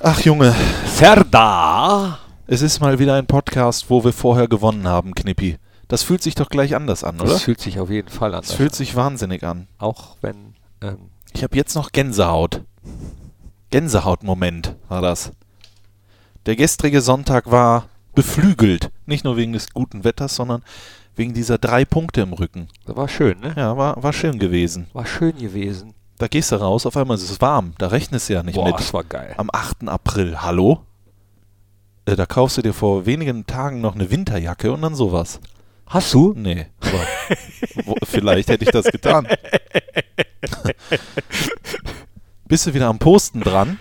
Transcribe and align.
Ach 0.00 0.20
Junge, 0.20 0.54
Serda. 0.86 2.18
es 2.46 2.62
ist 2.62 2.80
mal 2.80 2.98
wieder 2.98 3.14
ein 3.14 3.26
Podcast, 3.26 3.90
wo 3.90 4.04
wir 4.04 4.12
vorher 4.12 4.46
gewonnen 4.48 4.86
haben, 4.86 5.14
Knippi. 5.14 5.58
Das 5.88 6.02
fühlt 6.02 6.22
sich 6.22 6.34
doch 6.34 6.48
gleich 6.50 6.76
anders 6.76 7.02
an, 7.02 7.20
oder? 7.20 7.30
Das 7.30 7.42
fühlt 7.42 7.60
sich 7.60 7.80
auf 7.80 7.90
jeden 7.90 8.08
Fall 8.08 8.34
an. 8.34 8.42
Es 8.44 8.52
fühlt 8.52 8.74
sich 8.74 8.94
wahnsinnig 8.94 9.42
an. 9.42 9.66
auch 9.78 10.16
wenn 10.20 10.54
ähm, 10.82 11.10
Ich 11.32 11.42
habe 11.42 11.56
jetzt 11.56 11.74
noch 11.74 11.92
Gänsehaut. 11.92 12.62
Gänsehaut-Moment 13.70 14.76
war 14.88 15.02
das. 15.02 15.32
Der 16.46 16.56
gestrige 16.56 17.00
Sonntag 17.00 17.50
war 17.50 17.86
beflügelt. 18.14 18.90
Nicht 19.06 19.24
nur 19.24 19.36
wegen 19.36 19.52
des 19.52 19.70
guten 19.72 20.04
Wetters, 20.04 20.36
sondern 20.36 20.62
wegen 21.16 21.34
dieser 21.34 21.58
drei 21.58 21.84
Punkte 21.84 22.20
im 22.20 22.32
Rücken. 22.32 22.68
das 22.86 22.96
war 22.96 23.08
schön, 23.08 23.40
ne? 23.40 23.52
Ja, 23.56 23.76
war, 23.76 24.00
war 24.02 24.12
schön 24.12 24.38
gewesen. 24.38 24.86
War 24.92 25.06
schön 25.06 25.36
gewesen. 25.36 25.94
Da 26.18 26.26
gehst 26.26 26.50
du 26.50 26.56
raus, 26.56 26.84
auf 26.84 26.96
einmal 26.96 27.16
ist 27.16 27.30
es 27.30 27.40
warm. 27.40 27.74
Da 27.78 27.86
rechnest 27.88 28.28
du 28.28 28.34
ja 28.34 28.42
nicht 28.42 28.56
Boah, 28.56 28.66
mit. 28.66 28.74
das 28.74 28.92
war 28.92 29.04
geil. 29.04 29.34
Am 29.36 29.50
8. 29.52 29.88
April, 29.88 30.42
hallo? 30.42 30.80
Äh, 32.06 32.16
da 32.16 32.26
kaufst 32.26 32.56
du 32.58 32.62
dir 32.62 32.72
vor 32.74 33.06
wenigen 33.06 33.46
Tagen 33.46 33.80
noch 33.80 33.94
eine 33.94 34.10
Winterjacke 34.10 34.72
und 34.72 34.82
dann 34.82 34.96
sowas. 34.96 35.38
Hast 35.86 36.12
du? 36.12 36.34
Nee, 36.36 36.66
aber 36.80 37.00
wo, 37.86 37.94
vielleicht 38.04 38.50
hätte 38.50 38.64
ich 38.64 38.70
das 38.70 38.84
getan. 38.86 39.26
Bist 42.46 42.66
du 42.66 42.74
wieder 42.74 42.88
am 42.88 42.98
Posten 42.98 43.40
dran? 43.40 43.78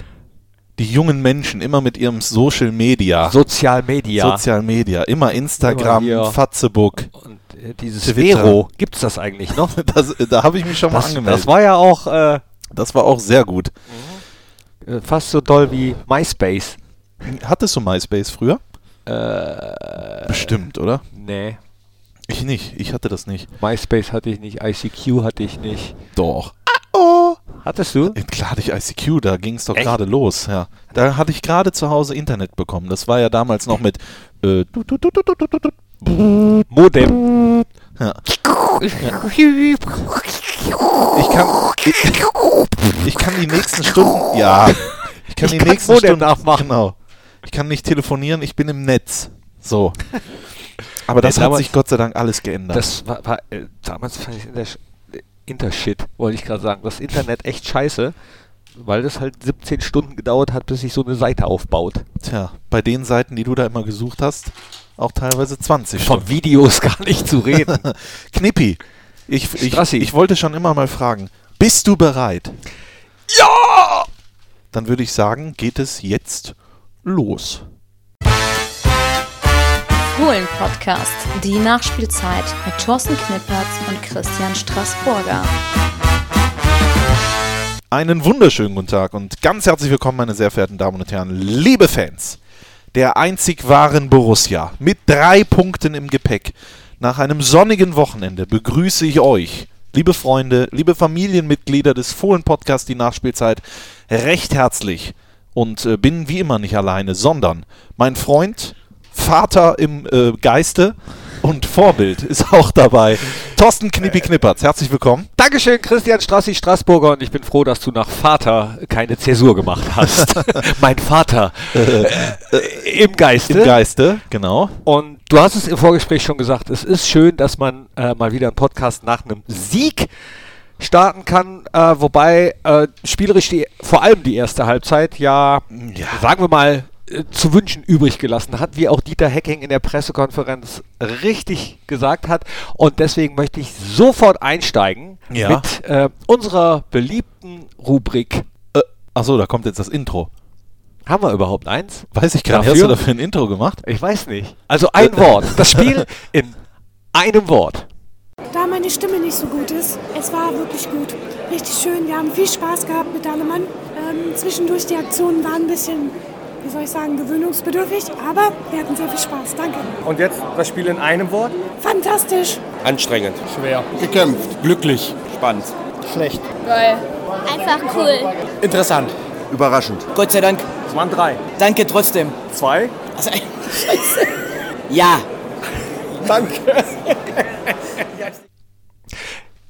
Die 0.80 0.86
jungen 0.86 1.22
Menschen 1.22 1.60
immer 1.62 1.82
mit 1.82 1.98
ihrem 1.98 2.22
Social 2.22 2.72
Media, 2.72 3.32
Sozial 3.32 3.82
Media. 3.84 4.30
Sozial 4.32 4.62
Media, 4.62 5.04
immer 5.04 5.32
Instagram, 5.32 6.04
Immer 6.08 6.24
hier. 6.24 6.32
Fatzebook. 6.32 7.06
Und 7.12 7.37
dieses 7.82 8.04
Twitter. 8.04 8.38
Vero, 8.44 8.70
gibt's 8.78 9.00
das 9.02 9.18
eigentlich 9.20 9.56
noch? 9.56 9.70
Das, 9.94 10.12
äh, 10.12 10.28
da 10.28 10.44
habe 10.44 10.58
ich 10.60 10.66
mich 10.66 10.78
schon 10.78 10.92
mal 10.92 11.00
Das, 11.00 11.10
angemeldet. 11.10 11.40
das 11.40 11.48
war 11.48 11.62
ja 11.62 11.76
auch 11.76 12.08
äh, 12.08 12.40
das 12.74 12.94
war 12.96 13.04
auch 13.06 13.20
sehr 13.20 13.44
gut. 13.46 13.72
äh, 14.86 15.00
fast 15.02 15.32
so 15.32 15.42
doll 15.42 15.72
wie 15.72 15.96
MySpace. 16.08 16.78
Hattest 17.44 17.76
du 17.76 17.82
MySpace 17.82 18.30
früher? 18.30 18.60
Äh, 19.06 20.28
Bestimmt, 20.28 20.78
oder? 20.78 21.02
nee. 21.14 21.58
Ich 22.30 22.44
nicht. 22.44 22.74
Ich 22.78 22.92
hatte 22.92 23.08
das 23.08 23.26
nicht. 23.26 23.48
MySpace 23.62 24.12
hatte 24.12 24.30
ich 24.30 24.42
nicht, 24.42 24.62
ICQ 24.62 25.24
hatte 25.24 25.44
ich 25.44 25.60
nicht. 25.62 25.96
Doch. 26.16 26.54
Hattest 27.64 27.96
du? 27.96 28.08
Äh, 28.16 28.24
Klar 28.24 28.52
hatte 28.52 28.62
ich 28.62 28.70
ICQ, 28.72 29.22
da 29.22 29.38
ging 29.38 29.56
es 29.56 29.66
doch 29.66 29.76
gerade 29.76 30.04
los, 30.06 30.48
ja. 30.48 30.68
Da 30.94 31.16
hatte 31.16 31.32
ich 31.32 31.42
gerade 31.42 31.72
zu 31.72 31.90
Hause 31.90 32.16
Internet 32.16 32.56
bekommen. 32.56 32.90
Das 32.90 33.08
war 33.08 33.20
ja 33.20 33.30
damals 33.30 33.66
noch 33.68 33.80
mit 33.80 33.98
äh, 34.44 34.66
Modem. 36.02 37.66
ja. 38.00 38.14
Ich 38.26 38.42
kann 38.44 38.58
ich, 38.82 38.94
ich 43.06 43.16
kann 43.16 43.34
die 43.40 43.48
nächsten 43.48 43.84
Stunden 43.84 44.38
ja, 44.38 44.70
ich 45.28 45.36
kann 45.36 45.46
Ich 45.46 45.52
die 45.52 45.58
kann 45.58 45.68
nächsten 45.68 45.94
Modem 45.94 46.08
Stunden 46.10 46.26
nachmachen. 46.26 46.68
Genau. 46.68 46.96
Ich 47.44 47.52
kann 47.52 47.68
nicht 47.68 47.86
telefonieren, 47.86 48.42
ich 48.42 48.56
bin 48.56 48.68
im 48.68 48.84
Netz. 48.84 49.30
So. 49.60 49.94
Aber 51.08 51.22
das 51.22 51.38
Nee, 51.38 51.44
hat 51.44 51.56
sich 51.56 51.72
Gott 51.72 51.88
sei 51.88 51.98
Dank 51.98 52.16
alles 52.16 52.44
geändert. 52.44 52.78
Das 52.78 53.08
war, 53.08 53.26
war 53.26 53.40
äh, 53.50 53.66
damals 53.84 54.18
fand 54.18 54.38
ich 54.38 54.46
Inter 54.46 54.62
äh, 54.62 55.22
Intershit, 55.46 56.04
wollte 56.18 56.36
ich 56.36 56.44
gerade 56.44 56.62
sagen. 56.62 56.82
Das 56.84 57.00
Internet 57.00 57.46
echt 57.46 57.66
scheiße, 57.68 58.14
weil 58.86 59.02
das 59.02 59.20
halt 59.20 59.44
17 59.44 59.82
Stunden 59.82 60.16
gedauert 60.16 60.54
hat, 60.54 60.66
bis 60.66 60.82
sich 60.82 60.94
so 60.94 61.04
eine 61.04 61.16
Seite 61.16 61.46
aufbaut. 61.46 62.06
Tja, 62.22 62.52
bei 62.70 62.82
den 62.82 63.06
Seiten, 63.06 63.36
die 63.36 63.44
du 63.44 63.56
da 63.56 63.66
immer 63.66 63.84
gesucht 63.84 64.22
hast, 64.22 64.52
auch 64.98 65.12
teilweise 65.12 65.58
20 65.58 66.02
Stunden. 66.02 66.22
Von 66.22 66.30
Videos 66.30 66.82
gar 66.82 67.02
nicht 67.04 67.28
zu 67.28 67.40
reden. 67.40 67.78
Knippi, 68.34 68.78
ich, 69.28 69.54
ich, 69.62 69.94
ich 69.94 70.14
wollte 70.14 70.36
schon 70.36 70.54
immer 70.54 70.74
mal 70.74 70.88
fragen, 70.88 71.30
bist 71.60 71.88
du 71.88 71.98
bereit? 71.98 72.52
ja! 73.38 74.06
Dann 74.72 74.88
würde 74.88 75.04
ich 75.04 75.12
sagen, 75.12 75.54
geht 75.58 75.80
es 75.80 76.02
jetzt 76.02 76.54
los. 77.04 77.62
Fohlen-Podcast, 80.18 81.12
die 81.44 81.58
Nachspielzeit 81.58 82.46
mit 82.66 82.78
Thorsten 82.84 83.16
Knippertz 83.18 83.68
und 83.88 84.02
Christian 84.04 84.54
Straßburger. 84.56 85.44
Einen 87.90 88.26
wunderschönen 88.26 88.76
guten 88.76 88.88
Tag 88.88 89.14
und 89.14 89.42
ganz 89.42 89.66
herzlich 89.66 89.90
willkommen, 89.90 90.18
meine 90.18 90.34
sehr 90.34 90.52
verehrten 90.52 90.78
Damen 90.78 91.00
und 91.00 91.10
Herren, 91.10 91.40
liebe 91.40 91.88
Fans 91.88 92.38
der 92.96 93.16
einzig 93.16 93.66
wahren 93.66 94.10
Borussia 94.10 94.74
mit 94.78 94.98
drei 95.06 95.46
Punkten 95.46 95.94
im 95.94 96.10
Gepäck. 96.10 96.52
Nach 97.00 97.18
einem 97.18 97.42
sonnigen 97.42 97.96
Wochenende 97.96 98.46
begrüße 98.46 99.06
ich 99.06 99.22
euch, 99.22 99.70
liebe 99.94 100.14
Freunde, 100.14 100.68
liebe 100.74 100.96
Familienmitglieder 100.96 101.94
des 101.94 102.12
Fohlen-Podcasts, 102.12 102.86
die 102.86 102.96
Nachspielzeit, 102.96 103.62
recht 104.12 104.54
herzlich 104.54 105.14
und 105.54 105.86
äh, 105.86 105.96
bin 105.96 106.28
wie 106.28 106.40
immer 106.40 106.60
nicht 106.60 106.76
alleine, 106.76 107.16
sondern 107.16 107.66
mein 107.96 108.18
Freund, 108.18 108.76
Vater 109.18 109.78
im 109.80 110.06
äh, 110.12 110.32
Geiste 110.42 110.96
und 111.42 111.66
Vorbild 111.66 112.24
ist 112.24 112.54
auch 112.54 112.72
dabei. 112.72 113.18
Thorsten 113.58 113.92
Knippi 113.92 114.22
Knippertz, 114.22 114.64
herzlich 114.64 114.90
willkommen. 114.92 115.28
Dankeschön, 115.36 115.82
Christian 115.82 116.22
Strassi 116.22 116.56
Straßburger 116.56 117.12
und 117.12 117.22
ich 117.24 117.32
bin 117.32 117.44
froh, 117.44 117.64
dass 117.64 117.80
du 117.80 117.92
nach 117.92 118.08
Vater 118.08 118.78
keine 118.88 119.18
Zäsur 119.18 119.56
gemacht 119.56 119.84
hast. 119.96 120.36
mein 120.82 120.98
Vater 120.98 121.52
äh, 121.74 122.06
im 123.04 123.14
Geiste. 123.14 123.60
Im 123.60 123.66
Geiste, 123.66 124.20
genau. 124.30 124.70
Und 124.86 125.20
du 125.30 125.40
hast 125.40 125.56
es 125.56 125.68
im 125.68 125.78
Vorgespräch 125.78 126.24
schon 126.24 126.38
gesagt, 126.38 126.70
es 126.70 126.84
ist 126.84 127.08
schön, 127.08 127.36
dass 127.36 127.58
man 127.58 127.88
äh, 127.98 128.14
mal 128.14 128.32
wieder 128.32 128.48
einen 128.48 128.56
Podcast 128.56 129.04
nach 129.04 129.26
einem 129.26 129.44
Sieg 129.48 130.08
starten 130.80 131.26
kann, 131.26 131.66
äh, 131.74 131.96
wobei 131.98 132.56
äh, 132.64 132.88
spielerisch 133.04 133.50
die, 133.50 133.66
vor 133.82 134.04
allem 134.04 134.24
die 134.24 134.36
erste 134.36 134.66
Halbzeit 134.68 135.18
ja, 135.20 135.60
Ja. 135.96 136.06
sagen 136.22 136.44
wir 136.44 136.48
mal, 136.50 136.84
zu 137.32 137.54
wünschen 137.54 137.84
übrig 137.84 138.20
gelassen 138.20 138.60
hat, 138.60 138.76
wie 138.76 138.90
auch 138.90 139.00
Dieter 139.02 139.30
Hecking 139.30 139.62
in 139.62 139.70
der 139.70 139.80
Pressekonferenz 139.80 140.84
richtig 141.24 141.80
gesagt 141.88 142.28
hat. 142.28 142.44
Und 142.76 143.00
deswegen 143.00 143.36
möchte 143.36 143.60
ich 143.60 143.72
sofort 143.74 144.42
einsteigen 144.42 145.18
Ja. 145.32 145.50
mit 145.50 145.84
äh, 145.86 146.10
unserer 146.28 146.84
beliebten 146.92 147.66
Rubrik. 147.80 148.44
Äh, 148.74 148.82
achso, 149.14 149.38
da 149.38 149.46
kommt 149.46 149.66
jetzt 149.66 149.80
das 149.80 149.88
Intro. 149.88 150.30
Haben 151.06 151.24
wir 151.24 151.32
überhaupt 151.32 151.68
eins? 151.70 152.06
Weiß 152.14 152.36
ich 152.36 152.44
gar 152.44 152.60
nicht. 152.60 152.70
Dafür? 152.70 152.84
Hast 152.84 152.92
du 152.92 152.96
dafür 152.96 153.14
ein 153.14 153.20
Intro 153.20 153.48
gemacht? 153.48 153.82
Ich 153.86 154.02
weiß 154.02 154.28
nicht. 154.28 154.56
Also 154.68 154.90
ein 154.92 155.16
Wort. 155.18 155.46
Das 155.56 155.72
Spiel 155.72 156.06
in 156.34 156.54
einem 157.14 157.48
Wort. 157.48 157.88
Da 158.54 158.68
meine 158.68 158.90
Stimme 158.90 159.20
nicht 159.20 159.34
so 159.34 159.48
gut 159.48 159.72
ist, 159.72 159.98
es 160.20 160.32
war 160.34 160.54
wirklich 160.54 160.90
gut. 160.92 161.16
Richtig 161.52 161.76
schön. 161.76 162.06
Wir 162.08 162.18
haben 162.18 162.32
viel 162.32 162.48
Spaß 162.48 162.86
gehabt 162.86 163.14
mit 163.14 163.24
Dahlemann. 163.26 163.62
Ähm, 163.64 164.36
zwischendurch 164.36 164.86
die 164.86 164.96
Aktionen 164.96 165.44
waren 165.44 165.64
ein 165.64 165.68
bisschen, 165.68 166.12
wie 166.64 166.70
soll 166.70 166.84
ich 166.84 166.90
sagen, 166.90 167.18
gewöhnungsbedürftig, 167.18 168.06
aber 168.28 168.52
wir 168.72 168.80
hatten 168.80 168.96
sehr 168.96 169.08
viel 169.08 169.20
Spaß. 169.20 169.56
Danke. 169.56 169.78
Und 170.06 170.20
jetzt 170.20 170.42
das 170.56 170.68
Spiel 170.68 170.88
in 170.88 171.00
einem 171.00 171.32
Wort? 171.32 171.52
Fantastisch. 171.80 172.58
Anstrengend. 172.84 173.36
Schwer. 173.56 173.84
gekämpft. 174.00 174.62
Glücklich. 174.64 175.14
Spannend. 175.36 175.66
Schlecht. 176.14 176.42
Einfach 176.68 177.96
cool. 177.96 178.20
Interessant. 178.62 179.10
Überraschend. 179.52 180.06
Gott 180.16 180.32
sei 180.32 180.42
Dank. 180.42 180.60
Es 180.88 180.96
waren 180.96 181.10
drei. 181.10 181.36
Danke 181.60 181.86
trotzdem. 181.86 182.32
Zwei. 182.52 182.90
Also, 183.16 183.32
Scheiße. 183.32 184.28
Ja. 184.90 185.20
Danke. 186.28 186.54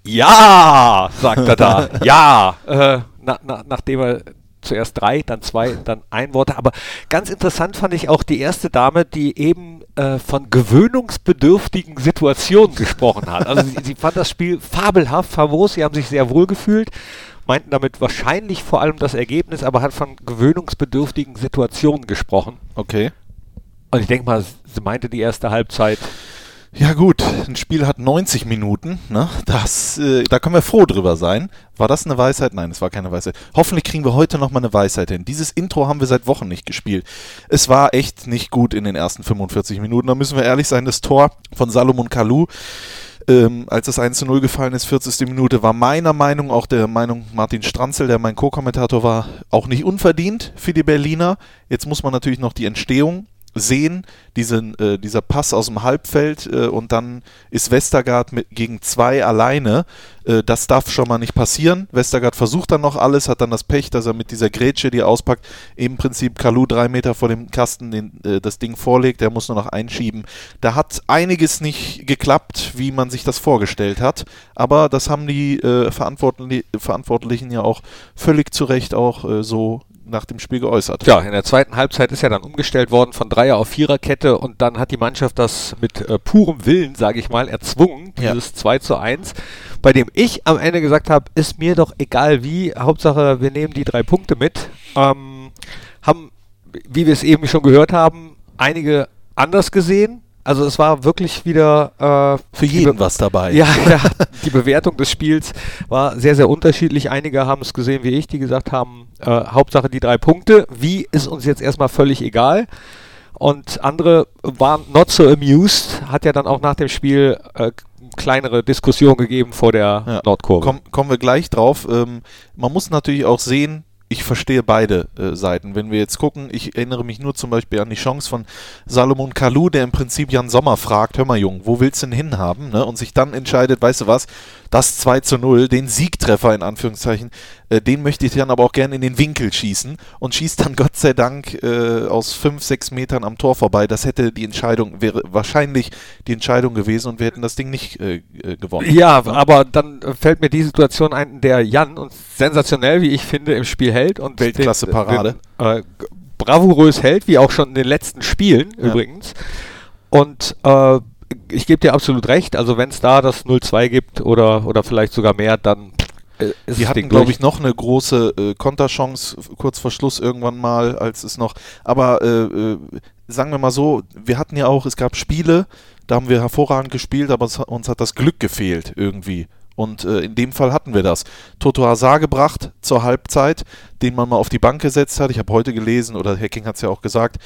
Ja, 0.03 1.09
sagt 1.22 1.47
er 1.47 1.56
da. 1.56 1.90
ja. 2.03 2.56
Äh, 2.66 3.00
na, 3.22 3.38
na, 3.44 3.62
nachdem 3.68 4.00
er 4.00 4.22
zuerst 4.67 5.01
drei, 5.01 5.22
dann 5.22 5.41
zwei, 5.41 5.78
dann 5.83 6.03
ein 6.09 6.33
Wort. 6.33 6.57
Aber 6.57 6.72
ganz 7.09 7.29
interessant 7.29 7.78
fand 7.78 7.94
ich 7.94 8.09
auch 8.09 8.23
die 8.23 8.39
erste 8.39 8.69
Dame, 8.69 9.05
die 9.05 9.38
eben 9.38 9.81
äh, 9.95 10.19
von 10.19 10.50
gewöhnungsbedürftigen 10.50 11.97
Situationen 11.97 12.75
gesprochen 12.75 13.31
hat. 13.31 13.47
Also 13.47 13.63
sie, 13.63 13.78
sie 13.83 13.95
fand 13.95 14.17
das 14.17 14.29
Spiel 14.29 14.59
fabelhaft, 14.59 15.31
famos, 15.31 15.73
sie 15.73 15.83
haben 15.83 15.95
sich 15.95 16.07
sehr 16.07 16.29
wohl 16.29 16.47
gefühlt, 16.47 16.89
meinten 17.45 17.69
damit 17.69 18.01
wahrscheinlich 18.01 18.63
vor 18.63 18.81
allem 18.81 18.97
das 18.97 19.13
Ergebnis, 19.13 19.63
aber 19.63 19.81
hat 19.81 19.94
von 19.94 20.16
gewöhnungsbedürftigen 20.25 21.35
Situationen 21.35 22.08
gesprochen. 22.08 22.58
Okay. 22.75 23.11
Und 23.91 24.02
ich 24.02 24.08
denke 24.08 24.25
mal, 24.25 24.43
sie 24.43 24.81
meinte 24.81 25.09
die 25.09 25.20
erste 25.20 25.49
Halbzeit. 25.49 25.97
Ja 26.73 26.93
gut, 26.93 27.23
ein 27.47 27.55
Spiel 27.55 27.87
hat 27.87 27.97
90 27.97 28.46
Minuten, 28.46 28.99
ne? 29.09 29.29
Das, 29.46 29.97
äh, 29.97 30.23
da 30.25 30.37
können 30.37 30.53
wir 30.53 30.61
froh 30.61 30.85
drüber 30.85 31.16
sein. 31.16 31.49
War 31.78 31.87
das 31.87 32.05
eine 32.05 32.17
Weisheit? 32.17 32.53
Nein, 32.53 32.72
es 32.72 32.81
war 32.81 32.90
keine 32.90 33.11
Weisheit. 33.11 33.35
Hoffentlich 33.55 33.85
kriegen 33.85 34.03
wir 34.03 34.14
heute 34.14 34.37
nochmal 34.37 34.61
eine 34.61 34.73
Weisheit 34.73 35.09
hin. 35.09 35.23
Dieses 35.23 35.52
Intro 35.52 35.87
haben 35.87 36.02
wir 36.02 36.08
seit 36.08 36.28
Wochen 36.28 36.47
nicht 36.47 36.66
gespielt. 36.66 37.05
Es 37.47 37.69
war 37.69 37.93
echt 37.93 38.28
nicht 38.28 38.52
gut 38.52 38.73
in 38.73 38.84
den 38.84 38.96
ersten 38.96 39.23
45 39.23 39.79
Minuten. 39.79 40.08
Da 40.08 40.16
müssen 40.16 40.37
wir 40.37 40.43
ehrlich 40.43 40.67
sein, 40.67 40.85
das 40.85 41.02
Tor 41.02 41.31
von 41.55 41.69
Salomon 41.69 42.09
Kalou, 42.09 42.47
ähm, 43.29 43.66
als 43.67 43.85
das 43.85 43.97
1 43.97 44.17
zu 44.17 44.25
0 44.25 44.41
gefallen 44.41 44.73
ist, 44.73 44.85
40. 44.85 45.28
Minute, 45.28 45.63
war 45.63 45.73
meiner 45.73 46.13
Meinung, 46.13 46.52
auch 46.52 46.66
der 46.66 46.87
Meinung 46.87 47.25
Martin 47.34 47.63
Stranzel, 47.63 48.08
der 48.08 48.20
mein 48.20 48.35
Co-Kommentator 48.35 49.03
war, 49.03 49.28
auch 49.49 49.67
nicht 49.67 49.85
unverdient 49.85 50.53
für 50.58 50.73
die 50.73 50.84
Berliner. 50.84 51.37
Jetzt 51.70 51.87
muss 51.87 52.03
man 52.03 52.11
natürlich 52.11 52.40
noch 52.40 52.53
die 52.53 52.66
Entstehung 52.66 53.25
sehen, 53.59 54.06
diesen, 54.36 54.78
äh, 54.80 55.00
dieser 55.00 55.22
Pass 55.22 55.54
aus 55.54 55.68
dem 55.68 55.84
Halbfeld 55.84 56.48
äh, 56.48 56.68
und 56.68 56.92
dann 56.92 57.24
ist 57.50 57.72
Westergaard 57.72 58.32
mit, 58.32 58.48
gegen 58.52 58.82
zwei 58.82 59.26
alleine. 59.26 59.86
Äh, 60.26 60.44
das 60.44 60.68
darf 60.68 60.92
schon 60.92 61.08
mal 61.08 61.18
nicht 61.18 61.34
passieren. 61.34 61.88
Westergaard 61.92 62.36
versucht 62.36 62.72
dann 62.72 62.82
noch 62.82 62.96
alles, 62.96 63.30
hat 63.30 63.42
dann 63.42 63.52
das 63.52 63.64
Pech, 63.64 63.90
dass 63.90 64.06
er 64.06 64.14
mit 64.14 64.32
dieser 64.32 64.50
Grätsche, 64.50 64.92
die 64.92 65.00
er 65.00 65.08
auspackt, 65.08 65.46
im 65.76 65.98
Prinzip 65.98 66.38
Kalu 66.38 66.66
drei 66.66 66.88
Meter 66.88 67.16
vor 67.16 67.30
dem 67.30 67.50
Kasten 67.50 67.92
den, 67.92 68.24
äh, 68.24 68.40
das 68.40 68.59
Ding 68.59 68.76
vorlegt. 68.76 69.22
Er 69.22 69.32
muss 69.32 69.48
nur 69.48 69.58
noch 69.58 69.68
einschieben. 69.68 70.26
Da 70.62 70.76
hat 70.76 71.02
einiges 71.08 71.62
nicht 71.62 72.06
geklappt, 72.06 72.74
wie 72.76 72.92
man 72.92 73.09
sich 73.09 73.24
das 73.24 73.40
vorgestellt 73.40 74.02
hat. 74.02 74.26
Aber 74.56 74.90
das 74.90 75.09
haben 75.09 75.28
die 75.28 75.59
äh, 75.59 75.92
Verantwortli 75.92 76.66
Verantwortlichen 76.78 77.52
ja 77.52 77.62
auch 77.62 77.82
völlig 78.16 78.54
zu 78.54 78.66
Recht 78.66 78.94
auch 78.94 79.30
äh, 79.30 79.44
so 79.44 79.82
nach 80.09 80.26
dem 80.26 80.40
Spiel 80.40 80.59
geäußert. 80.59 81.06
Ja, 81.06 81.20
in 81.20 81.32
der 81.32 81.44
zweiten 81.44 81.76
Halbzeit 81.76 82.12
ist 82.12 82.22
ja 82.22 82.30
dann 82.30 82.42
umgestellt 82.42 82.92
worden 82.92 83.14
von 83.14 83.30
Dreier 83.30 83.58
auf 83.58 83.70
Viererkette 83.70 84.38
und 84.38 84.62
dann 84.62 84.78
hat 84.80 84.92
die 84.92 84.98
Mannschaft 84.98 85.40
das 85.40 85.76
mit 85.82 86.02
äh, 86.09 86.18
purem 86.20 86.66
Willen, 86.66 86.96
sage 86.96 87.20
ich 87.20 87.30
mal, 87.30 87.48
erzwungen, 87.48 88.14
Ja. 88.20 88.34
dieses 88.34 88.54
2 88.54 88.80
zu 88.80 88.98
1, 88.98 89.34
bei 89.82 89.94
dem 89.94 90.08
ich 90.14 90.46
am 90.48 90.58
Ende 90.58 90.82
gesagt 90.82 91.09
habe, 91.09 91.26
ist 91.36 91.59
mir 91.59 91.76
doch 91.76 91.94
egal 91.98 92.44
wie, 92.44 92.74
Hauptsache 92.78 93.42
wir 93.42 93.52
nehmen 93.52 93.74
die 93.74 93.84
drei 93.84 94.04
Punkte 94.04 94.36
mit. 94.36 94.70
Ähm, 94.96 95.52
haben, 96.02 96.32
wie 96.88 97.06
wir 97.06 97.14
es 97.14 97.24
eben 97.24 97.48
schon 97.48 97.64
gehört 97.64 97.94
haben, 97.94 98.36
einige 98.58 99.09
anders 99.36 99.72
gesehen. 99.72 100.22
Also 100.47 100.64
es 100.66 100.79
war 100.79 101.03
wirklich 101.03 101.46
wieder 101.46 101.91
äh, 101.99 102.58
Für 102.58 102.66
jeden 102.66 102.97
was 102.99 103.17
dabei. 103.17 103.52
ja, 103.52 103.67
ja, 103.90 103.99
die 104.46 104.49
Bewertung 104.49 104.96
des 104.96 105.11
Spiels 105.11 105.52
war 105.90 106.17
sehr, 106.17 106.35
sehr 106.35 106.47
unterschiedlich. 106.47 107.11
Einige 107.11 107.46
haben 107.46 107.61
es 107.61 107.73
gesehen 107.73 108.03
wie 108.03 108.11
ich, 108.11 108.28
die 108.28 108.40
gesagt 108.40 108.72
haben, 108.72 109.09
äh, 109.20 109.26
Hauptsache 109.29 109.90
die 109.90 109.99
drei 109.99 110.17
Punkte. 110.17 110.66
Wie 110.73 111.05
ist 111.11 111.28
uns 111.28 111.44
jetzt 111.44 111.61
erstmal 111.61 111.90
völlig 111.90 112.22
egal. 112.22 112.67
Und 113.34 113.84
andere 113.84 114.28
waren 114.41 114.82
not 114.94 115.11
so 115.11 115.28
amused. 115.28 116.02
Hat 116.09 116.23
ja 116.23 116.32
dann 116.32 116.47
auch 116.47 116.61
nach 116.61 116.76
dem 116.76 116.88
Spiel 116.88 117.38
äh, 117.53 117.72
kleinere 118.16 118.64
Diskussion 118.64 119.17
gegeben 119.17 119.52
vor 119.52 119.73
der 119.73 120.03
Ja. 120.08 120.22
Nordkurve. 120.23 120.66
Komm, 120.66 120.79
kommen 120.91 121.09
wir 121.09 121.17
gleich 121.17 121.49
drauf. 121.49 121.85
Ähm, 121.91 122.22
man 122.55 122.72
muss 122.72 122.90
natürlich 122.90 123.26
auch 123.26 123.40
sehen, 123.40 123.84
ich 124.09 124.24
verstehe 124.24 124.64
beide 124.64 125.08
äh, 125.18 125.36
Seiten. 125.36 125.76
Wenn 125.76 125.92
wir 125.92 126.00
jetzt 126.00 126.18
gucken, 126.18 126.50
ich 126.52 126.76
erinnere 126.76 127.04
mich 127.04 127.20
nur 127.20 127.36
zum 127.36 127.50
Beispiel 127.50 127.80
an 127.80 127.90
die 127.90 127.96
Chance 127.96 128.30
von 128.30 128.46
Salomon 128.86 129.34
Kalou, 129.34 129.70
der 129.70 129.84
im 129.84 129.92
Prinzip 129.92 130.32
Jan 130.32 130.50
Sommer 130.50 130.78
fragt, 130.78 131.18
hör 131.18 131.26
mal 131.26 131.38
Jung, 131.38 131.62
wo 131.66 131.80
willst 131.80 132.02
du 132.02 132.08
denn 132.08 132.16
hinhaben? 132.16 132.70
Ne? 132.70 132.86
Und 132.86 132.98
sich 132.98 133.14
dann 133.14 133.34
entscheidet, 133.34 133.82
weißt 133.82 134.02
du 134.02 134.08
was, 134.08 134.28
das 134.70 134.98
2 134.98 135.20
zu 135.22 135.38
0, 135.38 135.68
den 135.68 135.88
Siegtreffer 135.88 136.56
in 136.56 136.64
Anführungszeichen, 136.64 137.32
den 137.69 138.02
möchte 138.02 138.25
ich 138.25 138.34
dann 138.34 138.49
aber 138.49 138.64
auch 138.64 138.72
gerne 138.72 138.96
in 138.96 139.02
den 139.02 139.17
Winkel 139.17 139.52
schießen 139.52 139.97
und 140.19 140.34
schießt 140.35 140.66
dann 140.66 140.75
Gott 140.75 140.96
sei 140.96 141.14
Dank 141.14 141.61
äh, 141.64 142.08
aus 142.08 142.34
5, 142.34 142.64
6 142.64 142.91
Metern 142.91 143.23
am 143.23 143.37
Tor 143.37 143.55
vorbei. 143.55 143.87
Das 143.87 144.05
hätte 144.05 144.31
die 144.31 144.46
Entscheidung, 144.46 145.02
wäre 145.02 145.22
wahrscheinlich 145.25 145.91
die 146.28 146.34
Entscheidung 146.34 146.73
gewesen 146.73 147.09
und 147.09 147.19
wir 147.19 147.28
hätten 147.28 147.41
das 147.41 147.55
Ding 147.55 147.69
nicht 147.69 147.99
äh, 147.99 148.22
äh, 148.43 148.55
gewonnen. 148.55 148.90
Ja, 148.93 149.25
aber 149.25 149.66
dann 149.66 150.02
äh, 150.02 150.14
fällt 150.14 150.40
mir 150.41 150.49
die 150.49 150.64
Situation 150.64 151.14
ein, 151.14 151.31
in 151.34 151.41
der 151.41 151.61
Jan 151.66 151.97
uns 151.97 152.16
sensationell, 152.37 153.02
wie 153.02 153.09
ich 153.09 153.23
finde, 153.23 153.53
im 153.55 153.66
Spiel 153.66 153.91
hält 153.91 154.20
und 154.20 154.40
Weltklasse-Parade. 154.40 155.35
den, 155.59 155.66
äh, 155.66 155.84
bravourös 156.37 157.03
hält, 157.03 157.28
wie 157.28 157.37
auch 157.37 157.52
schon 157.52 157.70
in 157.70 157.75
den 157.75 157.87
letzten 157.87 158.22
Spielen 158.22 158.70
Ja. 158.78 158.85
übrigens. 158.85 159.34
Und 160.09 160.55
äh, 160.63 160.99
ich 161.52 161.66
gebe 161.66 161.79
dir 161.79 161.93
absolut 161.93 162.28
recht, 162.29 162.55
also 162.55 162.78
wenn 162.78 162.90
es 162.90 163.02
da 163.02 163.22
das 163.22 163.46
0-2 163.46 163.90
gibt 163.90 164.22
oder, 164.22 164.66
oder 164.66 164.84
vielleicht 164.84 165.11
sogar 165.13 165.34
mehr, 165.35 165.58
dann 165.58 165.91
äh, 165.97 165.97
ist 166.66 166.79
Die 166.79 166.87
hatten, 166.87 167.09
glaube 167.09 167.31
ich, 167.31 167.39
noch 167.39 167.59
eine 167.59 167.73
große 167.73 168.34
äh, 168.37 168.55
Konterchance 168.55 169.37
kurz 169.57 169.79
vor 169.79 169.91
Schluss 169.91 170.19
irgendwann 170.19 170.57
mal, 170.57 170.97
als 170.97 171.23
es 171.23 171.37
noch. 171.37 171.53
Aber 171.84 172.22
äh, 172.22 172.28
äh, 172.28 172.78
sagen 173.28 173.51
wir 173.51 173.57
mal 173.57 173.72
so, 173.72 174.03
wir 174.13 174.37
hatten 174.37 174.55
ja 174.55 174.67
auch, 174.67 174.85
es 174.85 174.95
gab 174.95 175.16
Spiele, 175.16 175.67
da 176.07 176.16
haben 176.16 176.29
wir 176.29 176.41
hervorragend 176.41 176.91
gespielt, 176.91 177.31
aber 177.31 177.45
es, 177.45 177.59
uns 177.59 177.89
hat 177.89 178.01
das 178.01 178.16
Glück 178.16 178.39
gefehlt 178.39 178.93
irgendwie. 178.95 179.47
Und 179.75 180.05
äh, 180.05 180.22
in 180.22 180.34
dem 180.34 180.53
Fall 180.53 180.73
hatten 180.73 180.95
wir 180.95 181.03
das. 181.03 181.23
Toto 181.59 181.85
Hazard 181.85 182.22
gebracht 182.22 182.72
zur 182.81 183.03
Halbzeit, 183.03 183.63
den 184.01 184.16
man 184.16 184.28
mal 184.28 184.37
auf 184.37 184.49
die 184.49 184.57
Bank 184.57 184.81
gesetzt 184.81 185.19
hat. 185.19 185.29
Ich 185.29 185.37
habe 185.37 185.53
heute 185.53 185.72
gelesen, 185.72 186.16
oder 186.16 186.35
Hacking 186.35 186.66
hat 186.66 186.78
es 186.78 186.81
ja 186.81 186.89
auch 186.89 187.01
gesagt, 187.01 187.37
äh, 187.37 187.39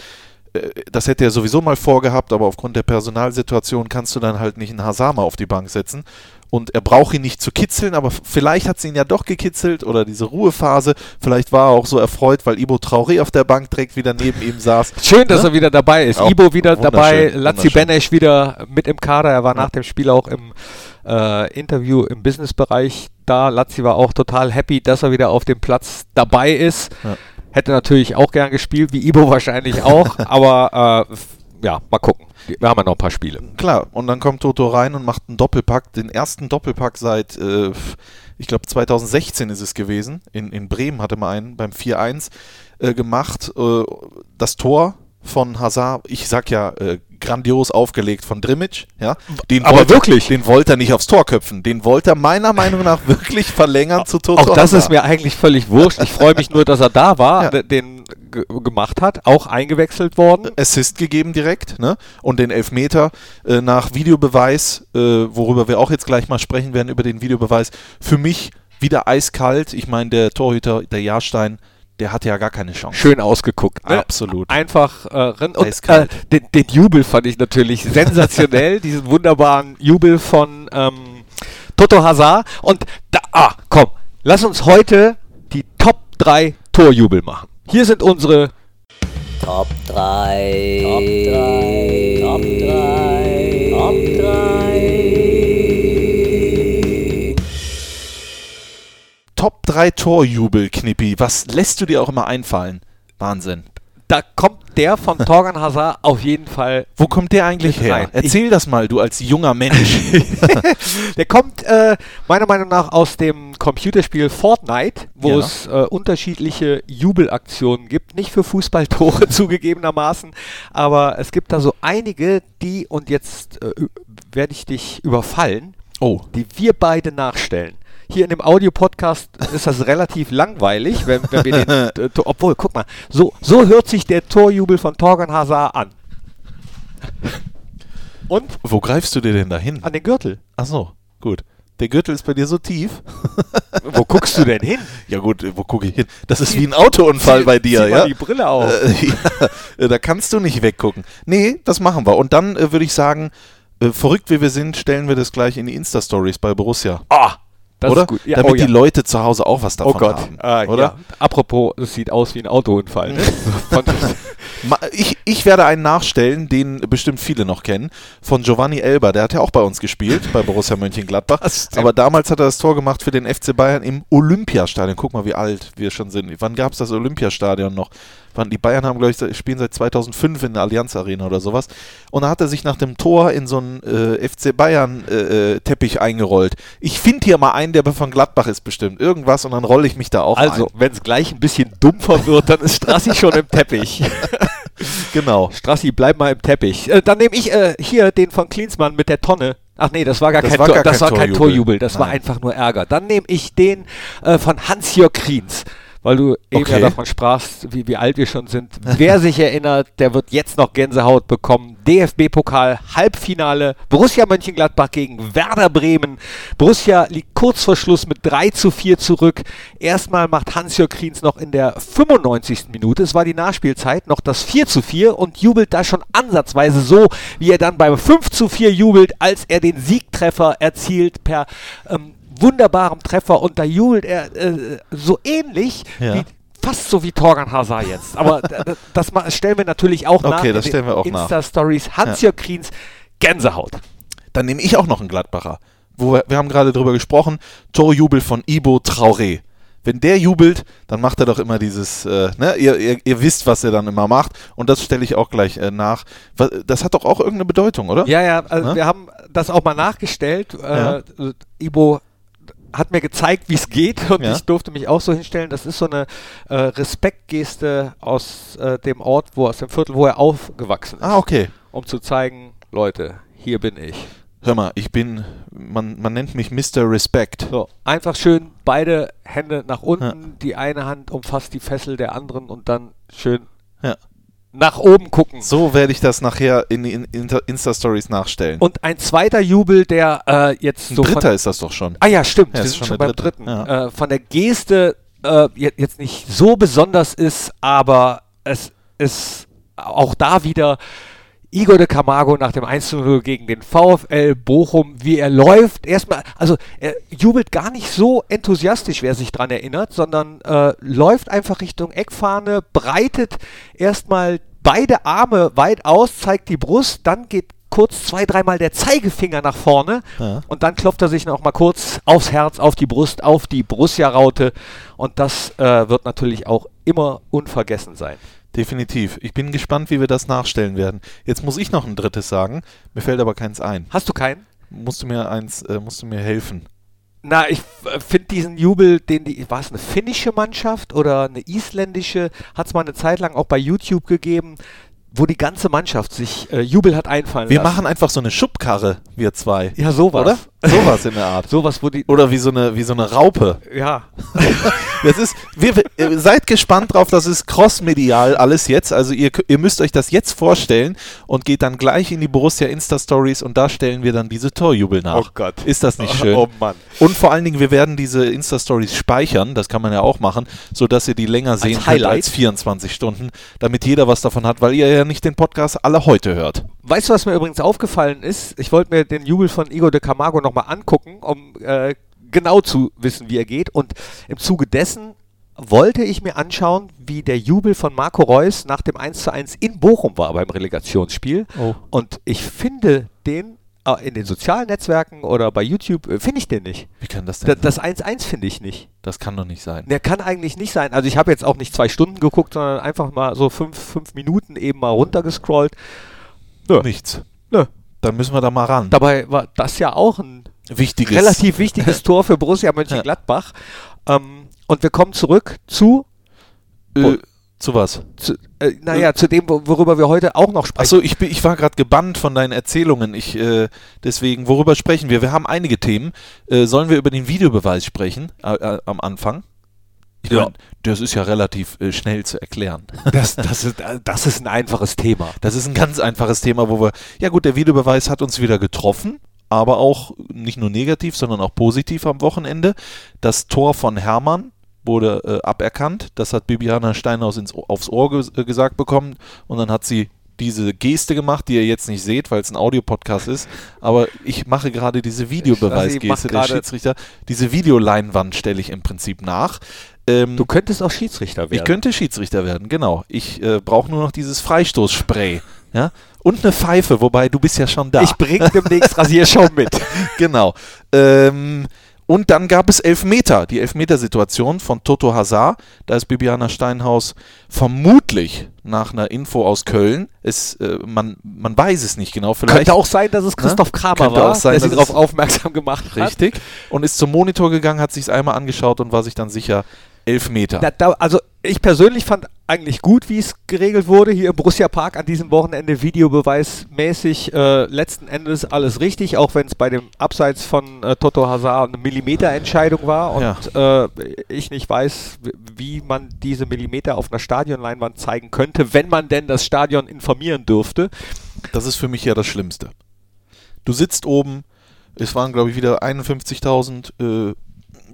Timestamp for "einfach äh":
74.50-75.46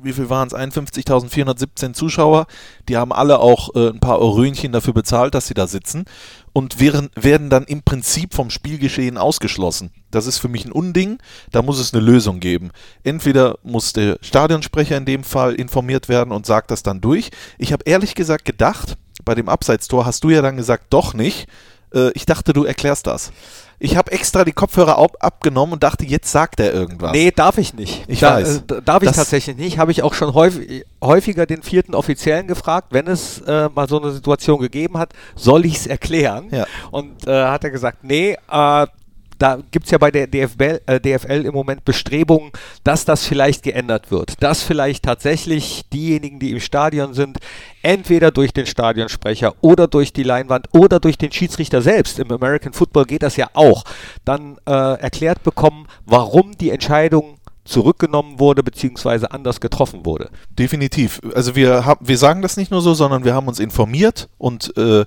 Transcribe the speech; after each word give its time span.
wie 0.03 0.13
viel 0.13 0.29
waren 0.29 0.47
es? 0.47 0.53
51.417 0.53 1.93
Zuschauer. 1.93 2.47
Die 2.89 2.97
haben 2.97 3.11
alle 3.11 3.39
auch 3.39 3.75
äh, 3.75 3.89
ein 3.89 3.99
paar 3.99 4.19
Eurönchen 4.19 4.71
dafür 4.71 4.93
bezahlt, 4.93 5.35
dass 5.35 5.47
sie 5.47 5.53
da 5.53 5.67
sitzen 5.67 6.05
und 6.53 6.79
wären, 6.79 7.09
werden 7.15 7.49
dann 7.49 7.65
im 7.65 7.83
Prinzip 7.83 8.33
vom 8.33 8.49
Spielgeschehen 8.49 9.17
ausgeschlossen. 9.17 9.91
Das 10.11 10.25
ist 10.25 10.39
für 10.39 10.47
mich 10.47 10.65
ein 10.65 10.71
Unding. 10.71 11.19
Da 11.51 11.61
muss 11.61 11.79
es 11.79 11.93
eine 11.93 12.03
Lösung 12.03 12.39
geben. 12.39 12.71
Entweder 13.03 13.59
muss 13.63 13.93
der 13.93 14.17
Stadionsprecher 14.21 14.97
in 14.97 15.05
dem 15.05 15.23
Fall 15.23 15.53
informiert 15.53 16.09
werden 16.09 16.31
und 16.31 16.45
sagt 16.45 16.71
das 16.71 16.83
dann 16.83 17.01
durch. 17.01 17.29
Ich 17.57 17.73
habe 17.73 17.83
ehrlich 17.85 18.15
gesagt 18.15 18.45
gedacht, 18.45 18.97
bei 19.23 19.35
dem 19.35 19.49
Abseitstor 19.49 20.05
hast 20.05 20.23
du 20.23 20.29
ja 20.29 20.41
dann 20.41 20.57
gesagt, 20.57 20.85
doch 20.89 21.13
nicht. 21.13 21.47
Äh, 21.93 22.11
ich 22.13 22.25
dachte, 22.25 22.53
du 22.53 22.63
erklärst 22.63 23.07
das. 23.07 23.31
Ich 23.79 23.95
habe 23.95 24.11
extra 24.11 24.43
die 24.43 24.53
Kopfhörer 24.53 24.97
ab 24.97 25.17
abgenommen 25.19 25.73
und 25.73 25.83
dachte, 25.83 26.03
jetzt 26.03 26.31
sagt 26.31 26.59
er 26.59 26.73
irgendwas. 26.73 27.11
Nee, 27.11 27.29
darf 27.31 27.59
ich 27.59 27.75
nicht. 27.75 28.03
Ich 28.07 28.21
da, 28.21 28.35
weiß. 28.37 28.57
äh, 28.71 28.81
darf 28.83 29.03
ich 29.03 29.09
Das- 29.09 29.17
tatsächlich 29.17 29.55
nicht. 29.55 29.77
Habe 29.77 29.91
ich 29.91 30.01
auch 30.01 30.15
schon 30.15 30.33
häufig, 30.33 30.83
häufiger 31.03 31.45
den 31.45 31.61
vierten 31.61 31.93
Offiziellen 31.93 32.47
gefragt, 32.47 32.87
wenn 32.91 33.05
es 33.07 33.39
äh, 33.41 33.69
mal 33.73 33.87
so 33.87 34.01
eine 34.01 34.11
Situation 34.11 34.59
gegeben 34.59 34.97
hat, 34.97 35.13
soll 35.35 35.65
ich 35.65 35.75
es 35.75 35.85
erklären? 35.87 36.47
Ja. 36.51 36.65
Und 36.89 37.27
äh, 37.27 37.45
hat 37.45 37.63
er 37.63 37.69
gesagt, 37.69 38.03
nee, 38.03 38.35
äh, 38.51 38.87
da 39.37 39.59
gibt 39.71 39.85
es 39.85 39.91
ja 39.91 39.97
bei 39.97 40.11
der 40.11 40.27
DFL, 40.27 40.81
äh, 40.85 40.99
DFL 40.99 41.45
im 41.45 41.53
Moment 41.53 41.85
Bestrebungen, 41.85 42.51
dass 42.83 43.05
das 43.05 43.25
vielleicht 43.25 43.63
geändert 43.63 44.11
wird. 44.11 44.41
Dass 44.41 44.63
vielleicht 44.63 45.03
tatsächlich 45.03 45.83
diejenigen, 45.93 46.39
die 46.39 46.51
im 46.51 46.59
Stadion 46.59 47.13
sind, 47.13 47.37
entweder 47.81 48.31
durch 48.31 48.53
den 48.53 48.65
Stadionsprecher 48.65 49.53
oder 49.61 49.87
durch 49.87 50.13
die 50.13 50.23
Leinwand 50.23 50.67
oder 50.73 50.99
durch 50.99 51.17
den 51.17 51.31
Schiedsrichter 51.31 51.81
selbst, 51.81 52.19
im 52.19 52.31
American 52.31 52.73
Football 52.73 53.05
geht 53.05 53.23
das 53.23 53.37
ja 53.37 53.49
auch, 53.53 53.83
dann 54.25 54.57
äh, 54.65 54.71
erklärt 54.71 55.43
bekommen, 55.43 55.87
warum 56.05 56.57
die 56.57 56.71
Entscheidung 56.71 57.37
zurückgenommen 57.67 58.39
wurde 58.39 58.63
bzw. 58.63 59.27
anders 59.29 59.59
getroffen 59.59 60.05
wurde. 60.05 60.29
Definitiv. 60.57 61.19
Also 61.35 61.55
wir, 61.55 61.97
wir 61.99 62.17
sagen 62.17 62.41
das 62.41 62.57
nicht 62.57 62.71
nur 62.71 62.81
so, 62.81 62.93
sondern 62.93 63.25
wir 63.25 63.35
haben 63.35 63.47
uns 63.47 63.59
informiert 63.59 64.29
und 64.37 64.75
äh, 64.77 65.05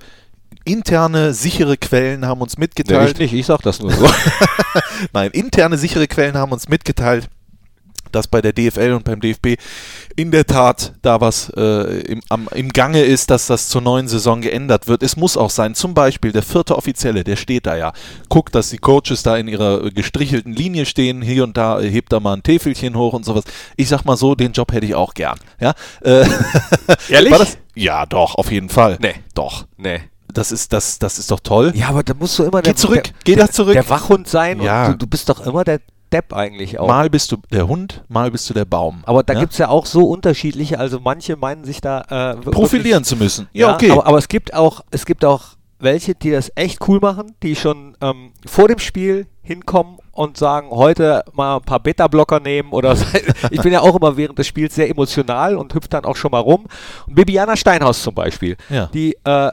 interne, 0.65 1.35
sichere 1.35 1.77
Quellen 1.77 2.27
haben 2.27 2.41
uns 2.41 2.59
mitgeteilt. 2.59 3.19
nicht, 3.19 3.33
ich 3.33 3.47
sag 3.47 3.63
das 3.63 3.81
nur 3.81 3.93
so. 3.93 4.09
Nein, 5.13 5.31
interne, 5.33 5.79
sichere 5.79 6.07
Quellen 6.07 6.37
haben 6.37 6.53
uns 6.53 6.69
mitgeteilt, 6.69 7.29
dass 8.13 8.27
bei 8.27 8.41
der 8.41 8.53
DFL 8.53 8.93
und 8.93 9.05
beim 9.05 9.21
DFB 9.21 9.57
in 10.17 10.31
der 10.31 10.47
Tat 10.47 10.95
da 11.03 11.21
was 11.21 11.51
äh, 11.57 12.01
im, 12.01 12.21
am, 12.29 12.49
im 12.55 12.73
Gange 12.73 13.03
ist, 13.03 13.31
dass 13.31 13.47
das 13.47 13.69
zur 13.69 13.81
neuen 13.81 14.09
Saison 14.09 14.41
geändert 14.41 14.89
wird. 14.89 15.03
Es 15.03 15.17
muss 15.17 15.37
auch 15.37 15.51
sein, 15.51 15.75
zum 15.75 15.95
Beispiel 15.95 16.33
der 16.33 16.43
vierte 16.43 16.77
Offizielle, 16.77 17.25
der 17.25 17.37
steht 17.37 17.67
da 17.67 17.77
ja, 17.77 17.93
guckt, 18.29 18.55
dass 18.55 18.71
die 18.71 18.79
Coaches 18.79 19.23
da 19.23 19.37
in 19.37 19.49
ihrer 19.49 19.91
gestrichelten 19.91 20.53
Linie 20.53 20.87
stehen, 20.87 21.23
hier 21.23 21.45
und 21.45 21.57
da 21.57 21.81
hebt 21.81 22.13
da 22.13 22.21
mal 22.21 22.35
ein 22.35 22.43
Täfelchen 22.43 22.97
hoch 22.97 23.13
und 23.13 23.25
sowas. 23.25 23.45
Ich 23.77 23.89
sag 23.89 24.05
mal 24.05 24.17
so, 24.17 24.35
den 24.35 24.53
Job 24.53 24.73
hätte 24.73 24.87
ich 24.87 24.95
auch 24.95 25.15
gern. 25.15 25.39
Ja? 25.61 25.75
Äh, 26.03 26.27
Ehrlich? 27.09 27.35
Ja, 27.75 28.07
doch, 28.07 28.35
auf 28.35 28.51
jeden 28.51 28.69
Fall. 28.69 28.99
Nee. 29.01 29.15
Doch. 29.35 29.67
nee. 29.77 30.01
Das 30.33 30.53
ist, 30.53 30.73
das, 30.73 30.99
das 30.99 31.19
ist 31.19 31.31
doch 31.31 31.41
toll. 31.41 31.73
Ja, 31.75 31.89
aber 31.89 32.03
da 32.03 32.15
musst 32.19 32.39
du 32.39 32.45
immer 32.45 32.63
Geh 32.63 32.75
zurück, 32.75 33.11
geh 33.25 33.37
da 33.37 33.49
zurück. 33.51 33.73
der 33.75 33.89
Wachhund 33.89 34.29
sein 34.29 34.61
Ja. 34.61 34.87
und 34.87 34.93
du, 34.93 34.99
du 34.99 35.07
bist 35.07 35.29
doch 35.29 35.45
immer 35.47 35.65
der 35.65 35.81
Depp 36.13 36.33
eigentlich 36.33 36.79
auch. 36.81 36.89
Mal 36.89 37.09
bist 37.09 37.31
du 37.31 37.37
der 37.53 37.69
Hund, 37.69 38.03
mal 38.09 38.31
bist 38.33 38.51
du 38.51 38.55
der 38.55 38.65
Baum. 38.65 39.03
aber 39.07 39.23
da 39.23 39.35
ja? 39.35 39.41
gibt 39.41 39.53
es 39.53 39.59
ja 39.59 39.69
auch 39.69 39.87
so 39.87 40.09
unterschiedliche, 40.09 40.79
also 40.81 40.99
manche 40.99 41.37
meinen 41.37 41.65
sich 41.65 41.81
da 41.81 42.33
äh, 42.33 42.37
profilieren 42.51 43.05
zu 43.05 43.15
müssen. 43.17 43.43
Wirklich, 43.53 43.61
Ja, 43.61 43.75
okay. 43.75 43.91
Aber, 43.93 44.07
aber 44.07 44.19
es 44.19 44.27
gibt 44.27 44.53
auch, 44.55 44.81
es 44.91 45.07
gibt 45.07 45.25
auch 45.25 45.43
welche, 45.79 46.15
die 46.15 46.31
das 46.33 46.51
echt 46.57 46.87
cool 46.89 46.99
machen, 47.01 47.35
die 47.43 47.55
schon 47.57 47.97
ähm, 48.03 48.33
vor 48.45 48.67
dem 48.69 48.79
Spiel 48.81 49.27
hinkommen 49.43 49.99
und 50.13 50.37
sagen, 50.37 50.71
heute 50.71 51.25
mal 51.33 51.57
ein 51.57 51.63
paar 51.63 51.81
Beta-Blocker 51.81 52.41
nehmen 52.41 52.73
oder 52.73 52.95
ich 53.51 53.63
bin 53.63 53.73
ja 53.73 53.81
auch 53.81 53.97
immer 53.97 54.17
während 54.17 54.39
des 54.39 54.47
Spiels 54.49 54.75
sehr 54.75 54.91
emotional 54.91 55.57
und 55.57 55.73
hüpfe 55.75 55.89
dann 55.89 56.05
auch 56.05 56.17
schon 56.17 56.33
mal 56.33 56.41
rum. 56.41 56.67
Und 57.07 57.15
Bibiana 57.15 57.57
Steinhaus 57.57 58.03
zum 58.03 58.15
Beispiel, 58.15 58.57
Ja. 58.69 58.87
die, 58.93 59.17
äh, 59.25 59.51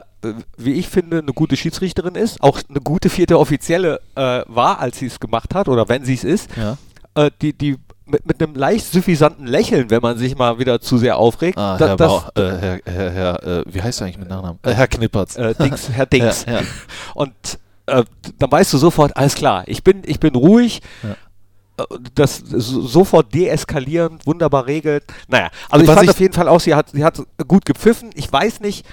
wie 0.56 0.72
ich 0.74 0.88
finde, 0.88 1.18
eine 1.18 1.32
gute 1.32 1.56
Schiedsrichterin 1.56 2.14
ist, 2.14 2.42
auch 2.42 2.60
eine 2.68 2.80
gute 2.80 3.08
vierte 3.08 3.38
Offizielle 3.38 4.00
äh, 4.16 4.42
war, 4.46 4.80
als 4.80 4.98
sie 4.98 5.06
es 5.06 5.20
gemacht 5.20 5.54
hat 5.54 5.68
oder 5.68 5.88
wenn 5.88 6.04
sie 6.04 6.14
es 6.14 6.24
ist, 6.24 6.50
ja. 6.56 6.76
äh, 7.14 7.30
die, 7.40 7.52
die 7.52 7.76
mit, 8.06 8.26
mit 8.26 8.42
einem 8.42 8.54
leicht 8.54 8.90
suffisanten 8.90 9.46
Lächeln, 9.46 9.90
wenn 9.90 10.00
man 10.02 10.16
sich 10.18 10.36
mal 10.36 10.58
wieder 10.58 10.80
zu 10.80 10.98
sehr 10.98 11.18
aufregt, 11.18 11.58
Ah, 11.58 11.76
da- 11.76 11.88
Herr, 11.88 11.96
das, 11.96 12.08
Bau, 12.10 12.24
äh, 12.34 12.42
Herr, 12.58 12.78
Herr, 12.84 13.10
Herr 13.12 13.42
äh, 13.46 13.64
wie 13.66 13.82
heißt 13.82 14.00
er 14.00 14.06
eigentlich 14.06 14.18
mit 14.18 14.28
Nachnamen? 14.28 14.58
Äh, 14.62 14.72
Herr 14.72 14.88
Knippertz. 14.88 15.36
äh, 15.36 15.54
Dings, 15.54 15.88
Herr 15.90 16.06
Dings. 16.14 16.44
Ja, 16.46 16.52
ja. 16.54 16.60
Und 17.14 17.32
äh, 17.86 18.02
dann 18.38 18.50
weißt 18.50 18.72
du 18.72 18.78
sofort, 18.78 19.16
alles 19.16 19.34
klar, 19.34 19.62
ich 19.66 19.84
bin, 19.84 20.02
ich 20.04 20.18
bin 20.20 20.34
ruhig. 20.34 20.80
Äh, 21.04 21.84
Das 22.14 22.38
so, 22.44 22.82
sofort 22.86 23.32
deeskalierend, 23.34 24.26
wunderbar 24.26 24.66
regelt. 24.66 25.04
Naja, 25.28 25.50
also 25.70 25.82
ich 25.84 25.88
Was 25.88 25.94
fand 25.96 26.04
ich- 26.04 26.10
auf 26.10 26.20
jeden 26.20 26.34
Fall 26.34 26.48
auch, 26.48 26.60
sie 26.60 26.74
hat, 26.74 26.90
sie 26.90 27.04
hat 27.04 27.20
gut 27.46 27.64
gepfiffen. 27.64 28.10
Ich 28.14 28.32
weiß 28.32 28.60
nicht, 28.60 28.84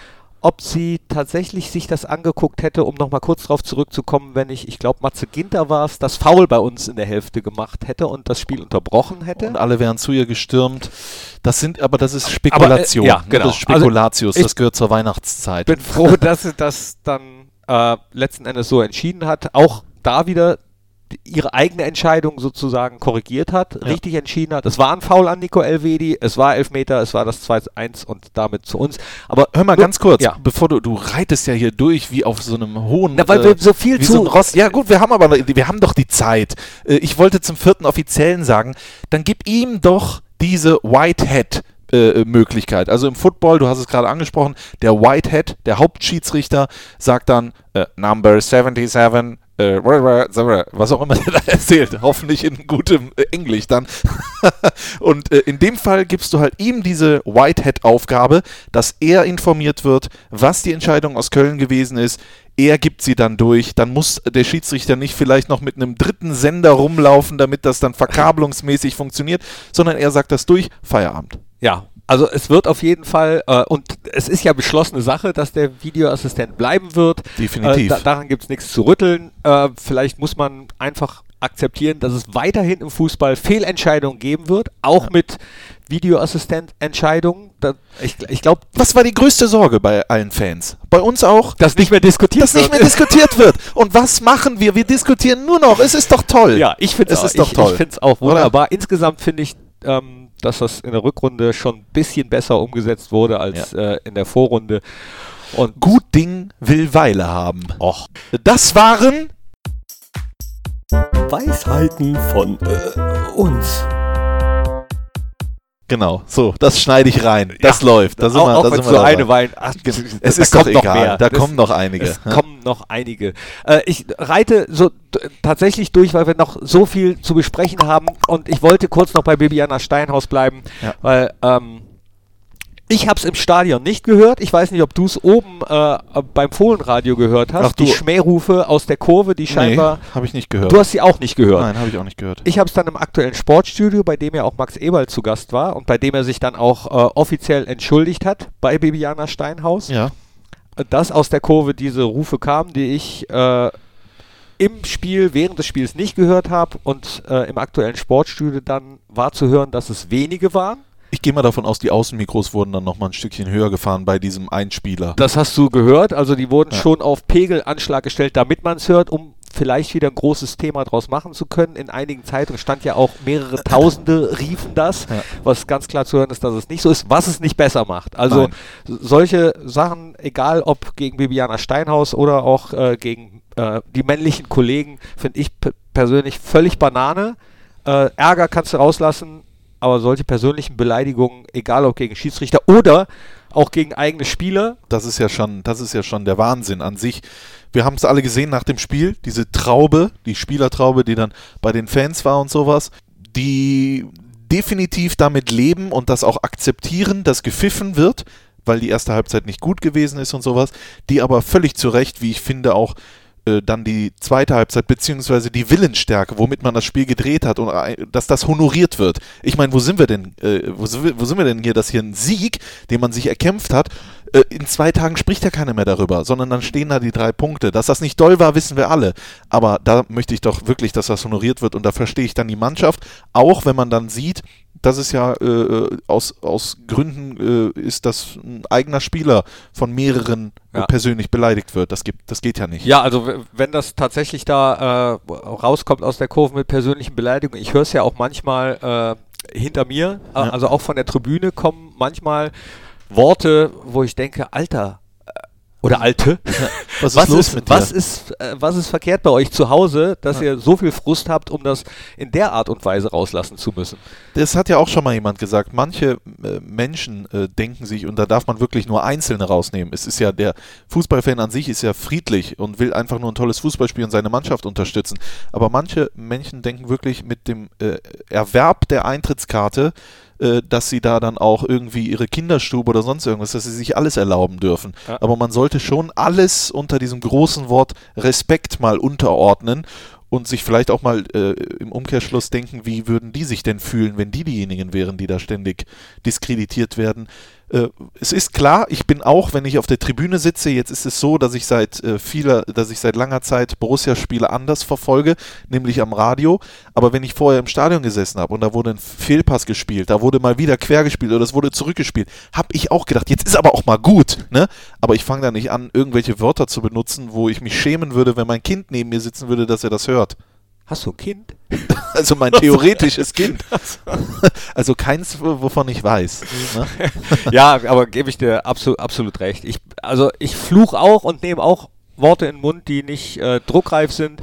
ob 0.46 0.62
sie 0.62 1.02
tatsächlich 1.10 1.72
sich 1.72 1.88
das 1.88 2.06
angeguckt 2.06 2.62
hätte, 2.62 2.84
um 2.84 2.94
nochmal 2.94 3.20
kurz 3.20 3.46
drauf 3.46 3.64
zurückzukommen, 3.64 4.36
wenn 4.36 4.52
ich, 4.52 4.68
ich 4.68 4.78
glaube, 4.78 5.00
Matze 5.02 5.26
Ginter 5.26 5.70
war 5.72 5.86
es, 5.86 5.98
das 5.98 6.18
Foul 6.18 6.46
bei 6.46 6.60
uns 6.60 6.88
in 6.88 6.96
der 6.96 7.08
Hälfte 7.08 7.42
gemacht 7.42 7.88
hätte 7.88 8.06
und 8.06 8.30
das 8.30 8.40
Spiel 8.40 8.62
unterbrochen 8.62 9.24
hätte. 9.24 9.48
Und 9.48 9.58
alle 9.58 9.80
wären 9.80 9.98
zu 9.98 10.12
ihr 10.12 10.28
gestürmt. 10.28 10.92
Das 11.42 11.60
sind, 11.60 11.82
aber 11.82 11.98
das 11.98 12.14
ist 12.14 12.30
Spekulation. 12.30 13.08
ja, 13.08 13.22
ne? 13.22 13.24
genau. 13.28 13.46
Das 13.46 13.56
ist 13.56 13.62
Spekulatius, 13.62 14.36
Also, 14.36 14.46
das 14.46 14.56
gehört 14.56 14.76
zur 14.76 14.92
Weihnachtszeit. 14.92 15.66
bin 15.66 15.80
froh, 15.80 16.16
dass 16.16 16.44
sie 16.44 16.54
das 16.54 16.98
dann 17.02 17.50
äh, 17.68 17.98
letzten 18.12 18.46
Endes 18.46 18.70
so 18.70 18.82
entschieden 18.84 19.26
hat. 19.26 19.56
Auch 19.56 19.84
da 20.04 20.28
wieder 20.28 20.60
ihre 21.24 21.54
eigene 21.54 21.84
Entscheidung 21.84 22.40
sozusagen 22.40 23.00
korrigiert 23.00 23.52
hat, 23.54 23.86
richtig 23.86 24.16
entschieden 24.16 24.54
hat. 24.56 24.66
Es 24.66 24.78
war 24.78 24.92
ein 24.94 25.02
Foul 25.02 25.28
an 25.28 25.40
Nico 25.40 25.62
Elvedi, 25.62 26.18
es 26.20 26.38
war 26.38 26.56
Elfmeter, 26.56 27.02
es 27.02 27.14
war 27.14 27.26
das 27.26 27.48
2-1 27.48 28.06
und 28.06 28.28
damit 28.34 28.66
zu 28.66 28.78
uns. 28.78 28.98
Aber 29.28 29.48
Hör 29.54 29.64
mal 29.64 29.76
nur- 29.76 29.84
ganz 29.84 30.00
kurz, 30.00 30.24
Ja. 30.24 30.38
bevor 30.44 30.68
du, 30.70 30.80
du 30.80 30.96
reitest 30.96 31.48
ja 31.48 31.54
hier 31.54 31.72
durch 31.72 32.12
wie 32.12 32.26
auf 32.26 32.42
so 32.42 32.56
einem 32.56 32.82
hohen. 32.84 33.16
Na, 33.16 33.28
weil 33.28 33.44
wir 33.44 33.56
so 33.58 33.74
viel 33.74 34.00
zu- 34.02 34.14
So 34.14 34.22
Ross. 34.24 34.54
Ja, 34.56 34.70
gut, 34.70 34.90
wir 34.90 35.00
haben 35.00 35.12
aber 35.12 35.32
wir 35.32 35.68
haben 35.68 35.80
doch 35.80 35.94
die 35.94 36.08
Zeit. 36.08 36.56
Äh, 36.86 36.96
Ich 36.98 37.18
wollte 37.18 37.40
zum 37.42 37.56
vierten 37.56 37.86
Offiziellen 37.86 38.44
sagen, 38.44 38.76
dann 39.10 39.24
gib 39.24 39.48
ihm 39.48 39.82
doch 39.82 40.22
diese 40.42 40.78
Whitehead. 40.84 41.62
Äh, 41.92 42.26
Möglichkeit. 42.26 42.90
Also 42.90 43.08
im 43.08 43.16
Football, 43.16 43.60
du 43.60 43.68
hast 43.68 43.80
es 43.80 43.88
gerade 43.88 44.08
angesprochen, 44.08 44.56
der 44.82 44.94
Whitehead, 44.94 45.58
der 45.66 45.80
Hauptschiedsrichter, 45.80 46.68
sagt 46.98 47.30
dann 47.30 47.54
äh, 47.74 47.86
Number 47.96 48.40
77, 48.42 49.38
äh, 49.58 49.82
was 49.84 50.92
auch 50.92 51.02
immer 51.02 51.16
der 51.16 51.34
da 51.34 51.52
erzählt, 51.52 52.02
hoffentlich 52.02 52.44
in 52.44 52.68
gutem 52.68 53.12
äh, 53.16 53.24
Englisch 53.32 53.68
dann. 53.68 53.88
Und 55.00 55.32
äh, 55.32 55.40
in 55.40 55.60
dem 55.60 55.78
Fall 55.78 56.06
gibst 56.06 56.34
du 56.34 56.40
halt 56.40 56.54
ihm 56.58 56.84
diese 56.84 57.22
Whitehead-Aufgabe, 57.26 58.42
dass 58.72 58.96
er 59.00 59.24
informiert 59.24 59.84
wird, 59.84 60.10
was 60.30 60.62
die 60.62 60.74
Entscheidung 60.74 61.16
aus 61.18 61.32
Köln 61.32 61.58
gewesen 61.58 61.98
ist. 61.98 62.20
Er 62.58 62.78
gibt 62.78 63.02
sie 63.02 63.16
dann 63.16 63.38
durch. 63.38 63.76
Dann 63.76 63.94
muss 63.94 64.22
der 64.26 64.44
Schiedsrichter 64.44 64.96
nicht 64.96 65.16
vielleicht 65.16 65.50
noch 65.50 65.62
mit 65.62 65.76
einem 65.76 65.96
dritten 65.96 66.34
Sender 66.34 66.72
rumlaufen, 66.72 67.38
damit 67.38 67.66
das 67.66 67.80
dann 67.80 67.94
verkabelungsmäßig 67.94 68.96
funktioniert, 68.96 69.42
sondern 69.74 69.98
er 69.98 70.12
sagt 70.12 70.32
das 70.32 70.46
durch. 70.46 70.70
Feierabend. 70.82 71.40
Ja, 71.62 71.88
also 72.08 72.30
es 72.30 72.50
wird 72.50 72.68
auf 72.68 72.84
jeden 72.84 73.04
Fall, 73.04 73.42
äh, 73.48 73.64
und 73.64 73.88
es 74.12 74.30
ist 74.30 74.44
ja 74.44 74.54
beschlossene 74.54 75.02
Sache, 75.02 75.34
dass 75.34 75.52
der 75.52 75.72
Videoassistent 75.84 76.58
bleiben 76.58 76.96
wird. 76.96 77.22
Definitiv. 77.38 77.86
Äh, 77.86 77.88
da, 77.88 78.00
daran 78.00 78.28
gibt 78.28 78.44
es 78.44 78.50
nichts 78.50 78.72
zu 78.72 78.84
rütteln. 78.84 79.32
Äh, 79.44 79.70
vielleicht 79.82 80.20
muss 80.20 80.38
man 80.38 80.68
einfach 80.78 81.24
akzeptieren, 81.40 82.00
dass 82.00 82.14
es 82.14 82.24
weiterhin 82.34 82.80
im 82.80 82.90
Fußball 82.90 83.36
Fehlentscheidungen 83.36 84.20
geben 84.20 84.50
wird, 84.50 84.70
auch 84.82 85.10
mit 85.10 85.38
Videoassistent-Entscheidungen. 85.90 87.52
Ich, 88.02 88.16
ich 88.30 88.42
glaube, 88.42 88.62
Was 88.74 88.96
war 88.96 89.04
die 89.04 89.14
größte 89.14 89.48
Sorge 89.48 89.80
bei 89.80 90.08
allen 90.08 90.32
Fans? 90.32 90.78
Bei 90.90 91.00
uns 91.00 91.24
auch? 91.24 91.54
dass 91.56 91.76
nicht 91.76 91.92
mehr 91.92 92.00
diskutiert 92.00 92.44
dass 92.44 92.54
nicht 92.54 92.72
mehr 92.72 92.80
diskutiert 92.80 93.38
wird. 93.38 93.56
Und 93.74 93.94
was 93.94 94.22
machen 94.22 94.60
wir? 94.60 94.76
Wir 94.76 94.84
diskutieren 94.84 95.46
nur 95.46 95.60
noch. 95.60 95.80
Es 95.80 95.94
ist 95.94 96.12
doch 96.12 96.24
toll. 96.24 96.58
Ja, 96.58 96.76
ich 96.80 96.96
finde 96.96 97.14
Es 97.14 97.20
es 97.20 97.26
ist 97.26 97.40
doch 97.40 97.48
ich, 97.48 97.54
toll. 97.54 97.72
Ich 97.72 97.78
finde 97.78 97.92
es 97.92 98.02
auch 98.02 98.22
Oder? 98.22 98.36
wunderbar. 98.36 98.72
Insgesamt 98.72 99.22
finde 99.22 99.44
ich, 99.44 99.56
ähm, 99.84 100.25
dass 100.46 100.60
das 100.60 100.80
in 100.82 100.92
der 100.92 101.04
Rückrunde 101.04 101.54
schon 101.54 101.78
ein 101.78 101.86
bisschen 101.92 102.30
besser 102.30 102.60
umgesetzt 102.60 103.12
wurde 103.12 103.40
als 103.40 103.74
äh, 103.74 103.98
in 104.04 104.16
der 104.16 104.26
Vorrunde. 104.26 104.82
Und 105.58 105.80
Gut 105.80 106.04
Ding 106.14 106.54
will 106.60 106.94
Weile 106.94 107.28
haben. 107.28 107.64
Och. 107.80 108.08
Das 108.44 108.76
waren 108.76 109.30
Weisheiten 111.30 112.16
von 112.32 112.58
äh, 112.62 113.32
uns. 113.36 113.84
Genau, 115.88 116.24
so, 116.26 116.56
das 116.58 116.82
schneide 116.82 117.10
ich 117.10 117.24
rein. 117.24 117.54
Das 117.62 117.84
läuft. 117.84 118.20
Da 118.20 118.32
sind 118.32 118.42
auch, 118.42 118.48
wir, 118.48 118.58
auch 118.58 118.64
da 118.64 118.72
sind 118.72 118.86
so 118.86 118.92
dabei. 118.94 119.06
eine 119.10 119.28
Wein. 119.28 119.50
Ach, 119.56 119.74
Es 120.22 120.38
ist 120.40 120.56
doch 120.56 120.64
kommt 120.64 120.74
noch 120.74 120.82
egal. 120.82 121.00
mehr. 121.00 121.18
Da 121.18 121.30
Das- 121.30 121.40
kommen 121.40 121.56
noch 121.56 121.70
einige. 121.70 122.06
Es 122.06 122.20
Ja. 122.26 122.32
kommen 122.32 122.60
noch 122.66 122.86
einige. 122.90 123.34
Äh, 123.66 123.82
ich 123.86 124.06
reite 124.18 124.66
so 124.68 124.90
tatsächlich 125.44 125.92
durch, 125.92 126.16
weil 126.16 126.26
wir 126.26 126.36
noch 126.36 126.58
so 126.62 126.88
viel 126.88 127.22
zu 127.22 127.36
besprechen 127.36 127.86
haben. 127.88 128.08
Und 128.28 128.50
ich 128.50 128.64
wollte 128.64 128.88
kurz 128.88 129.14
noch 129.14 129.22
bei 129.24 129.36
Bibiana 129.36 129.78
Steinhaus 129.78 130.26
bleiben, 130.26 130.64
Ja. 130.82 130.96
weil 131.04 131.32
ähm, 131.44 131.82
ich 132.88 133.08
habe 133.08 133.18
es 133.18 133.26
im 133.26 133.34
Stadion 133.36 133.82
nicht 133.84 134.04
gehört. 134.04 134.40
Ich 134.42 134.54
weiß 134.54 134.70
nicht, 134.72 134.82
ob 134.84 134.94
du 134.94 135.06
es 135.06 135.24
oben 135.24 135.60
äh, 135.68 135.98
beim 136.34 136.52
Fohlenradio 136.52 137.16
gehört 137.16 137.52
hast. 137.52 137.66
Ach, 137.66 137.72
die 137.72 137.88
Schmährufe 137.88 138.68
aus 138.70 138.86
der 138.86 138.98
Kurve, 138.98 139.34
die 139.34 139.48
scheinbar. 139.48 139.98
Nee, 139.98 140.10
habe 140.16 140.26
ich 140.28 140.34
nicht 140.34 140.50
gehört. 140.50 140.72
Du 140.72 140.78
hast 140.78 140.92
sie 140.92 141.02
auch 141.02 141.20
nicht 141.20 141.36
gehört. 141.36 141.62
Nein, 141.62 141.78
habe 141.80 141.90
ich 141.90 141.98
auch 141.98 142.04
nicht 142.04 142.18
gehört. 142.18 142.42
Ich 142.44 142.60
habe 142.60 142.68
es 142.68 142.74
dann 142.74 142.86
im 142.88 142.96
aktuellen 142.96 143.34
Sportstudio, 143.34 144.04
bei 144.04 144.18
dem 144.18 144.36
ja 144.36 144.44
auch 144.44 144.54
Max 144.58 144.78
Eberl 144.78 145.08
zu 145.08 145.22
Gast 145.24 145.52
war 145.52 145.76
und 145.76 145.88
bei 145.88 145.98
dem 145.98 146.14
er 146.14 146.24
sich 146.24 146.40
dann 146.40 146.56
auch 146.56 146.86
äh, 146.86 146.90
offiziell 147.16 147.68
entschuldigt 147.68 148.24
hat 148.26 148.50
bei 148.62 148.78
Bibiana 148.78 149.26
Steinhaus 149.28 149.90
Ja. 149.90 150.12
dass 150.90 151.12
aus 151.12 151.30
der 151.30 151.40
Kurve 151.40 151.74
diese 151.74 152.04
Rufe 152.04 152.38
kamen, 152.38 152.72
die 152.74 152.94
ich 152.94 153.28
äh, 153.32 153.70
im 154.58 154.86
Spiel, 154.86 155.34
während 155.34 155.58
des 155.60 155.66
Spiels 155.66 155.96
nicht 155.96 156.16
gehört 156.16 156.50
habe 156.50 156.78
und 156.84 157.24
äh, 157.28 157.50
im 157.50 157.58
aktuellen 157.58 157.96
Sportstudio 157.96 158.62
dann 158.64 159.00
war 159.10 159.32
zu 159.32 159.48
hören, 159.50 159.72
dass 159.72 159.90
es 159.90 160.12
wenige 160.12 160.54
waren. 160.54 160.78
Ich 161.12 161.22
gehe 161.22 161.34
mal 161.34 161.42
davon 161.42 161.66
aus, 161.66 161.80
die 161.80 161.92
Außenmikros 161.92 162.54
wurden 162.54 162.72
dann 162.74 162.84
nochmal 162.84 163.10
ein 163.10 163.14
Stückchen 163.14 163.50
höher 163.50 163.70
gefahren 163.70 164.06
bei 164.06 164.20
diesem 164.20 164.50
Einspieler. 164.50 165.14
Das 165.18 165.38
hast 165.38 165.58
du 165.58 165.70
gehört, 165.70 166.14
also 166.14 166.36
die 166.36 166.52
wurden 166.52 166.72
Ja. 166.72 166.78
schon 166.82 167.02
auf 167.02 167.26
Pegelanschlag 167.28 168.04
gestellt, 168.04 168.36
damit 168.36 168.64
man 168.64 168.78
es 168.78 168.90
hört, 168.90 169.10
um 169.10 169.34
vielleicht 169.54 169.94
wieder 169.94 170.10
ein 170.10 170.16
großes 170.16 170.58
Thema 170.58 170.84
draus 170.84 171.08
machen 171.08 171.34
zu 171.34 171.46
können. 171.46 171.78
In 171.78 171.90
einigen 171.90 172.26
Zeitungen 172.26 172.58
stand 172.58 172.84
ja 172.84 172.96
auch 172.96 173.12
mehrere 173.26 173.64
Tausende 173.64 174.38
riefen 174.38 174.72
das, 174.76 175.08
Ja. 175.10 175.24
was 175.46 175.66
ganz 175.66 175.88
klar 175.88 176.04
zu 176.06 176.18
hören 176.18 176.30
ist, 176.32 176.44
dass 176.44 176.54
es 176.54 176.68
nicht 176.68 176.82
so 176.82 176.90
ist, 176.90 177.10
was 177.10 177.28
es 177.28 177.40
nicht 177.40 177.56
besser 177.56 177.86
macht. 177.86 178.18
Also 178.18 178.42
Nein. 178.42 178.54
solche 178.86 179.54
Sachen, 179.64 180.16
egal 180.20 180.62
ob 180.62 180.98
gegen 180.98 181.16
Bibiana 181.16 181.58
Steinhaus 181.58 182.14
oder 182.14 182.44
auch 182.44 182.74
äh, 182.74 182.98
gegen 182.98 183.42
äh, 183.56 183.80
die 183.96 184.04
männlichen 184.04 184.50
Kollegen, 184.50 185.00
finde 185.16 185.40
ich 185.40 185.52
persönlich 185.94 186.40
völlig 186.40 186.78
Banane. 186.78 187.38
Äh, 187.86 188.10
Ärger 188.18 188.50
kannst 188.50 188.74
du 188.74 188.78
rauslassen, 188.78 189.44
aber 189.86 190.00
solche 190.00 190.24
persönlichen 190.24 190.76
Beleidigungen, 190.76 191.46
egal 191.54 191.86
ob 191.86 191.96
gegen 191.96 192.16
Schiedsrichter 192.16 192.60
oder 192.66 193.06
auch 193.52 193.70
gegen 193.70 193.94
eigene 193.94 194.26
Spieler, 194.26 194.78
Das 194.90 195.06
ist 195.06 195.20
ja 195.20 195.30
schon, 195.30 195.62
das 195.62 195.80
ist 195.80 195.94
ja 195.94 196.02
schon 196.02 196.26
der 196.26 196.40
Wahnsinn 196.40 196.82
an 196.82 196.98
sich. 196.98 197.22
Wir 197.72 197.86
haben 197.86 197.96
es 197.96 198.04
alle 198.04 198.24
gesehen 198.24 198.50
nach 198.50 198.64
dem 198.64 198.80
Spiel, 198.80 199.16
diese 199.26 199.50
Traube, 199.52 200.10
die 200.26 200.34
Spielertraube, 200.34 201.04
die 201.04 201.14
dann 201.14 201.34
bei 201.62 201.72
den 201.72 201.88
Fans 201.88 202.26
war 202.26 202.42
und 202.42 202.50
sowas, 202.50 202.90
die 203.36 204.08
definitiv 204.52 205.16
damit 205.16 205.52
leben 205.52 205.92
und 205.92 206.10
das 206.10 206.24
auch 206.24 206.42
akzeptieren, 206.42 207.24
dass 207.24 207.44
gepfiffen 207.44 207.96
wird, 207.96 208.26
weil 208.66 208.80
die 208.80 208.90
erste 208.90 209.14
Halbzeit 209.14 209.46
nicht 209.46 209.62
gut 209.62 209.82
gewesen 209.82 210.18
ist 210.18 210.34
und 210.34 210.42
sowas, 210.42 210.72
die 211.12 211.22
aber 211.22 211.44
völlig 211.44 211.76
zu 211.76 211.90
Recht, 211.90 212.24
wie 212.24 212.32
ich 212.32 212.42
finde, 212.42 212.74
auch 212.74 212.96
äh, 213.46 213.62
dann 213.62 213.84
die 213.84 214.12
zweite 214.20 214.56
Halbzeit, 214.56 214.88
beziehungsweise 214.88 215.52
die 215.52 215.70
Willensstärke, 215.70 216.38
womit 216.38 216.64
man 216.64 216.74
das 216.74 216.84
Spiel 216.84 217.06
gedreht 217.06 217.46
hat 217.46 217.60
und 217.60 217.70
äh, 217.70 218.06
dass 218.12 218.28
das 218.28 218.48
honoriert 218.48 219.00
wird. 219.00 219.20
Ich 219.44 219.58
meine, 219.58 219.74
wo 219.74 219.80
sind 219.80 220.00
wir 220.00 220.08
denn, 220.08 220.34
äh, 220.42 220.64
wo, 220.68 220.84
wo 220.84 221.26
sind 221.26 221.38
wir 221.38 221.46
denn 221.46 221.64
hier, 221.64 221.74
dass 221.74 221.90
hier 221.90 222.02
ein 222.02 222.14
Sieg, 222.14 222.60
den 222.90 223.02
man 223.02 223.12
sich 223.12 223.28
erkämpft 223.28 223.74
hat, 223.74 223.90
äh, 224.34 224.44
in 224.50 224.66
zwei 224.68 224.92
Tagen 224.92 225.18
spricht 225.18 225.44
ja 225.44 225.50
keiner 225.50 225.74
mehr 225.74 225.86
darüber, 225.86 226.26
sondern 226.26 226.50
dann 226.50 226.62
stehen 226.62 226.90
da 226.90 227.00
die 227.00 227.12
drei 227.12 227.32
Punkte. 227.32 227.72
Dass 227.72 227.86
das 227.88 228.02
nicht 228.02 228.20
doll 228.20 228.40
war, 228.40 228.56
wissen 228.56 228.78
wir 228.78 228.90
alle. 228.90 229.14
Aber 229.50 229.80
da 229.84 230.04
möchte 230.08 230.34
ich 230.34 230.42
doch 230.42 230.68
wirklich, 230.68 230.92
dass 230.92 231.08
das 231.08 231.24
honoriert 231.26 231.62
wird 231.62 231.76
und 231.76 231.86
da 231.86 231.92
verstehe 231.92 232.26
ich 232.26 232.34
dann 232.34 232.48
die 232.48 232.56
Mannschaft, 232.56 233.06
auch 233.34 233.66
wenn 233.66 233.76
man 233.76 233.90
dann 233.90 234.10
sieht, 234.10 234.42
dass 234.82 234.98
es 234.98 235.12
ja 235.14 235.34
äh, 235.34 235.88
aus, 236.06 236.36
aus 236.44 236.78
Gründen 236.86 237.74
äh, 237.76 237.80
ist, 237.80 238.06
dass 238.06 238.36
ein 238.44 238.64
eigener 238.70 239.00
Spieler 239.00 239.44
von 239.74 239.92
mehreren 239.92 240.52
äh, 240.74 240.80
Ja. 240.80 240.86
persönlich 240.86 241.32
beleidigt 241.32 241.74
wird. 241.76 241.92
Das, 241.92 242.04
gibt, 242.04 242.30
das 242.30 242.42
geht 242.42 242.60
ja 242.60 242.68
nicht. 242.68 242.86
Ja, 242.86 243.02
also 243.02 243.46
wenn 243.54 243.72
das 243.72 243.96
tatsächlich 243.96 244.46
da 244.46 245.18
äh, 245.28 245.32
rauskommt 245.34 246.04
aus 246.04 246.18
der 246.18 246.28
Kurve 246.28 246.56
mit 246.56 246.68
persönlichen 246.68 247.16
Beleidigungen, 247.16 247.62
ich 247.62 247.74
höre 247.74 247.82
es 247.84 247.94
ja 247.94 248.04
auch 248.04 248.16
manchmal 248.20 249.18
äh, 249.54 249.58
hinter 249.58 249.86
mir, 249.86 250.20
äh, 250.36 250.40
Ja. 250.40 250.50
also 250.50 250.68
auch 250.68 250.82
von 250.82 250.96
der 250.98 251.06
Tribüne 251.06 251.52
kommen 251.52 251.94
manchmal 251.98 252.52
Worte, 253.10 253.72
wo 253.84 254.04
ich 254.04 254.16
denke, 254.16 254.52
Alter 254.54 255.00
äh, 255.26 255.32
oder 255.82 256.02
Alte, 256.02 256.40
Was 257.02 257.14
ist 257.14 257.16
was 257.18 257.30
los 257.30 257.48
ist, 257.48 257.56
mit 257.56 257.70
was 257.70 257.90
dir? 257.90 257.96
ist, 257.96 258.40
äh, 258.40 258.56
was 258.58 258.76
ist 258.76 258.88
verkehrt 258.88 259.22
bei 259.24 259.30
euch 259.30 259.52
zu 259.52 259.70
Hause, 259.70 260.18
dass 260.22 260.42
ihr 260.42 260.58
so 260.58 260.78
viel 260.78 260.92
Frust 260.92 261.28
habt, 261.28 261.52
um 261.52 261.62
das 261.64 261.84
in 262.18 262.32
der 262.32 262.54
Art 262.54 262.70
und 262.70 262.84
Weise 262.86 263.10
rauslassen 263.12 263.58
zu 263.58 263.74
müssen? 263.76 263.98
Das 264.34 264.56
hat 264.56 264.70
ja 264.70 264.78
auch 264.78 264.88
schon 264.88 265.04
mal 265.04 265.14
jemand 265.14 265.38
gesagt. 265.38 265.74
Manche 265.74 266.18
äh, 266.44 266.60
Menschen 266.62 267.30
äh, 267.32 267.50
denken 267.50 267.86
sich, 267.86 268.06
und 268.06 268.18
da 268.18 268.26
darf 268.26 268.48
man 268.48 268.60
wirklich 268.60 268.88
nur 268.88 269.04
Einzelne 269.04 269.44
rausnehmen. 269.44 269.94
Es 269.94 270.08
ist 270.08 270.20
ja 270.20 270.32
der 270.32 270.54
Fußballfan 270.88 271.40
an 271.40 271.52
sich 271.52 271.68
ist 271.68 271.82
ja 271.82 271.94
friedlich 271.94 272.60
und 272.60 272.80
will 272.80 272.94
einfach 272.94 273.20
nur 273.20 273.32
ein 273.32 273.36
tolles 273.36 273.60
Fußballspiel 273.60 274.06
und 274.06 274.12
seine 274.12 274.30
Mannschaft 274.30 274.66
unterstützen. 274.66 275.18
Aber 275.52 275.70
manche 275.70 276.10
Menschen 276.16 276.62
denken 276.62 276.88
wirklich 276.88 277.26
mit 277.26 277.48
dem 277.48 277.70
äh, 277.80 277.98
Erwerb 278.30 278.88
der 278.88 279.06
Eintrittskarte, 279.06 279.92
äh, 280.40 280.62
dass 280.68 280.90
sie 280.90 281.02
da 281.02 281.20
dann 281.20 281.38
auch 281.38 281.64
irgendwie 281.64 282.10
ihre 282.10 282.28
Kinderstube 282.28 282.90
oder 282.90 283.04
sonst 283.04 283.26
irgendwas, 283.26 283.54
dass 283.54 283.64
sie 283.64 283.72
sich 283.72 283.96
alles 283.96 284.18
erlauben 284.18 284.60
dürfen. 284.60 284.94
Ja. 285.08 285.18
Aber 285.22 285.36
man 285.38 285.52
sollte 285.52 285.80
schon 285.80 286.12
alles 286.16 286.72
unter 286.72 287.00
diesem 287.00 287.20
großen 287.20 287.70
Wort 287.70 287.94
Respekt 288.18 288.80
mal 288.80 288.98
unterordnen 288.98 289.86
und 290.30 290.48
sich 290.48 290.64
vielleicht 290.64 290.92
auch 290.92 291.02
mal 291.02 291.24
äh, 291.34 291.52
im 291.80 291.92
Umkehrschluss 291.92 292.50
denken, 292.50 292.82
wie 292.86 293.08
würden 293.08 293.32
die 293.32 293.44
sich 293.44 293.64
denn 293.64 293.80
fühlen, 293.80 294.18
wenn 294.18 294.32
die 294.32 294.44
diejenigen 294.44 294.94
wären, 294.94 295.18
die 295.18 295.28
da 295.28 295.40
ständig 295.40 295.86
diskreditiert 296.26 296.98
werden. 296.98 297.28
Äh, 297.70 297.88
es 298.20 298.32
ist 298.32 298.54
klar, 298.54 298.86
ich 298.90 299.08
bin 299.08 299.22
auch, 299.22 299.54
wenn 299.54 299.66
ich 299.66 299.80
auf 299.80 299.88
der 299.88 299.98
Tribüne 299.98 300.38
sitze, 300.38 300.70
jetzt 300.70 300.92
ist 300.92 301.06
es 301.06 301.20
so, 301.20 301.38
dass 301.38 301.56
ich 301.56 301.66
seit 301.66 302.04
äh, 302.04 302.20
vieler, 302.20 302.62
dass 302.64 302.92
ich 302.92 303.00
seit 303.00 303.16
langer 303.16 303.42
Zeit 303.42 303.80
Borussia-Spiele 303.80 304.50
anders 304.50 304.84
verfolge, 304.84 305.36
nämlich 305.68 306.02
am 306.02 306.14
Radio. 306.14 306.60
Aber 306.94 307.12
wenn 307.12 307.24
ich 307.24 307.34
vorher 307.34 307.60
im 307.60 307.68
Stadion 307.68 308.04
gesessen 308.04 308.40
habe 308.40 308.54
und 308.54 308.62
da 308.62 308.74
wurde 308.74 308.92
ein 308.92 308.98
Fehlpass 308.98 309.66
gespielt, 309.66 310.10
da 310.10 310.22
wurde 310.22 310.40
mal 310.40 310.58
wieder 310.58 310.78
quer 310.78 311.04
gespielt 311.04 311.32
oder 311.32 311.44
es 311.44 311.54
wurde 311.54 311.72
zurückgespielt, 311.72 312.30
habe 312.54 312.70
ich 312.72 312.92
auch 312.92 313.06
gedacht, 313.06 313.30
jetzt 313.30 313.48
ist 313.48 313.58
aber 313.58 313.74
auch 313.74 313.86
mal 313.86 313.98
gut, 313.98 314.46
ne? 314.52 314.68
Aber 315.02 315.16
ich 315.16 315.24
fange 315.24 315.42
da 315.42 315.52
nicht 315.52 315.72
an, 315.72 315.90
irgendwelche 315.94 316.40
Wörter 316.40 316.68
zu 316.68 316.82
benutzen, 316.82 317.30
wo 317.32 317.50
ich 317.50 317.62
mich 317.62 317.80
schämen 317.80 318.14
würde, 318.14 318.38
wenn 318.38 318.48
mein 318.48 318.62
Kind 318.62 318.92
neben 318.92 319.10
mir 319.10 319.22
sitzen 319.22 319.48
würde, 319.48 319.66
dass 319.66 319.84
er 319.84 319.90
das 319.90 320.08
hört. 320.08 320.38
Hast 320.86 321.06
du 321.06 321.12
ein 321.12 321.18
Kind? 321.18 321.56
Also 322.16 322.38
mein 322.38 322.52
theoretisches 322.54 323.34
Kind. 323.34 323.66
Also 324.74 324.96
keins, 324.96 325.38
wovon 325.42 325.90
ich 325.90 326.02
weiß. 326.02 326.46
Ne? 326.76 326.88
ja, 327.52 327.74
aber 327.74 328.06
gebe 328.06 328.30
ich 328.30 328.38
dir 328.38 328.66
absolut, 328.66 329.02
absolut 329.02 329.42
recht. 329.42 329.66
Ich, 329.66 329.80
also 330.02 330.32
ich 330.40 330.56
fluch 330.56 330.94
auch 330.94 331.26
und 331.26 331.44
nehme 331.44 331.62
auch 331.62 331.90
Worte 332.16 332.46
in 332.46 332.56
den 332.56 332.62
Mund, 332.62 332.88
die 332.88 333.04
nicht 333.04 333.38
äh, 333.38 333.60
druckreif 333.60 334.14
sind. 334.14 334.42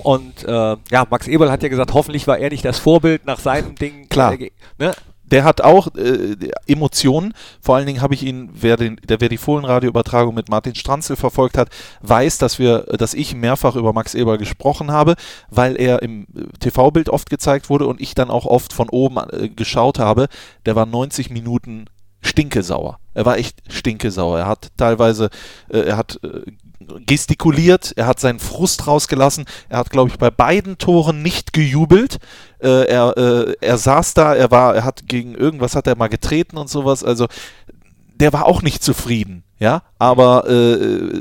Und 0.00 0.44
äh, 0.44 0.76
ja, 0.90 1.06
Max 1.08 1.26
Eberl 1.26 1.50
hat 1.50 1.62
ja 1.62 1.70
gesagt, 1.70 1.94
hoffentlich 1.94 2.26
war 2.26 2.36
er 2.36 2.50
nicht 2.50 2.66
das 2.66 2.78
Vorbild 2.78 3.24
nach 3.24 3.40
seinem 3.40 3.74
Ding. 3.74 4.10
Klar. 4.10 4.36
Ne? 4.78 4.92
Der 5.34 5.42
hat 5.42 5.62
auch 5.62 5.88
äh, 5.96 6.36
Emotionen. 6.68 7.34
Vor 7.60 7.74
allen 7.74 7.86
Dingen 7.86 8.00
habe 8.00 8.14
ich 8.14 8.22
ihn, 8.22 8.50
wer, 8.52 8.76
den, 8.76 9.00
der, 9.08 9.20
wer 9.20 9.28
die 9.28 9.36
Fohlenradioübertragung 9.36 10.32
mit 10.32 10.48
Martin 10.48 10.76
Stranzel 10.76 11.16
verfolgt 11.16 11.58
hat, 11.58 11.70
weiß, 12.02 12.38
dass 12.38 12.60
wir, 12.60 12.82
dass 12.98 13.14
ich 13.14 13.34
mehrfach 13.34 13.74
über 13.74 13.92
Max 13.92 14.14
Eberl 14.14 14.38
gesprochen 14.38 14.92
habe, 14.92 15.16
weil 15.50 15.74
er 15.74 16.02
im 16.02 16.28
äh, 16.36 16.56
TV-Bild 16.60 17.08
oft 17.08 17.30
gezeigt 17.30 17.68
wurde 17.68 17.88
und 17.88 18.00
ich 18.00 18.14
dann 18.14 18.30
auch 18.30 18.46
oft 18.46 18.72
von 18.72 18.88
oben 18.88 19.16
äh, 19.32 19.48
geschaut 19.48 19.98
habe. 19.98 20.28
Der 20.66 20.76
war 20.76 20.86
90 20.86 21.30
Minuten 21.30 21.86
stinkesauer. 22.20 23.00
Er 23.12 23.26
war 23.26 23.36
echt 23.36 23.60
stinkesauer. 23.68 24.38
Er 24.38 24.46
hat 24.46 24.68
teilweise, 24.76 25.30
äh, 25.68 25.80
er 25.80 25.96
hat 25.96 26.20
äh, 26.22 26.42
gestikuliert, 27.06 27.92
er 27.96 28.06
hat 28.06 28.20
seinen 28.20 28.38
Frust 28.38 28.86
rausgelassen. 28.86 29.44
Er 29.68 29.78
hat, 29.78 29.90
glaube 29.90 30.10
ich, 30.10 30.18
bei 30.18 30.30
beiden 30.30 30.78
Toren 30.78 31.22
nicht 31.22 31.52
gejubelt. 31.52 32.18
Äh, 32.60 32.86
er, 32.86 33.16
äh, 33.16 33.54
er 33.60 33.78
saß 33.78 34.14
da, 34.14 34.34
er 34.34 34.50
war, 34.50 34.74
er 34.74 34.84
hat 34.84 35.06
gegen 35.06 35.34
irgendwas 35.34 35.76
hat 35.76 35.86
er 35.86 35.96
mal 35.96 36.08
getreten 36.08 36.56
und 36.56 36.68
sowas. 36.68 37.04
Also 37.04 37.26
der 38.14 38.32
war 38.32 38.46
auch 38.46 38.62
nicht 38.62 38.82
zufrieden, 38.82 39.44
ja. 39.58 39.82
Aber 39.98 40.48
äh, 40.48 41.20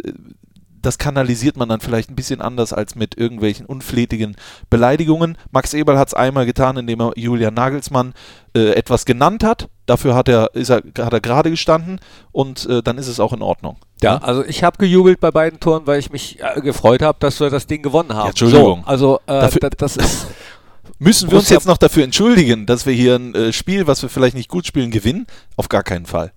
das 0.84 0.98
kanalisiert 1.00 1.58
man 1.58 1.70
dann 1.70 1.80
vielleicht 1.80 2.12
ein 2.12 2.16
bisschen 2.16 2.42
anders 2.42 2.74
als 2.74 2.96
mit 2.96 3.18
irgendwelchen 3.18 3.66
unflätigen 3.66 4.36
Beleidigungen. 4.70 5.38
Max 5.52 5.74
Eberl 5.74 5.98
hat 5.98 6.10
es 6.10 6.14
einmal 6.14 6.46
getan, 6.46 6.78
indem 6.78 7.02
er 7.02 7.14
Julian 7.16 7.54
Nagelsmann 7.54 8.14
äh, 8.56 8.74
etwas 8.74 9.06
genannt 9.06 9.44
hat. 9.44 9.70
Dafür 9.86 10.14
hat 10.14 10.28
er, 10.30 10.54
ist 10.54 10.70
er, 10.70 10.84
hat 11.00 11.14
er 11.14 11.22
gerade 11.22 11.50
gestanden 11.50 12.00
und 12.32 12.66
äh, 12.68 12.84
dann 12.84 12.98
ist 12.98 13.08
es 13.08 13.20
auch 13.20 13.34
in 13.34 13.42
Ordnung. 13.42 13.78
Ja, 14.02 14.18
also 14.18 14.44
ich 14.46 14.64
habe 14.64 14.78
gejubelt 14.78 15.20
bei 15.20 15.32
beiden 15.32 15.60
Toren, 15.60 15.88
weil 15.88 16.00
ich 16.00 16.12
mich 16.12 16.40
äh, 16.42 16.62
gefreut 16.62 17.02
habe, 17.02 17.18
dass 17.20 17.40
wir 17.40 17.50
das 17.50 17.66
Ding 17.66 17.82
gewonnen 17.82 18.14
haben. 18.14 18.26
Ja, 18.26 18.30
Entschuldigung. 18.30 18.82
So, 18.82 18.88
also 18.88 19.20
äh, 19.26 19.40
Dafür- 19.40 19.60
da, 19.62 19.70
das 19.70 19.98
ist 19.98 20.28
Müssen 21.00 21.32
wir 21.32 21.38
uns 21.40 21.50
jetzt 21.50 21.68
noch 21.68 21.78
dafür 21.78 22.04
entschuldigen, 22.04 22.66
dass 22.66 22.86
wir 22.86 22.94
hier 22.94 23.16
ein 23.16 23.34
äh, 23.36 23.54
Spiel, 23.54 23.88
was 23.88 24.02
wir 24.02 24.10
vielleicht 24.10 24.36
nicht 24.36 24.50
gut 24.50 24.66
spielen, 24.66 24.92
gewinnen? 24.92 25.28
Auf 25.56 25.70
gar 25.70 25.84
keinen 25.84 26.06
Fall. 26.06 26.32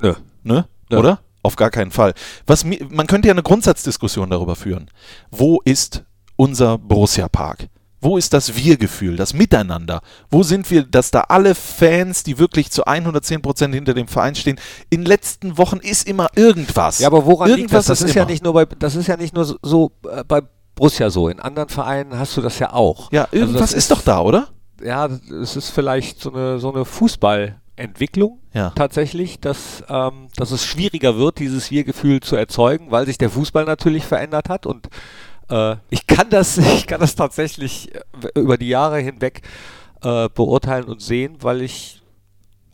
Nö. 0.00 0.14
Ne? 0.42 0.66
Nö. 0.90 0.98
Oder? 0.98 1.20
Auf 1.42 1.56
gar 1.56 1.70
keinen 1.70 1.90
Fall. 1.90 2.14
Was 2.46 2.64
man 2.64 3.06
könnte 3.06 3.28
ja 3.28 3.34
eine 3.34 3.42
Grundsatzdiskussion 3.42 4.30
darüber 4.30 4.56
führen. 4.56 4.90
Wo 5.30 5.60
ist 5.64 6.04
unser 6.36 6.78
Borussia 6.78 7.28
Park? 7.28 7.68
Wo 8.00 8.16
ist 8.16 8.32
das 8.32 8.56
Wir-Gefühl, 8.56 9.14
das 9.16 9.32
Miteinander? 9.32 10.00
Wo 10.28 10.42
sind 10.42 10.68
wir, 10.72 10.82
dass 10.82 11.12
da 11.12 11.20
alle 11.28 11.54
Fans, 11.54 12.24
die 12.24 12.36
wirklich 12.36 12.72
zu 12.72 12.84
110% 12.84 13.72
hinter 13.72 13.94
dem 13.94 14.08
Verein 14.08 14.34
stehen, 14.34 14.58
in 14.90 15.02
den 15.02 15.06
letzten 15.06 15.56
Wochen 15.56 15.76
ist 15.76 16.08
immer 16.08 16.28
irgendwas. 16.34 16.98
Ja, 16.98 17.06
aber 17.06 17.26
woran 17.26 17.48
liegt 17.48 17.60
irgendwas 17.60 17.86
das? 17.86 18.00
Das 18.00 18.08
ist, 18.08 18.16
ja 18.16 18.22
immer. 18.22 18.32
nicht 18.32 18.42
nur 18.42 18.54
bei 18.54 18.64
das 18.64 18.96
ist 18.96 19.06
ja 19.06 19.16
nicht 19.16 19.34
nur 19.34 19.44
so, 19.44 19.92
äh, 20.10 20.24
bei 20.26 20.42
Borussia 20.74 21.10
so. 21.10 21.28
In 21.28 21.38
anderen 21.38 21.68
Vereinen 21.68 22.18
hast 22.18 22.36
du 22.36 22.40
das 22.40 22.58
ja 22.58 22.72
auch. 22.72 23.12
Ja, 23.12 23.24
Also 23.24 23.36
irgendwas 23.36 23.60
das 23.70 23.72
ist 23.74 23.90
doch 23.92 24.02
da, 24.02 24.20
oder? 24.20 24.48
Ja, 24.82 25.08
es 25.40 25.54
ist 25.54 25.70
vielleicht 25.70 26.20
so 26.20 26.32
eine 26.32 26.58
so 26.58 26.72
eine 26.72 26.84
Fußballentwicklung 27.76 28.40
Ja. 28.52 28.70
tatsächlich, 28.70 29.40
dass 29.40 29.82
ähm, 29.88 30.28
dass 30.36 30.50
es 30.50 30.64
schwieriger 30.64 31.16
wird, 31.16 31.38
dieses 31.38 31.70
Wir-Gefühl 31.70 32.20
zu 32.20 32.36
erzeugen, 32.36 32.90
weil 32.90 33.06
sich 33.06 33.18
der 33.18 33.30
Fußball 33.30 33.64
natürlich 33.64 34.04
verändert 34.04 34.48
hat 34.48 34.66
und 34.66 34.88
äh, 35.48 35.76
ich 35.90 36.06
kann 36.06 36.30
das 36.30 36.58
ich 36.76 36.86
kann 36.86 37.00
das 37.00 37.14
tatsächlich 37.14 37.94
äh, 37.94 38.00
über 38.40 38.58
die 38.58 38.68
Jahre 38.68 38.98
hinweg 38.98 39.42
äh, 40.02 40.28
beurteilen 40.28 40.84
und 40.84 41.00
sehen, 41.00 41.38
weil 41.40 41.62
ich 41.62 42.02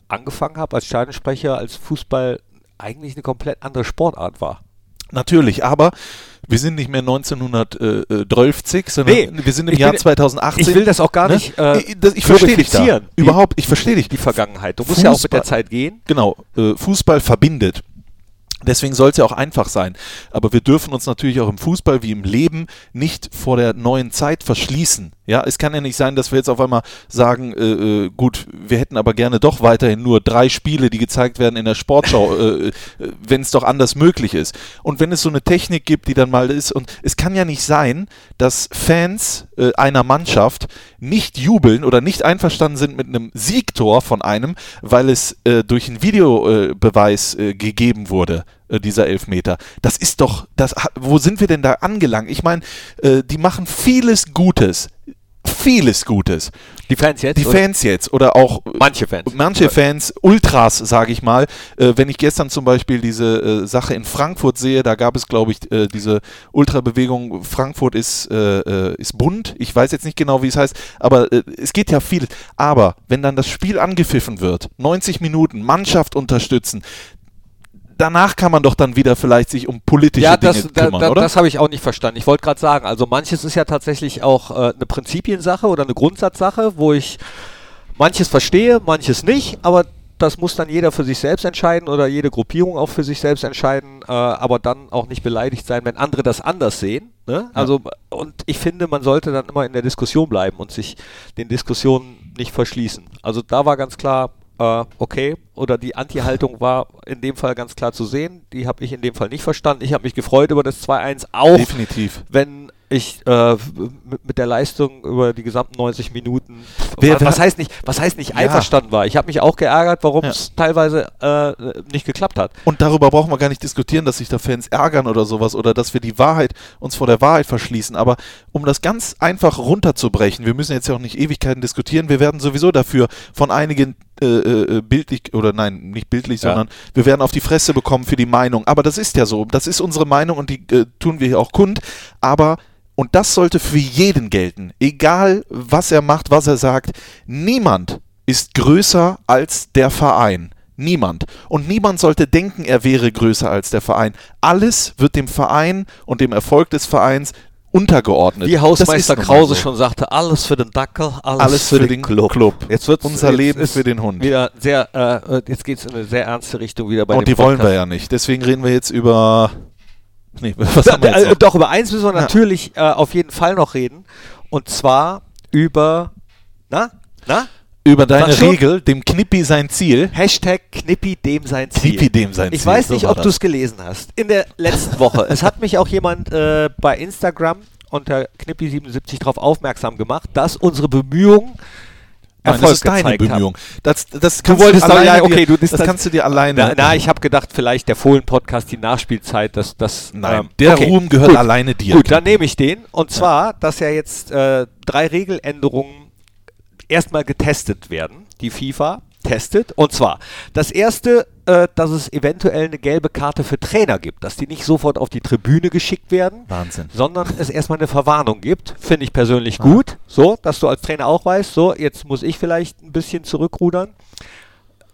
angefangen 0.07 0.57
habe 0.57 0.75
als 0.75 0.85
Stadionsprecher, 0.85 1.57
als 1.57 1.75
Fußball 1.75 2.41
eigentlich 2.77 3.15
eine 3.15 3.21
komplett 3.21 3.61
andere 3.61 3.83
Sportart 3.83 4.41
war. 4.41 4.61
Natürlich, 5.11 5.63
aber 5.63 5.91
wir 6.47 6.57
sind 6.59 6.75
nicht 6.75 6.89
mehr 6.89 7.01
1912, 7.01 8.61
sondern 8.87 9.15
Nee, 9.15 9.29
wir 9.33 9.53
sind 9.53 9.69
im 9.69 9.77
Jahr 9.77 9.91
bin- 9.91 9.99
2018. 9.99 10.67
Ich 10.67 10.75
will 10.75 10.85
das 10.85 10.99
auch 10.99 11.11
gar 11.11 11.27
Ne? 11.27 11.35
nicht 11.35 11.57
äh, 11.57 11.79
ich 11.79 11.95
das- 11.99 12.15
ich 12.15 12.25
verstehe 12.25 12.55
dich 12.57 12.69
da. 12.69 13.01
Überhaupt, 13.15 13.53
ich 13.57 13.67
verstehe 13.67 13.95
dich. 13.95 14.09
die 14.09 14.17
Vergangenheit. 14.17 14.79
Du 14.79 14.83
musst 14.87 15.01
ja 15.03 15.11
auch 15.11 15.21
mit 15.21 15.33
der 15.33 15.43
Zeit 15.43 15.69
gehen. 15.69 16.01
Genau, 16.07 16.37
äh, 16.57 16.73
Fußball 16.75 17.19
verbindet. 17.19 17.83
Deswegen 18.65 18.93
soll 18.93 19.11
es 19.11 19.17
ja 19.17 19.23
auch 19.23 19.31
einfach 19.31 19.69
sein. 19.69 19.95
Aber 20.31 20.51
wir 20.51 20.59
dürfen 20.59 20.93
uns 20.93 21.05
natürlich 21.05 21.39
auch 21.39 21.47
im 21.47 21.57
Fußball 21.57 22.03
wie 22.03 22.11
im 22.11 22.23
Leben 22.23 22.67
nicht 22.91 23.29
vor 23.33 23.55
der 23.55 23.73
neuen 23.73 24.11
Zeit 24.11 24.43
verschließen. 24.43 25.13
Ja, 25.29 25.43
es 25.45 25.59
kann 25.59 25.75
ja 25.75 25.79
nicht 25.79 25.95
sein, 25.95 26.15
dass 26.15 26.31
wir 26.31 26.37
jetzt 26.37 26.49
auf 26.49 26.59
einmal 26.59 26.81
sagen, 27.07 27.53
äh, 27.53 28.05
äh, 28.05 28.09
gut, 28.17 28.47
wir 28.51 28.79
hätten 28.79 28.97
aber 28.97 29.13
gerne 29.13 29.39
doch 29.39 29.61
weiterhin 29.61 30.01
nur 30.01 30.21
drei 30.21 30.49
Spiele, 30.49 30.89
die 30.89 30.97
gezeigt 30.97 31.37
werden 31.37 31.55
in 31.55 31.65
der 31.65 31.75
Sportschau, 31.75 32.35
äh, 32.35 32.69
äh, 32.69 32.71
wenn 32.97 33.41
es 33.41 33.51
doch 33.51 33.61
anders 33.63 33.93
möglich 33.93 34.33
ist. 34.33 34.57
Und 34.81 34.99
wenn 34.99 35.11
es 35.11 35.21
so 35.21 35.29
eine 35.29 35.43
Technik 35.43 35.85
gibt, 35.85 36.07
die 36.07 36.15
dann 36.15 36.31
mal 36.31 36.49
ist, 36.49 36.71
und 36.71 36.91
es 37.03 37.15
kann 37.15 37.35
ja 37.35 37.45
nicht 37.45 37.61
sein, 37.61 38.07
dass 38.39 38.69
Fans 38.71 39.45
äh, 39.55 39.71
einer 39.75 40.03
Mannschaft 40.03 40.65
nicht 40.97 41.37
jubeln 41.37 41.83
oder 41.83 42.01
nicht 42.01 42.25
einverstanden 42.25 42.77
sind 42.77 42.97
mit 42.97 43.05
einem 43.05 43.29
Siegtor 43.35 44.01
von 44.01 44.23
einem, 44.23 44.55
weil 44.81 45.09
es 45.11 45.37
äh, 45.43 45.63
durch 45.63 45.89
einen 45.89 46.01
Videobeweis 46.01 47.35
äh, 47.35 47.53
gegeben 47.53 48.09
wurde, 48.09 48.45
äh, 48.69 48.79
dieser 48.79 49.07
Elfmeter. 49.07 49.57
Das 49.81 49.97
ist 49.97 50.21
doch, 50.21 50.47
das, 50.55 50.73
wo 50.95 51.17
sind 51.17 51.39
wir 51.39 51.47
denn 51.47 51.61
da 51.61 51.73
angelangt? 51.73 52.29
Ich 52.29 52.43
meine, 52.43 52.61
äh, 53.01 53.23
die 53.23 53.37
machen 53.37 53.65
vieles 53.65 54.33
Gutes. 54.33 54.89
Vieles 55.61 56.05
Gutes. 56.05 56.51
Die 56.89 56.95
Fans 56.95 57.21
jetzt? 57.21 57.37
Die 57.37 57.45
oder? 57.45 57.59
Fans 57.59 57.83
jetzt 57.83 58.13
oder 58.13 58.37
auch 58.37 58.65
äh, 58.65 58.71
Manche 58.79 59.07
Fans. 59.07 59.33
manche 59.33 59.69
Fans, 59.69 60.13
Ultras, 60.21 60.77
sage 60.77 61.11
ich 61.11 61.21
mal. 61.21 61.47
Äh, 61.75 61.93
wenn 61.97 62.07
ich 62.07 62.17
gestern 62.17 62.49
zum 62.49 62.63
Beispiel 62.63 63.01
diese 63.01 63.41
äh, 63.63 63.67
Sache 63.67 63.93
in 63.93 64.05
Frankfurt 64.05 64.57
sehe, 64.57 64.83
da 64.83 64.95
gab 64.95 65.17
es, 65.17 65.27
glaube 65.27 65.51
ich, 65.51 65.69
äh, 65.69 65.87
diese 65.87 66.21
Ultrabewegung. 66.53 67.43
Frankfurt 67.43 67.95
ist, 67.95 68.31
äh, 68.31 68.59
äh, 68.59 68.95
ist 68.97 69.17
bunt. 69.17 69.53
Ich 69.59 69.75
weiß 69.75 69.91
jetzt 69.91 70.05
nicht 70.05 70.15
genau, 70.17 70.41
wie 70.41 70.47
es 70.47 70.55
heißt, 70.55 70.73
aber 70.97 71.27
es 71.57 71.73
geht 71.73 71.91
ja 71.91 71.99
viel. 71.99 72.25
Aber 72.55 72.95
wenn 73.09 73.21
dann 73.21 73.35
das 73.35 73.49
Spiel 73.49 73.79
angepfiffen 73.79 74.39
wird, 74.39 74.69
90 74.77 75.19
Minuten, 75.19 75.61
Mannschaft 75.61 76.15
unterstützen, 76.15 76.83
danach 77.99 78.35
kann 78.35 78.51
man 78.51 78.63
doch 78.63 78.73
dann 78.73 78.95
wieder 78.95 79.15
vielleicht 79.15 79.51
sich 79.51 79.67
um 79.67 79.81
politische 79.81 80.23
ja, 80.23 80.37
Dinge 80.37 80.53
das, 80.53 80.67
da, 80.73 80.85
kümmern, 80.85 81.01
da, 81.01 81.11
oder? 81.11 81.21
das 81.21 81.35
habe 81.35 81.47
ich 81.47 81.59
auch 81.59 81.69
nicht 81.69 81.83
verstanden. 81.83 82.17
Ich 82.17 82.25
wollte 82.25 82.41
gerade 82.41 82.59
sagen, 82.59 82.85
also 82.85 83.05
manches 83.05 83.43
ist 83.43 83.55
ja 83.55 83.65
tatsächlich 83.65 84.23
auch 84.23 84.49
äh, 84.51 84.73
eine 84.73 84.85
Prinzipiensache 84.87 85.67
oder 85.67 85.83
eine 85.83 85.93
Grundsatzsache, 85.93 86.73
wo 86.77 86.93
ich 86.93 87.19
manches 87.97 88.29
verstehe, 88.29 88.81
manches 88.83 89.23
nicht, 89.23 89.59
aber 89.61 89.85
das 90.17 90.37
muss 90.37 90.55
dann 90.55 90.69
jeder 90.69 90.91
für 90.91 91.03
sich 91.03 91.17
selbst 91.17 91.45
entscheiden 91.45 91.87
oder 91.87 92.07
jede 92.07 92.29
Gruppierung 92.29 92.77
auch 92.77 92.89
für 92.89 93.03
sich 93.03 93.19
selbst 93.19 93.43
entscheiden, 93.43 94.01
äh, 94.07 94.11
aber 94.11 94.59
dann 94.59 94.89
auch 94.91 95.07
nicht 95.07 95.23
beleidigt 95.23 95.65
sein, 95.65 95.85
wenn 95.85 95.97
andere 95.97 96.23
das 96.23 96.41
anders 96.41 96.79
sehen. 96.79 97.13
Ne? 97.25 97.51
Also 97.53 97.81
und 98.09 98.33
ich 98.45 98.57
finde, 98.57 98.87
man 98.87 99.03
sollte 99.03 99.31
dann 99.31 99.45
immer 99.47 99.65
in 99.65 99.73
der 99.73 99.81
Diskussion 99.81 100.27
bleiben 100.27 100.57
und 100.57 100.71
sich 100.71 100.97
den 101.37 101.47
Diskussionen 101.47 102.33
nicht 102.37 102.51
verschließen. 102.51 103.05
Also 103.21 103.41
da 103.41 103.65
war 103.65 103.77
ganz 103.77 103.97
klar, 103.97 104.31
äh, 104.59 104.85
okay, 104.97 105.35
oder 105.55 105.77
die 105.77 105.95
Anti-Haltung 105.95 106.59
war 106.61 106.87
in 107.05 107.21
dem 107.21 107.35
Fall 107.35 107.55
ganz 107.55 107.75
klar 107.75 107.91
zu 107.91 108.05
sehen. 108.05 108.45
Die 108.53 108.67
habe 108.67 108.83
ich 108.83 108.93
in 108.93 109.01
dem 109.01 109.13
Fall 109.15 109.29
nicht 109.29 109.43
verstanden. 109.43 109.83
Ich 109.83 109.93
habe 109.93 110.03
mich 110.03 110.13
gefreut 110.13 110.51
über 110.51 110.63
das 110.63 110.87
2-1 110.87 111.25
auch, 111.31 111.57
Definitiv. 111.57 112.23
wenn 112.29 112.71
ich 112.91 113.21
äh, 113.27 113.55
mit, 114.23 114.39
der 114.39 114.47
Leistung 114.47 115.03
über 115.03 115.31
die 115.31 115.43
gesamten 115.43 115.77
90 115.77 116.11
Minuten, 116.11 116.63
Wer- 116.99 117.21
was, 117.21 117.37
wer- 117.37 117.45
heißt 117.45 117.59
nicht, 117.59 117.71
was 117.85 117.99
heißt 117.99 118.17
nicht 118.17 118.31
Ja. 118.31 118.37
einverstanden 118.37 118.91
war. 118.91 119.05
Ich 119.05 119.15
habe 119.15 119.27
mich 119.27 119.41
auch 119.41 119.57
geärgert, 119.57 120.03
warum 120.03 120.23
Ja. 120.23 120.31
es 120.31 120.55
teilweise 120.55 121.07
äh, 121.21 121.83
nicht 121.93 122.05
geklappt 122.07 122.39
hat. 122.39 122.51
Und 122.65 122.81
darüber 122.81 123.11
brauchen 123.11 123.29
wir 123.29 123.37
gar 123.37 123.49
nicht 123.49 123.61
diskutieren, 123.61 124.05
dass 124.05 124.17
sich 124.17 124.27
da 124.29 124.39
Fans 124.39 124.67
ärgern 124.69 125.05
oder 125.05 125.25
sowas 125.25 125.53
oder 125.53 125.75
dass 125.75 125.93
wir 125.93 126.01
die 126.01 126.17
Wahrheit, 126.17 126.53
uns 126.79 126.95
vor 126.95 127.05
der 127.05 127.21
Wahrheit 127.21 127.45
verschließen. 127.45 127.95
Aber 127.95 128.15
um 128.53 128.65
das 128.65 128.81
ganz 128.81 129.15
einfach 129.19 129.59
runterzubrechen, 129.59 130.45
wir 130.47 130.55
müssen 130.55 130.71
jetzt 130.73 130.87
ja 130.87 130.95
auch 130.95 130.99
nicht 130.99 131.19
Ewigkeiten 131.19 131.61
diskutieren, 131.61 132.09
wir 132.09 132.19
werden 132.19 132.39
sowieso 132.39 132.71
dafür 132.71 133.07
von 133.33 133.51
einigen 133.51 133.95
äh, 134.21 134.77
äh, 134.77 134.81
bildlich 134.81 135.33
oder 135.33 135.53
nein, 135.53 135.91
nicht 135.91 136.09
bildlich, 136.09 136.41
Ja. 136.41 136.49
sondern 136.51 136.69
wir 136.93 137.05
werden 137.05 137.21
auf 137.21 137.31
die 137.31 137.41
Fresse 137.41 137.73
bekommen 137.73 138.03
für 138.03 138.15
die 138.15 138.25
Meinung. 138.25 138.65
Aber 138.67 138.83
das 138.83 138.97
ist 138.97 139.15
ja 139.17 139.25
so, 139.25 139.45
das 139.45 139.67
ist 139.67 139.81
unsere 139.81 140.05
Meinung 140.05 140.37
und 140.37 140.49
die 140.49 140.65
äh, 140.71 140.85
tun 140.99 141.19
wir 141.19 141.27
hier 141.27 141.39
auch 141.39 141.51
kund. 141.51 141.79
Aber 142.21 142.57
und 142.95 143.15
das 143.15 143.33
sollte 143.33 143.59
für 143.59 143.77
jeden 143.77 144.29
gelten, 144.29 144.73
egal 144.79 145.45
was 145.49 145.91
er 145.91 146.01
macht, 146.01 146.31
was 146.31 146.47
er 146.47 146.57
sagt. 146.57 146.91
Niemand 147.25 148.01
ist 148.25 148.53
größer 148.55 149.19
als 149.25 149.71
der 149.71 149.89
Verein. 149.89 150.49
Niemand. 150.75 151.25
Und 151.49 151.67
niemand 151.67 151.99
sollte 151.99 152.27
denken, 152.27 152.63
er 152.63 152.83
wäre 152.83 153.11
größer 153.11 153.49
als 153.49 153.69
der 153.69 153.81
Verein. 153.81 154.13
Alles 154.39 154.93
wird 154.97 155.15
dem 155.15 155.27
Verein 155.27 155.85
und 156.05 156.21
dem 156.21 156.31
Erfolg 156.31 156.69
des 156.69 156.85
Vereins 156.85 157.33
untergeordnet. 157.71 158.47
Wie 158.47 158.57
Hausmeister 158.59 159.17
ist 159.17 159.23
Krause 159.23 159.53
so. 159.55 159.61
schon 159.61 159.75
sagte, 159.75 160.11
alles 160.11 160.45
für 160.45 160.55
den 160.55 160.71
Dackel, 160.71 161.11
alles, 161.23 161.39
Alles 161.41 161.69
für 161.69 161.79
den 161.87 162.01
Club. 162.01 162.55
Jetzt 162.69 162.87
wird 162.87 163.05
Unser 163.05 163.31
Leben 163.31 163.65
für 163.67 163.83
den 163.83 164.01
Hund. 164.01 164.23
Wieder 164.23 164.51
sehr, 164.59 164.89
äh, 164.93 165.41
jetzt 165.47 165.63
geht 165.63 165.77
es 165.79 165.85
in 165.85 165.93
eine 165.93 166.03
sehr 166.05 166.25
ernste 166.25 166.59
Richtung 166.59 166.89
wieder 166.89 167.05
bei 167.05 167.15
Und 167.15 167.27
dem 167.27 167.33
die 167.35 167.37
wollen 167.37 167.57
wir 167.57 167.63
Podcast. 167.65 167.75
ja 167.75 167.85
nicht. 167.85 168.11
Deswegen 168.11 168.43
reden 168.43 168.63
wir 168.63 168.71
jetzt 168.71 168.89
über. 168.89 169.51
Nee, 170.41 170.53
was 170.57 170.85
Da, 170.85 170.93
haben 170.93 171.03
wir 171.03 171.09
jetzt 171.11 171.25
äh, 171.25 171.29
noch? 171.29 171.35
doch, 171.35 171.55
über 171.55 171.69
eins 171.69 171.91
müssen 171.91 172.05
wir 172.05 172.13
Ja. 172.15 172.21
natürlich 172.21 172.75
äh, 172.75 172.79
auf 172.81 173.13
jeden 173.13 173.31
Fall 173.31 173.55
noch 173.55 173.73
reden. 173.73 174.05
Und 174.49 174.69
zwar 174.69 175.21
über, 175.51 176.11
na, 176.69 176.91
na? 177.27 177.47
Über 177.83 178.05
deine. 178.05 178.39
Regel, 178.39 178.81
dem 178.81 179.03
Knippi 179.03 179.43
sein 179.43 179.69
Ziel. 179.69 180.09
Hashtag 180.11 180.71
Knippi 180.71 181.15
dem 181.15 181.45
sein 181.45 181.71
Ziel. 181.71 181.91
Knippi 181.91 182.09
dem 182.09 182.33
sein 182.33 182.51
ich 182.53 182.61
Ziel, 182.61 182.67
weiß 182.71 182.87
so 182.89 182.93
nicht, 182.93 183.03
war 183.05 183.11
ob 183.11 183.21
du 183.21 183.29
es 183.29 183.39
gelesen 183.39 183.77
hast. 183.83 184.11
In 184.15 184.27
der 184.27 184.45
letzten 184.57 184.99
Woche. 184.99 185.25
es 185.29 185.43
hat 185.43 185.59
mich 185.61 185.77
auch 185.77 185.87
jemand 185.87 186.31
äh, 186.31 186.69
bei 186.79 186.97
Instagram 186.97 187.59
unter 187.89 188.27
Knippi77 188.45 189.19
darauf 189.19 189.37
aufmerksam 189.37 189.97
gemacht, 189.97 190.29
dass 190.33 190.55
unsere 190.55 190.87
Bemühungen 190.87 191.53
Nein, 192.43 192.53
Erfolg 192.53 192.61
das 192.61 192.71
ist 192.73 192.85
deine 192.87 193.09
haben. 193.09 193.17
Bemühung. 193.17 193.57
Das, 193.83 194.05
das 194.07 194.41
Du 194.43 194.57
wolltest 194.57 194.85
doch, 194.85 194.91
alleine 194.91 195.17
ja, 195.17 195.23
okay, 195.23 195.45
du 195.45 195.57
das 195.57 195.71
das- 195.71 195.81
kannst 195.83 196.05
du 196.05 196.09
dir 196.09 196.23
alleine. 196.23 196.59
Na, 196.59 196.73
na 196.75 196.95
ich 196.95 197.09
habe 197.09 197.19
gedacht, 197.19 197.49
vielleicht 197.53 197.89
der 197.89 197.97
Fohlen-Podcast, 197.97 198.71
die 198.71 198.77
Nachspielzeit, 198.77 199.57
das, 199.57 199.75
das 199.75 200.11
Nein, 200.13 200.41
ähm, 200.41 200.49
der 200.57 200.73
okay, 200.73 200.85
Ruhm 200.85 201.09
gehört 201.09 201.31
gut. 201.31 201.37
alleine 201.37 201.75
dir. 201.75 201.95
Gut, 201.95 202.09
dann 202.09 202.23
nehme 202.23 202.45
ich 202.45 202.55
den. 202.55 202.79
Und 202.91 203.11
zwar, 203.11 203.53
dass 203.53 203.79
ja 203.79 203.89
jetzt 203.89 204.31
äh, 204.31 204.67
drei 204.85 205.07
Regeländerungen 205.07 206.08
erstmal 206.89 207.23
getestet 207.23 207.89
werden. 207.89 208.25
Die 208.41 208.49
FIFA 208.49 209.01
testet. 209.23 209.71
Und 209.73 209.91
zwar, 209.91 210.19
das 210.53 210.71
erste, 210.71 211.27
äh, 211.45 211.67
dass 211.75 211.89
es 211.89 212.11
eventuell 212.13 212.65
eine 212.65 212.77
gelbe 212.77 213.09
Karte 213.09 213.43
für 213.43 213.59
Trainer 213.59 213.99
gibt, 213.99 214.23
dass 214.23 214.37
die 214.37 214.47
nicht 214.47 214.63
sofort 214.63 214.97
auf 214.97 215.09
die 215.09 215.19
Tribüne 215.19 215.69
geschickt 215.69 216.11
werden, 216.11 216.45
Wahnsinn. 216.47 216.89
sondern 216.93 217.27
es 217.37 217.49
erstmal 217.49 217.79
eine 217.79 217.87
Verwarnung 217.87 218.41
gibt. 218.41 218.75
Finde 218.79 219.03
ich 219.03 219.13
persönlich 219.13 219.57
gut. 219.59 219.97
So, 220.07 220.37
dass 220.41 220.59
du 220.59 220.67
als 220.67 220.81
Trainer 220.81 221.07
auch 221.07 221.25
weißt, 221.25 221.53
so, 221.53 221.75
jetzt 221.75 222.05
muss 222.05 222.23
ich 222.23 222.37
vielleicht 222.39 222.81
ein 222.81 222.91
bisschen 222.91 223.23
zurückrudern. 223.25 223.93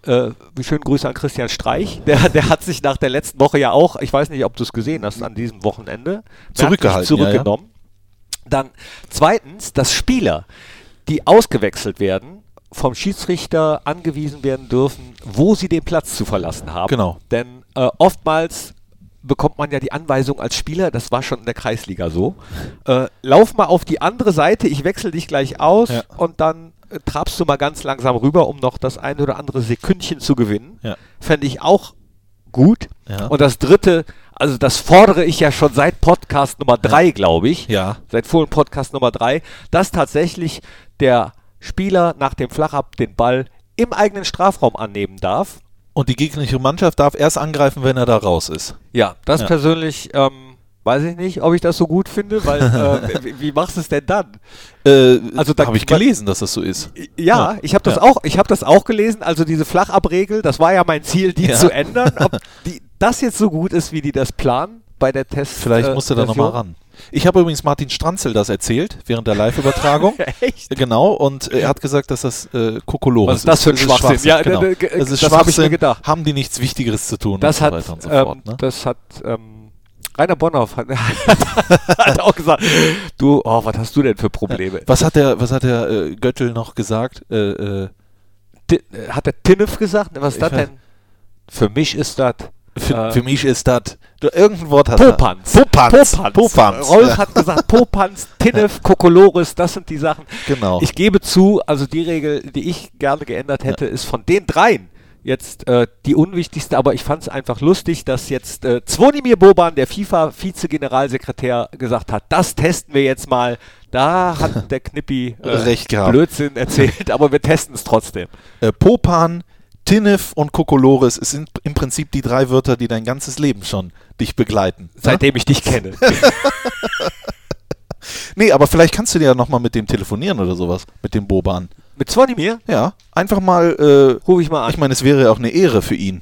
äh, 0.08 0.31
schönen 0.62 0.81
Grüße 0.81 1.08
an 1.08 1.13
Christian 1.13 1.49
Streich. 1.49 2.01
Der, 2.08 2.29
der 2.29 2.49
hat 2.49 2.63
sich 2.63 2.81
nach 2.81 2.97
der 2.97 3.10
letzten 3.10 3.39
Woche 3.39 3.60
ja 3.60 3.71
auch, 3.71 3.95
ich 3.97 4.12
weiß 4.12 4.29
nicht, 4.29 4.43
ob 4.43 4.55
du 4.55 4.63
es 4.63 4.71
gesehen 4.73 5.05
hast, 5.05 5.21
an 5.23 5.36
diesem 5.36 5.63
Wochenende 5.63 6.23
Zurückgehalten, 6.53 7.05
zurückgenommen. 7.05 7.71
Dann 8.47 8.69
zweitens, 9.10 9.73
dass 9.73 9.91
Spieler, 9.91 10.45
die 11.08 11.26
ausgewechselt 11.28 12.00
werden, 12.00 12.44
vom 12.72 12.94
Schiedsrichter 12.96 13.82
angewiesen 13.86 14.44
werden 14.44 14.68
dürfen, 14.70 15.13
wo 15.24 15.56
sie 15.56 15.70
den 15.70 15.84
Platz 15.84 16.15
zu 16.15 16.26
verlassen 16.26 16.74
haben. 16.74 16.89
Genau. 16.89 17.18
Denn 17.32 17.63
äh, 17.76 17.88
oftmals 17.98 18.74
bekommt 19.24 19.58
man 19.58 19.72
ja 19.72 19.80
die 19.80 19.91
Anweisung 19.91 20.39
als 20.39 20.56
Spieler, 20.56 20.91
das 20.91 21.12
war 21.12 21.24
schon 21.24 21.39
in 21.39 21.46
der 21.46 21.54
Kreisliga 21.56 22.10
so, 22.10 22.36
äh, 22.86 23.08
lauf 23.24 23.56
mal 23.56 23.65
auf 23.65 23.84
die 23.86 24.02
andere 24.02 24.32
Seite, 24.34 24.68
ich 24.68 24.84
wechsle 24.84 25.12
dich 25.12 25.28
gleich 25.28 25.60
aus 25.60 25.89
Ja. 25.89 26.04
und 26.18 26.39
dann 26.41 26.74
äh, 26.89 27.00
trabst 27.06 27.39
du 27.39 27.46
mal 27.46 27.56
ganz 27.58 27.84
langsam 27.84 28.15
rüber, 28.18 28.48
um 28.48 28.58
noch 28.58 28.78
das 28.78 28.98
ein 29.00 29.20
oder 29.20 29.38
andere 29.38 29.62
Sekündchen 29.62 30.20
zu 30.20 30.36
gewinnen. 30.36 30.80
Ja. 30.84 30.96
Fände 31.20 31.48
ich 31.48 31.62
auch 31.62 31.94
gut. 32.52 32.88
Ja. 33.10 33.28
Und 33.28 33.41
das 33.41 33.58
dritte, 33.58 34.06
also 34.36 34.58
das 34.58 34.78
fordere 34.78 35.24
ich 35.26 35.39
ja 35.39 35.52
schon 35.52 35.74
seit 35.74 36.02
Podcast 36.02 36.60
Nummer 36.60 36.78
drei, 36.78 37.12
glaube 37.12 37.50
ich. 37.50 37.67
Ja. 37.67 37.98
Seit 38.12 38.28
Fohlen 38.28 38.50
Podcast 38.50 38.93
Nummer 38.93 39.12
drei, 39.12 39.41
dass 39.71 39.91
tatsächlich 39.91 40.62
der 41.00 41.32
Spieler 41.60 42.15
nach 42.19 42.34
dem 42.34 42.50
Flachab 42.50 42.95
den 42.98 43.15
Ball 43.15 43.45
im 43.76 43.91
eigenen 43.93 44.26
Strafraum 44.26 44.76
annehmen 44.76 45.17
darf. 45.17 45.60
Und 45.93 46.10
die 46.10 46.15
gegnerische 46.15 46.60
Mannschaft 46.60 47.00
darf 47.00 47.15
erst 47.15 47.38
angreifen, 47.38 47.84
wenn 47.84 47.95
er 47.98 48.06
da 48.06 48.17
raus 48.17 48.50
ist. 48.50 48.76
Ja, 48.91 49.15
das 49.26 49.41
Ja. 49.41 49.48
persönlich 49.48 50.10
ähm, 50.13 50.44
weiß 50.86 51.04
ich 51.04 51.17
nicht, 51.17 51.41
ob 51.41 51.54
ich 51.54 51.60
das 51.62 51.76
so 51.78 51.88
gut 51.88 52.08
finde, 52.08 52.45
weil 52.45 52.62
äh, 53.12 53.24
wie, 53.24 53.39
wie 53.41 53.52
machst 53.52 53.76
du 53.76 53.82
es 53.82 53.89
denn 53.89 54.06
dann? 54.06 54.28
Äh, 54.86 55.19
Also 55.36 55.54
da- 55.54 55.65
habe 55.65 55.76
ich 55.78 55.86
gelesen, 55.86 56.26
dass 56.26 56.39
das 56.39 56.54
so 56.54 56.62
ist. 56.62 56.91
Ja, 57.17 57.54
Ja. 57.54 57.58
ich 57.62 57.74
habe 57.74 57.84
das 57.84 57.95
Ja. 57.95 58.04
auch, 58.04 58.17
ich 58.24 58.38
habe 58.38 58.48
das 58.48 58.63
auch 58.63 58.86
gelesen. 58.86 59.21
Also 59.24 59.43
diese 59.43 59.65
Flachabregel, 59.65 60.41
das 60.41 60.60
war 60.60 60.74
ja 60.74 60.84
mein 60.86 61.04
Ziel, 61.04 61.34
die 61.34 61.48
Ja. 61.48 61.56
zu 61.58 61.69
ändern. 61.69 62.13
Ob 62.19 62.38
die, 62.65 62.82
das 63.00 63.19
jetzt 63.21 63.38
so 63.38 63.50
gut 63.50 63.74
ist, 63.74 63.91
wie 63.91 64.02
die 64.02 64.12
das 64.13 64.32
planen 64.32 64.82
bei 65.00 65.12
der 65.12 65.28
Test. 65.28 65.56
Vielleicht 65.56 65.89
äh, 65.89 65.93
musst 65.93 66.10
du 66.10 66.15
da 66.15 66.26
nochmal 66.26 66.52
ran. 66.52 66.76
Ich 67.12 67.28
habe 67.28 67.41
übrigens 67.41 67.65
Martin 67.65 67.89
Stranzel 67.89 68.32
das 68.32 68.48
erzählt 68.48 69.00
während 69.06 69.28
der 69.28 69.36
Live-Übertragung. 69.36 70.13
Echt? 70.39 70.69
Genau, 70.69 71.08
und 71.12 71.52
er 71.52 71.67
hat 71.67 71.82
gesagt, 71.82 72.10
dass 72.10 72.21
das 72.21 72.45
äh, 72.54 72.80
Kokolores 72.86 73.34
Was 73.34 73.38
ist 73.39 73.48
das 73.50 73.63
für 73.65 73.69
ein 73.71 73.78
Schwachsinn? 73.78 74.19
Ja, 74.30 74.41
genau. 74.41 74.62
d- 74.62 74.76
d- 74.76 74.88
Es 74.88 75.12
ist 75.12 75.21
das 75.21 75.32
hab 75.32 75.41
ich 75.41 75.48
mir 75.48 75.52
Schwachsinn, 75.54 75.71
gedacht. 75.71 76.08
Haben 76.08 76.24
die 76.24 76.32
nichts 76.32 76.62
Wichtigeres 76.62 77.08
zu 77.10 77.17
tun 77.17 77.41
Das 77.41 77.60
und 77.60 77.65
hat, 77.65 77.74
so 77.74 77.78
weiter 77.80 77.93
und 77.93 78.02
so 78.04 78.10
ähm, 78.10 78.24
fort. 78.24 78.45
Ne? 78.45 78.56
das 78.60 78.86
hat 78.86 78.98
ähm, 79.26 79.39
Rainer 80.17 80.36
Bonhoff 80.36 80.78
hat, 80.78 80.88
hat 81.97 82.19
auch 82.19 82.36
gesagt, 82.36 82.63
du, 83.17 83.41
oh, 83.43 83.65
was 83.65 83.78
hast 83.78 83.95
du 83.95 84.01
denn 84.01 84.17
für 84.17 84.30
Probleme? 84.30 84.82
Was 84.86 85.04
hat 85.04 85.15
der, 85.15 85.39
was 85.39 85.51
hat 85.51 85.63
der 85.63 85.89
äh, 85.89 86.15
Göttel 86.15 86.51
noch 86.51 86.75
gesagt? 86.75 87.23
Äh, 87.30 87.51
äh, 87.51 87.89
äh, 88.71 88.80
hat 89.10 89.25
der 89.25 89.41
Tinnef 89.43 89.78
gesagt? 89.78 90.12
Was 90.19 90.36
ist 90.36 90.41
das 90.41 90.51
denn? 90.51 90.69
Für 91.49 91.69
mich 91.69 91.95
ist 91.95 92.17
das 92.17 92.36
für, 92.78 92.93
Äh, 92.93 93.12
für 93.12 93.23
mich 93.23 93.45
ist 93.45 93.67
das. 93.67 93.97
Du, 94.19 94.28
irgendein 94.28 94.69
Wort 94.69 94.89
hat 94.89 94.97
Popanz. 94.97 95.56
er. 95.56 95.62
Popanz. 95.65 96.15
Popanz. 96.15 96.34
Popanz. 96.34 96.89
Rolf 96.89 97.08
Ja, 97.08 97.17
hat 97.17 97.36
gesagt, 97.36 97.67
Popanz, 97.67 98.28
Tinnef, 98.39 98.82
Kokolores, 98.84 99.56
das 99.56 99.73
sind 99.73 99.89
die 99.89 99.97
Sachen. 99.97 100.25
Genau. 100.47 100.82
Ich 100.82 100.93
gebe 100.93 101.21
zu, 101.21 101.62
also 101.65 101.86
die 101.86 102.01
Regel, 102.01 102.41
die 102.41 102.69
ich 102.69 102.91
gerne 102.99 103.25
geändert 103.25 103.63
hätte, 103.63 103.86
ist 103.86 104.06
von 104.06 104.25
den 104.25 104.45
dreien 104.45 104.89
jetzt 105.26 105.68
äh, 105.68 105.88
die 106.06 106.16
unwichtigste, 106.16 106.78
aber 106.78 106.94
ich 106.94 107.04
fand 107.04 107.24
es 107.24 107.30
einfach 107.30 107.60
lustig, 107.60 108.06
dass 108.06 108.30
jetzt 108.30 108.64
äh, 108.64 108.86
Zvonimir 108.86 109.38
Boban, 109.38 109.74
der 109.76 109.88
FIFA-Vize-Generalsekretär, 109.88 111.70
gesagt 111.78 112.12
hat, 112.12 112.26
das 112.30 112.54
testen 112.56 112.94
wir 112.94 113.04
jetzt 113.04 113.30
mal. 113.30 113.58
Da 113.92 114.38
hat 114.40 114.70
der 114.72 114.80
Knippi 114.80 115.36
äh, 115.42 115.50
Recht 115.50 115.90
gehabt. 115.90 116.12
Blödsinn 116.12 116.56
erzählt, 116.56 117.10
aber 117.10 117.32
wir 117.32 117.42
testen 117.42 117.74
es 117.74 117.84
trotzdem. 117.84 118.28
äh, 118.62 118.72
Popan, 118.72 119.44
Tinnef 119.84 120.32
und 120.34 120.52
Kokolores, 120.52 121.18
es 121.18 121.32
sind 121.32 121.50
im 121.64 121.74
Prinzip 121.74 122.12
die 122.12 122.22
drei 122.22 122.50
Wörter, 122.50 122.78
die 122.78 122.88
dein 122.88 123.04
ganzes 123.04 123.40
Leben 123.40 123.64
schon 123.64 123.92
dich 124.22 124.36
begleiten. 124.36 124.84
ne? 124.94 125.02
Seitdem 125.02 125.36
ich 125.36 125.46
dich 125.46 125.64
kenne. 125.64 125.92
Nee, 128.36 128.52
aber 128.52 128.68
vielleicht 128.68 128.94
kannst 128.94 129.16
du 129.16 129.20
dir 129.20 129.26
ja 129.26 129.36
nochmal 129.36 129.60
mit 129.60 129.74
dem 129.74 129.88
telefonieren 129.88 130.40
oder 130.40 130.56
sowas, 130.56 130.86
mit 131.02 131.14
dem 131.16 131.28
Boban. 131.28 131.70
Mit 131.97 132.10
Zvonimir 132.10 132.60
Ja, 132.67 132.93
einfach 133.12 133.39
mal, 133.39 134.19
rufe 134.27 134.41
ich 134.41 134.49
mal 134.49 134.62
äh, 134.62 134.65
an. 134.65 134.69
ich 134.71 134.77
meine, 134.77 134.93
es 134.93 135.03
wäre 135.03 135.23
ja 135.23 135.31
auch 135.31 135.39
eine 135.39 135.49
Ehre 135.49 135.81
für 135.81 135.95
ihn, 135.95 136.21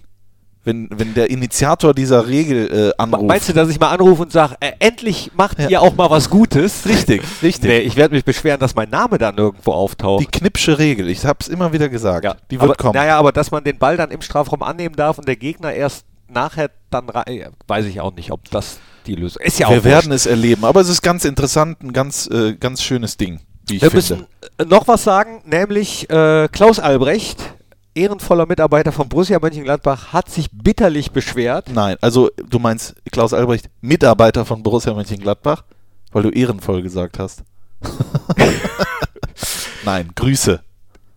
wenn, 0.63 0.87
wenn 0.91 1.13
der 1.13 1.29
Initiator 1.29 1.93
dieser 1.93 2.27
Regel 2.27 2.91
äh, 2.97 3.01
anruft. 3.01 3.23
Meinst 3.25 3.49
du, 3.49 3.53
dass 3.53 3.69
ich 3.69 3.79
mal 3.79 3.89
anrufe 3.89 4.21
und 4.21 4.31
sage, 4.31 4.55
äh, 4.59 4.71
endlich 4.79 5.31
macht 5.35 5.59
Ja. 5.59 5.69
ihr 5.69 5.81
auch 5.81 5.95
mal 5.95 6.09
was 6.09 6.29
Gutes? 6.29 6.85
Richtig, 6.85 7.21
richtig. 7.41 7.69
Nee, 7.69 7.79
ich 7.79 7.95
werde 7.95 8.13
mich 8.15 8.23
beschweren, 8.23 8.59
dass 8.59 8.75
mein 8.75 8.89
Name 8.89 9.17
dann 9.17 9.37
irgendwo 9.37 9.71
auftaucht. 9.71 10.21
Die 10.21 10.27
Knipsche 10.27 10.77
Regel, 10.79 11.09
ich 11.09 11.25
habe 11.25 11.39
es 11.41 11.47
immer 11.47 11.73
wieder 11.73 11.89
gesagt, 11.89 12.23
ja. 12.25 12.35
die 12.51 12.59
wird 12.59 12.63
aber, 12.63 12.75
kommen. 12.75 12.93
Naja, 12.95 13.17
aber 13.17 13.31
dass 13.31 13.51
man 13.51 13.63
den 13.63 13.77
Ball 13.77 13.97
dann 13.97 14.11
im 14.11 14.21
Strafraum 14.21 14.63
annehmen 14.63 14.95
darf 14.95 15.17
und 15.17 15.27
der 15.27 15.35
Gegner 15.35 15.73
erst 15.73 16.05
nachher 16.29 16.69
dann 16.89 17.09
rein, 17.09 17.47
weiß 17.67 17.85
ich 17.85 17.99
auch 18.01 18.13
nicht, 18.15 18.31
ob 18.31 18.49
das 18.49 18.79
die 19.05 19.15
Lösung 19.15 19.41
ist. 19.43 19.59
Ja 19.59 19.67
auch 19.67 19.71
Wir 19.71 19.83
werden 19.83 20.11
es 20.11 20.25
erleben, 20.25 20.63
aber 20.65 20.79
es 20.81 20.87
ist 20.89 21.01
ganz 21.01 21.25
interessant, 21.25 21.81
ein 21.83 21.91
ganz, 21.93 22.27
äh, 22.27 22.53
ganz 22.55 22.81
schönes 22.81 23.17
Ding, 23.17 23.41
wie 23.67 23.75
ich 23.77 23.81
Wir 23.81 23.91
finde. 23.91 23.95
müssen 23.97 24.27
äh, 24.57 24.65
noch 24.65 24.87
was 24.87 25.03
sagen, 25.03 25.41
nämlich 25.45 26.09
äh, 26.09 26.47
Klaus 26.49 26.79
Albrecht, 26.79 27.41
ehrenvoller 27.95 28.45
Mitarbeiter 28.45 28.91
von 28.91 29.09
Borussia 29.09 29.39
Mönchengladbach, 29.39 30.13
hat 30.13 30.29
sich 30.29 30.49
bitterlich 30.51 31.11
beschwert. 31.11 31.69
Nein, 31.73 31.97
also 32.01 32.29
du 32.49 32.59
meinst 32.59 32.95
Klaus 33.11 33.33
Albrecht, 33.33 33.69
Mitarbeiter 33.81 34.45
von 34.45 34.63
Borussia 34.63 34.93
Mönchengladbach, 34.93 35.63
weil 36.11 36.23
du 36.23 36.29
ehrenvoll 36.29 36.81
gesagt 36.81 37.19
hast. 37.19 37.43
Nein, 39.85 40.09
Grüße. 40.15 40.61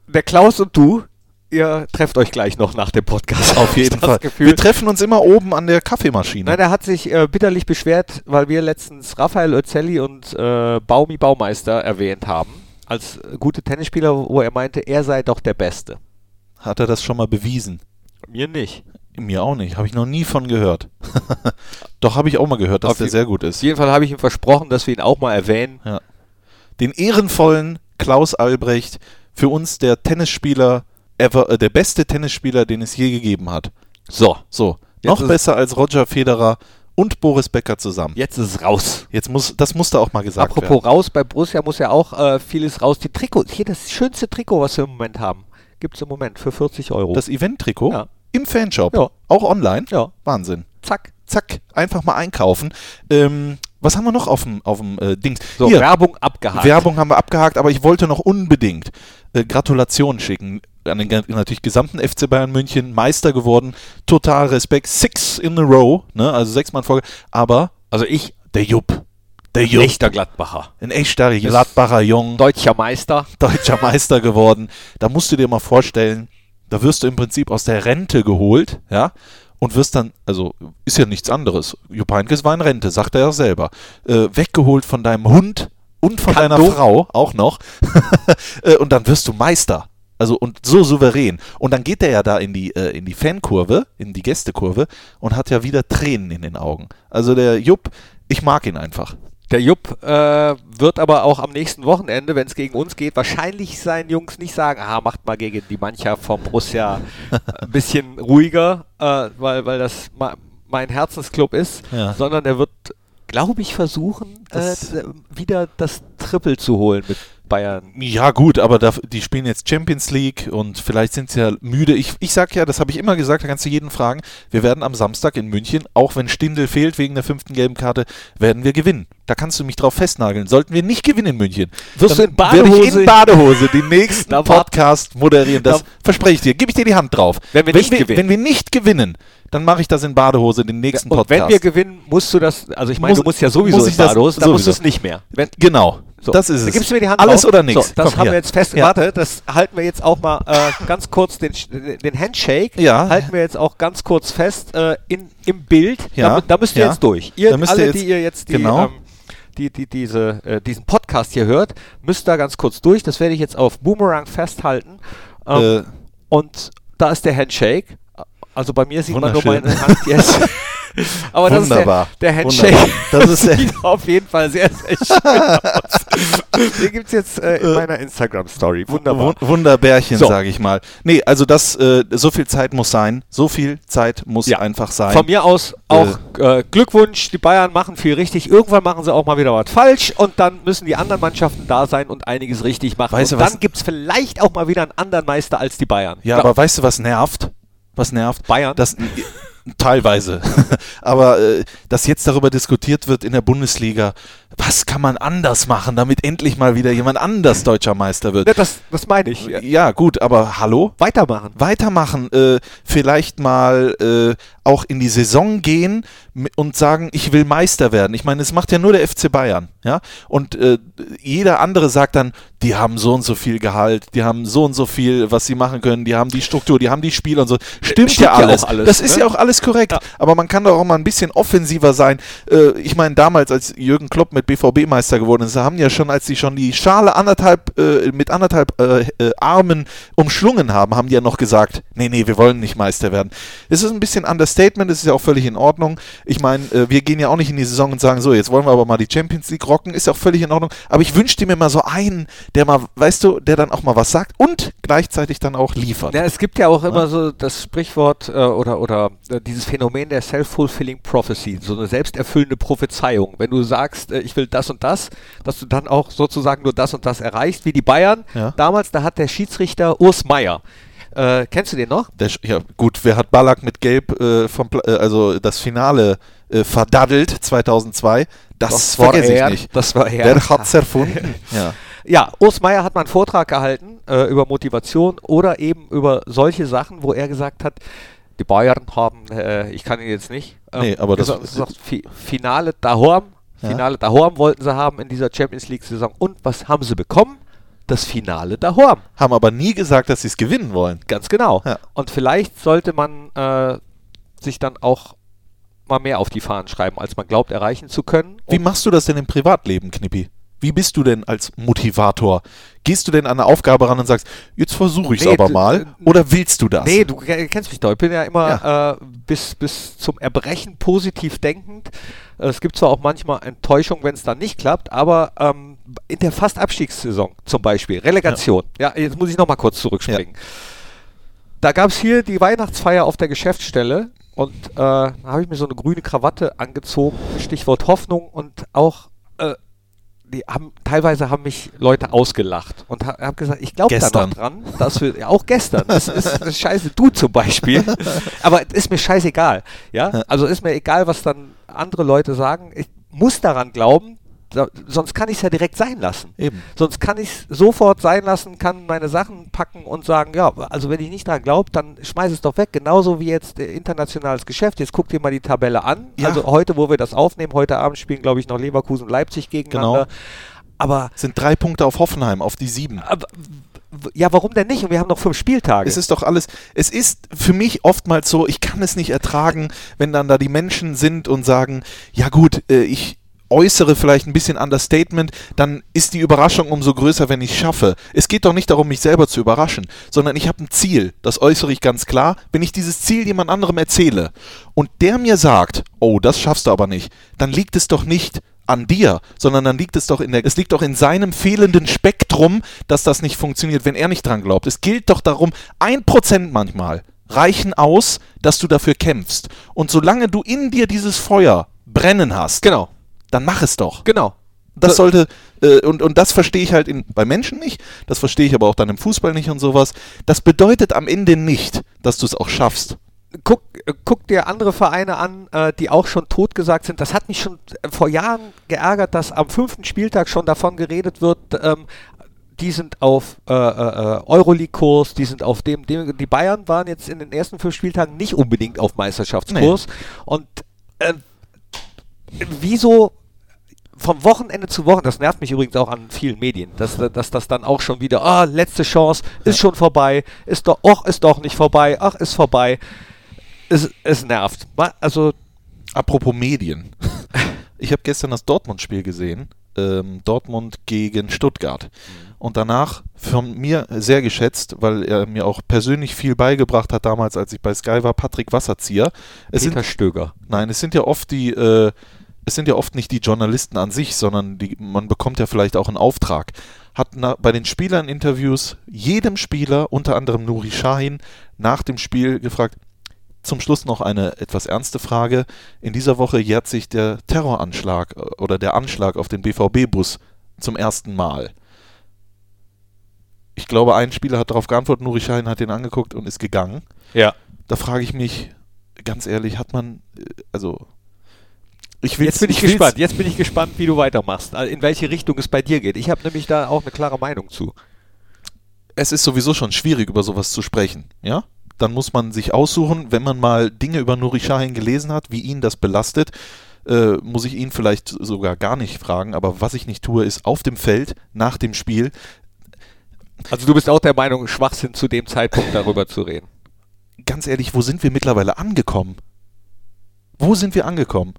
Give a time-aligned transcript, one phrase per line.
[0.08, 1.04] Der Klaus und du,
[1.50, 3.56] ihr trefft euch gleich noch nach dem Podcast.
[3.56, 4.18] Auf jeden Fall.
[4.18, 4.48] Gefühl.
[4.48, 6.50] Wir treffen uns immer oben an der Kaffeemaschine.
[6.50, 11.16] Nein, er hat sich äh, bitterlich beschwert, weil wir letztens Raphael Özzelli und äh, Baumi
[11.16, 12.50] Baumeister erwähnt haben.
[12.86, 15.98] Als gute Tennisspieler, wo er meinte, er sei doch der Beste.
[16.58, 17.80] Hat er das schon mal bewiesen?
[18.28, 18.84] Mir nicht.
[19.18, 19.76] Mir auch nicht.
[19.76, 20.88] Habe ich noch nie von gehört.
[22.00, 23.62] Doch habe ich auch mal gehört, dass Auf der sehr gut Auf ist.
[23.62, 25.80] jeden Fall habe ich ihm versprochen, dass wir ihn auch mal erwähnen.
[26.80, 28.98] Den ehrenvollen Klaus Albrecht,
[29.32, 30.84] für uns der Tennisspieler
[31.18, 33.70] ever, äh, der beste Tennisspieler, den es je gegeben hat.
[34.08, 36.58] So, So, Jetzt noch besser als Roger Federer
[36.94, 38.14] und Boris Becker zusammen.
[38.16, 39.06] jetzt ist es raus.
[39.10, 42.38] Jetzt muss, das musste auch mal gesagt Apropos raus, bei Borussia muss ja auch äh,
[42.38, 42.98] vieles raus.
[42.98, 45.44] Die Trikots, hier das schönste Trikot, was wir im Moment haben,
[45.80, 47.08] gibt es im Moment für 40 Euro.
[47.08, 47.14] werden.
[47.14, 48.06] Das Event-Trikot Ja.
[48.32, 49.10] im Fanshop, Ja.
[49.28, 49.84] auch online.
[49.90, 50.64] ja, Wahnsinn.
[50.82, 51.12] zack.
[51.26, 52.72] Zack, einfach mal einkaufen.
[53.10, 55.40] Ähm, was haben wir noch auf dem auf dem äh, Dings?
[55.58, 56.64] So, Hier, Werbung abgehakt.
[56.64, 58.92] Werbung haben wir abgehakt, aber ich wollte noch unbedingt
[59.32, 63.74] äh, Gratulationen schicken an den natürlich gesamten FC Bayern München, Meister geworden,
[64.06, 68.64] total Respekt, six in a row, ne, also sechsmal in Folge, aber Also ich, der
[68.64, 69.04] Jupp,
[69.54, 70.72] der ein Jupp, echter Gladbacher.
[70.80, 73.26] ein echter Gladbacher Jung, Deutscher Meister.
[73.38, 74.68] deutscher Meister geworden,
[74.98, 76.28] da musst du dir mal vorstellen,
[76.68, 79.12] da wirst du im Prinzip aus der Rente geholt, ja,
[79.58, 81.76] und wirst dann, also ist ja nichts anderes.
[81.88, 83.70] Jupp Heynckes war in Rente, sagt er ja selber.
[84.06, 85.70] Äh, weggeholt von deinem Hund
[86.00, 86.56] und von Kando.
[86.56, 87.58] deiner Frau auch noch.
[88.62, 89.88] äh, und dann wirst du Meister.
[90.18, 91.38] Also und so souverän.
[91.58, 94.86] Und dann geht er ja da in die, äh, in die Fankurve, in die Gästekurve
[95.20, 96.88] und hat ja wieder Tränen in den Augen.
[97.10, 97.90] Also der Jupp,
[98.28, 99.16] ich mag ihn einfach.
[99.52, 103.78] Der Jupp äh, wird aber auch am nächsten Wochenende, wenn es gegen uns geht, wahrscheinlich
[103.80, 108.86] seinen Jungs nicht sagen, ah, macht mal gegen die Mannschaft vom Borussia ein bisschen ruhiger,
[108.98, 110.10] äh, weil, weil das
[110.68, 112.14] mein Herzensclub ist, Ja.
[112.14, 112.70] sondern er wird,
[113.28, 117.16] glaube ich, versuchen, äh, Das- d- wieder das Triple zu holen mit
[117.48, 117.92] Bayern.
[117.98, 121.94] Ja, gut, aber da, die spielen jetzt Champions League und vielleicht sind sie ja müde.
[121.94, 124.20] Ich, ich sag ja, das habe ich immer gesagt, da kannst du jeden fragen.
[124.50, 128.04] Wir werden am Samstag in München, auch wenn Stindel fehlt wegen der fünften gelben Karte,
[128.38, 129.06] werden wir gewinnen.
[129.26, 130.46] Da kannst du mich drauf festnageln.
[130.46, 133.88] Sollten wir nicht gewinnen in München, Wirst du in werde ich Badehose- in Badehose den
[133.88, 135.62] nächsten Podcast moderieren.
[135.62, 136.54] Das Da- verspreche ich dir.
[136.54, 137.38] Gib ich dir die Hand drauf.
[137.52, 138.18] Wenn wir nicht wir, gewinnen.
[138.18, 139.16] Wenn wir nicht gewinnen,
[139.50, 141.40] dann mache ich das in Badehose den nächsten Und Podcast.
[141.42, 144.40] wenn wir gewinnen, musst du das, also ich meine, du musst ja sowieso in Badehose,
[144.40, 144.86] dann musst du es sowieso.
[144.86, 145.22] nicht mehr.
[145.30, 146.72] Wenn, genau, so, das ist es.
[146.72, 147.48] gibst du mir die Hand Alles drauf.
[147.48, 147.88] oder nichts.
[147.88, 148.32] So, das Komm, haben hier.
[148.32, 148.74] wir jetzt fest.
[148.74, 148.84] Ja.
[148.86, 151.52] Warte, das halten wir jetzt auch mal äh, ganz kurz, den,
[152.02, 153.08] den Handshake Ja.
[153.08, 155.98] halten wir jetzt auch ganz kurz fest äh, in, im Bild.
[156.14, 156.36] Ja.
[156.36, 156.88] Da, da müsst ihr Ja.
[156.90, 157.32] jetzt durch.
[157.36, 158.84] Ihr, müsst ihr alle, jetzt- die ihr jetzt die, genau.
[158.84, 158.90] ähm,
[159.58, 163.02] die, die, diese, äh, diesen Podcast hier hört, müsst da ganz kurz durch.
[163.02, 164.98] Das werde ich jetzt auf Boomerang festhalten.
[165.46, 165.82] Ähm, Äh,
[166.28, 167.96] und da ist der Handshake.
[168.54, 170.38] Also bei mir sieht man nur meine Hand jetzt.
[171.32, 172.02] Aber das Wunderbar.
[172.12, 172.72] ist der, der Handshake.
[172.72, 172.88] Wunderbar.
[173.12, 175.18] Das ist der- sieht auf jeden Fall sehr, sehr schön
[175.62, 176.70] aus.
[176.80, 178.84] Den gibt es jetzt äh, in meiner Instagram-Story.
[178.88, 179.34] Wunderbar.
[179.40, 180.26] Wun- Wunderbärchen, So.
[180.26, 180.80] sage ich mal.
[181.04, 183.22] Nee, also das, äh, so viel Zeit muss sein.
[183.28, 184.58] So viel Zeit muss Ja.
[184.60, 185.12] einfach sein.
[185.12, 188.48] Von mir aus auch äh, Glückwunsch, die Bayern machen viel richtig.
[188.50, 191.86] Irgendwann machen sie auch mal wieder was falsch und dann müssen die anderen Mannschaften da
[191.86, 193.12] sein und einiges richtig machen.
[193.12, 196.18] Weißt und dann gibt es vielleicht auch mal wieder einen anderen Meister als die Bayern.
[196.22, 197.50] ja, aber weißt du, was nervt?
[197.94, 198.46] Was nervt?
[198.46, 198.74] Bayern?
[198.76, 198.96] Das,
[199.78, 200.40] teilweise.
[201.02, 204.14] aber äh, dass jetzt darüber diskutiert wird in der Bundesliga,
[204.56, 208.48] was kann man anders machen, damit endlich mal wieder jemand anders deutscher Meister wird.
[208.48, 209.46] Ja, das, das meine ich.
[209.46, 210.94] Ja, gut, aber hallo?
[210.98, 211.50] Weitermachen.
[211.54, 216.04] weitermachen, äh, vielleicht mal äh, auch in die Saison gehen
[216.56, 218.14] und sagen, ich will Meister werden.
[218.14, 220.00] Ich meine, es macht ja nur der FC Bayern, ja.
[220.28, 220.78] Und äh,
[221.22, 222.32] jeder andere sagt dann,
[222.62, 225.54] die haben so und so viel Gehalt, die haben so und so viel, was sie
[225.54, 227.56] machen können, die haben die Struktur, die haben die Spiele und so.
[227.80, 228.64] Stimmt, Stimmt ja ja alles.
[228.64, 229.20] auch alles, Das ist ne?
[229.20, 229.92] ja auch alles korrekt.
[229.92, 230.00] Ja.
[230.18, 232.18] Aber man kann doch auch mal ein bisschen offensiver sein.
[232.50, 236.10] Äh, ich meine, damals, als Jürgen Klopp mit BVB Meister geworden ist, haben ja schon,
[236.10, 241.08] als sie schon die Schale anderthalb, äh, mit anderthalb äh, äh, Armen umschlungen haben, haben
[241.08, 243.30] die ja noch gesagt, nee, nee, wir wollen nicht Meister werden.
[243.68, 246.00] Es ist ein bisschen Understatement, das ist ja auch völlig in Ordnung.
[246.26, 248.50] Ich meine, äh, wir gehen ja auch nicht in die Saison und sagen, so, jetzt
[248.50, 250.70] wollen wir aber mal die Champions League rocken, ist ja auch völlig in Ordnung.
[250.88, 253.94] Aber ich wünschte mir mal so einen, der mal, weißt du, der dann auch mal
[253.94, 256.14] was sagt und gleichzeitig dann auch liefert.
[256.14, 260.08] Ja, es gibt ja auch immer so das Sprichwort äh, oder, oder äh, dieses Phänomen
[260.08, 263.34] der Self-Fulfilling Prophecy, so eine selbsterfüllende Prophezeiung.
[263.38, 265.10] Wenn du sagst, äh, ich will das und das,
[265.44, 268.24] dass du dann auch sozusagen nur das und das erreichst, wie die Bayern.
[268.34, 268.52] Ja.
[268.56, 270.62] Damals, da hat der Schiedsrichter Urs Meier.
[271.16, 272.10] Äh, kennst du den noch?
[272.14, 276.18] Der, ja, gut, wer hat Ballack mit Gelb, äh, vom, äh, also das Finale
[276.50, 278.26] äh, verdaddelt 2002?
[278.58, 279.76] Das, vergesse ich nicht.
[279.76, 280.24] Das war er.
[280.26, 281.34] Wer hat's erfunden?
[281.52, 281.72] ja.
[282.08, 286.66] Ja, Urs Meier hat mal einen Vortrag gehalten äh, über Motivation oder eben über solche
[286.66, 287.80] Sachen, wo er gesagt hat,
[288.38, 291.76] die Bayern haben, äh, ich kann ihn jetzt nicht, ähm, Nee, aber das- gesagt, gesagt,
[291.82, 293.24] Fi Finale daheim,
[293.62, 293.70] Ja.
[293.70, 296.12] Finale daheim wollten sie haben in dieser Champions League Saison.
[296.18, 297.38] Und was haben sie bekommen?
[297.86, 299.00] Das Finale daheim.
[299.16, 301.00] Haben aber nie gesagt, dass sie es gewinnen wollen.
[301.06, 301.62] Ganz genau.
[301.64, 301.78] Ja.
[301.94, 303.78] Und vielleicht sollte man äh,
[304.40, 305.14] sich dann auch
[305.88, 308.42] mal mehr auf die Fahnen schreiben, als man glaubt erreichen zu können.
[308.48, 310.28] Wie machst du das denn im Privatleben, Knippi?
[310.66, 312.42] Wie bist du denn als Motivator?
[312.82, 315.48] Gehst du denn an eine Aufgabe ran und sagst, jetzt versuche ich es Nee, aber
[315.48, 315.94] mal?
[316.04, 316.84] Oder willst du das?
[316.84, 317.92] Nee, du ke- kennst mich doch.
[317.92, 321.90] Ich bin ja immer Äh, bis, bis zum Erbrechen positiv denkend.
[322.38, 326.32] Es gibt zwar auch manchmal Enttäuschung, wenn es dann nicht klappt, aber ähm, in der
[326.32, 328.64] Fast-Abstiegssaison zum Beispiel, Relegation.
[328.80, 330.34] Ja, jetzt muss ich nochmal kurz zurückspringen.
[331.60, 335.54] Da gab es hier die Weihnachtsfeier auf der Geschäftsstelle und äh, da habe ich mir
[335.54, 339.10] so eine grüne Krawatte angezogen, Stichwort Hoffnung und auch
[340.28, 344.30] die haben teilweise haben mich Leute ausgelacht und ha, habe gesagt, ich glaube da noch
[344.30, 345.84] dran, dass wir ja, auch gestern.
[345.86, 347.84] Das ist, das scheiße, du zum Beispiel.
[348.42, 349.62] Aber es ist mir scheißegal.
[349.92, 352.72] Ja, also ist mir egal, was dann andere Leute sagen.
[352.74, 354.18] Ich muss daran glauben,
[354.86, 356.32] sonst kann ich es ja direkt sein lassen.
[356.38, 356.62] Eben.
[356.76, 360.90] Sonst kann ich es sofort sein lassen, kann meine Sachen packen und sagen, ja, also
[360.90, 362.70] wenn ich nicht daran glaube, dann schmeiß es doch weg.
[362.72, 364.80] Genauso wie jetzt äh, internationales Geschäft.
[364.80, 366.08] Jetzt guck dir mal die Tabelle an.
[366.18, 366.28] Ja.
[366.28, 369.50] Also heute, wo wir das aufnehmen, heute Abend spielen, glaube ich, noch Leverkusen und Leipzig
[369.50, 370.04] gegeneinander.
[370.04, 370.16] Genau.
[370.78, 373.00] Aber, Sind drei Punkte auf Hoffenheim, auf die sieben.
[373.00, 373.26] aber
[374.14, 374.84] ja, warum denn nicht?
[374.84, 375.88] Und wir haben noch fünf Spieltage.
[375.88, 379.68] Es ist doch alles, es ist für mich oftmals so, ich kann es nicht ertragen,
[379.98, 381.82] wenn dann da die Menschen sind und sagen,
[382.12, 383.18] ja gut, äh, ich
[383.50, 387.94] äußere vielleicht ein bisschen Understatement, dann ist die Überraschung umso größer, wenn ich es schaffe.
[388.12, 391.40] Es geht doch nicht darum, mich selber zu überraschen, sondern ich habe ein Ziel, das
[391.40, 392.36] äußere ich ganz klar.
[392.52, 394.32] Wenn ich dieses Ziel jemand anderem erzähle
[394.74, 398.40] und der mir sagt, oh, das schaffst du aber nicht, dann liegt es doch nicht
[398.66, 401.86] an dir, sondern dann liegt es doch in der, es liegt doch in seinem fehlenden
[401.86, 404.66] Spektrum, dass das nicht funktioniert, wenn er nicht dran glaubt.
[404.66, 409.48] Es gilt doch darum, ein Prozent manchmal reichen aus, dass du dafür kämpfst.
[409.74, 412.88] Und solange du in dir dieses Feuer brennen hast, genau,
[413.30, 414.04] dann mach es doch.
[414.04, 414.34] genau.
[414.78, 415.26] Das So- sollte,
[415.62, 418.66] Äh, und, und das verstehe ich halt in, bei Menschen nicht, das verstehe ich aber
[418.68, 419.94] auch dann im Fußball nicht und sowas.
[420.26, 422.98] Das bedeutet am Ende nicht, dass du es auch schaffst.
[423.42, 427.00] Guck, äh, guck dir andere Vereine an, äh, die auch schon totgesagt sind.
[427.00, 431.22] Das hat mich schon äh, vor Jahren geärgert, dass am fünften Spieltag schon davon geredet
[431.22, 431.86] wird, ähm,
[432.60, 437.08] die sind auf äh, äh, Euroleague-Kurs, die sind auf dem, dem, die Bayern waren jetzt
[437.08, 439.86] in den ersten fünf Spieltagen nicht unbedingt auf Meisterschaftskurs.
[440.26, 440.46] Und
[440.98, 441.14] äh,
[442.60, 443.12] wieso
[443.96, 447.48] vom Wochenende zu Wochen, das nervt mich übrigens auch an vielen Medien, dass, dass das
[447.48, 451.40] dann auch schon wieder, ah, letzte Chance, ist schon vorbei, ist doch, ach, ist doch
[451.42, 452.78] nicht vorbei, ach, ist vorbei.
[453.68, 454.66] Es, es nervt.
[455.00, 455.32] Also,
[455.94, 456.90] Apropos Medien.
[457.78, 459.50] Ich habe gestern das Dortmund-Spiel gesehen.
[459.76, 461.90] Ähm, Dortmund gegen Stuttgart.
[462.38, 467.36] Und danach von mir sehr geschätzt, weil er mir auch persönlich viel beigebracht hat damals,
[467.36, 469.12] als ich bei Sky war, Patrick Wasserzieher.
[469.52, 470.32] Es Peter sind, Stöger.
[470.48, 471.92] nein, es sind ja oft die, äh,
[472.46, 475.76] es sind ja oft nicht die Journalisten an sich, sondern die, man bekommt ja vielleicht
[475.76, 476.52] auch einen Auftrag.
[476.94, 481.18] Hat na, bei den Spielern-Interviews jedem Spieler, unter anderem Nuri Sahin,
[481.58, 482.76] nach dem Spiel gefragt,
[483.42, 485.44] zum Schluss noch eine etwas ernste Frage.
[485.80, 490.20] In dieser Woche jährt sich der Terroranschlag äh, oder der Anschlag auf den BVB-Bus
[490.60, 491.50] zum ersten Mal.
[493.56, 496.82] Ich glaube, ein Spieler hat darauf geantwortet, Nuri Sahin hat den angeguckt und ist gegangen.
[497.12, 497.34] Ja.
[497.66, 498.50] Da frage ich mich,
[499.04, 500.86] ganz ehrlich, hat man, äh, also,
[502.02, 502.98] ich Jetzt bin ich, will's- gespannt.
[502.98, 504.54] Jetzt bin ich gespannt, wie du weitermachst.
[504.54, 505.96] Also in welche Richtung es bei dir geht.
[505.96, 507.72] Ich habe nämlich da auch eine klare Meinung zu.
[508.94, 511.44] es ist sowieso schon schwierig, über sowas zu sprechen, ja?
[511.78, 515.40] Dann muss man sich aussuchen, wenn man mal Dinge über Nuri Sahin gelesen hat, wie
[515.42, 516.30] ihn das belastet,
[516.86, 520.46] äh, muss ich ihn vielleicht sogar gar nicht fragen, aber was ich nicht tue, ist
[520.46, 522.10] auf dem Feld, nach dem Spiel,
[523.50, 526.46] Also du bist auch der Meinung, Schwachsinn zu dem Zeitpunkt darüber zu reden.
[527.26, 529.16] ganz ehrlich, wo sind wir mittlerweile angekommen?
[530.38, 531.34] Wo sind wir angekommen?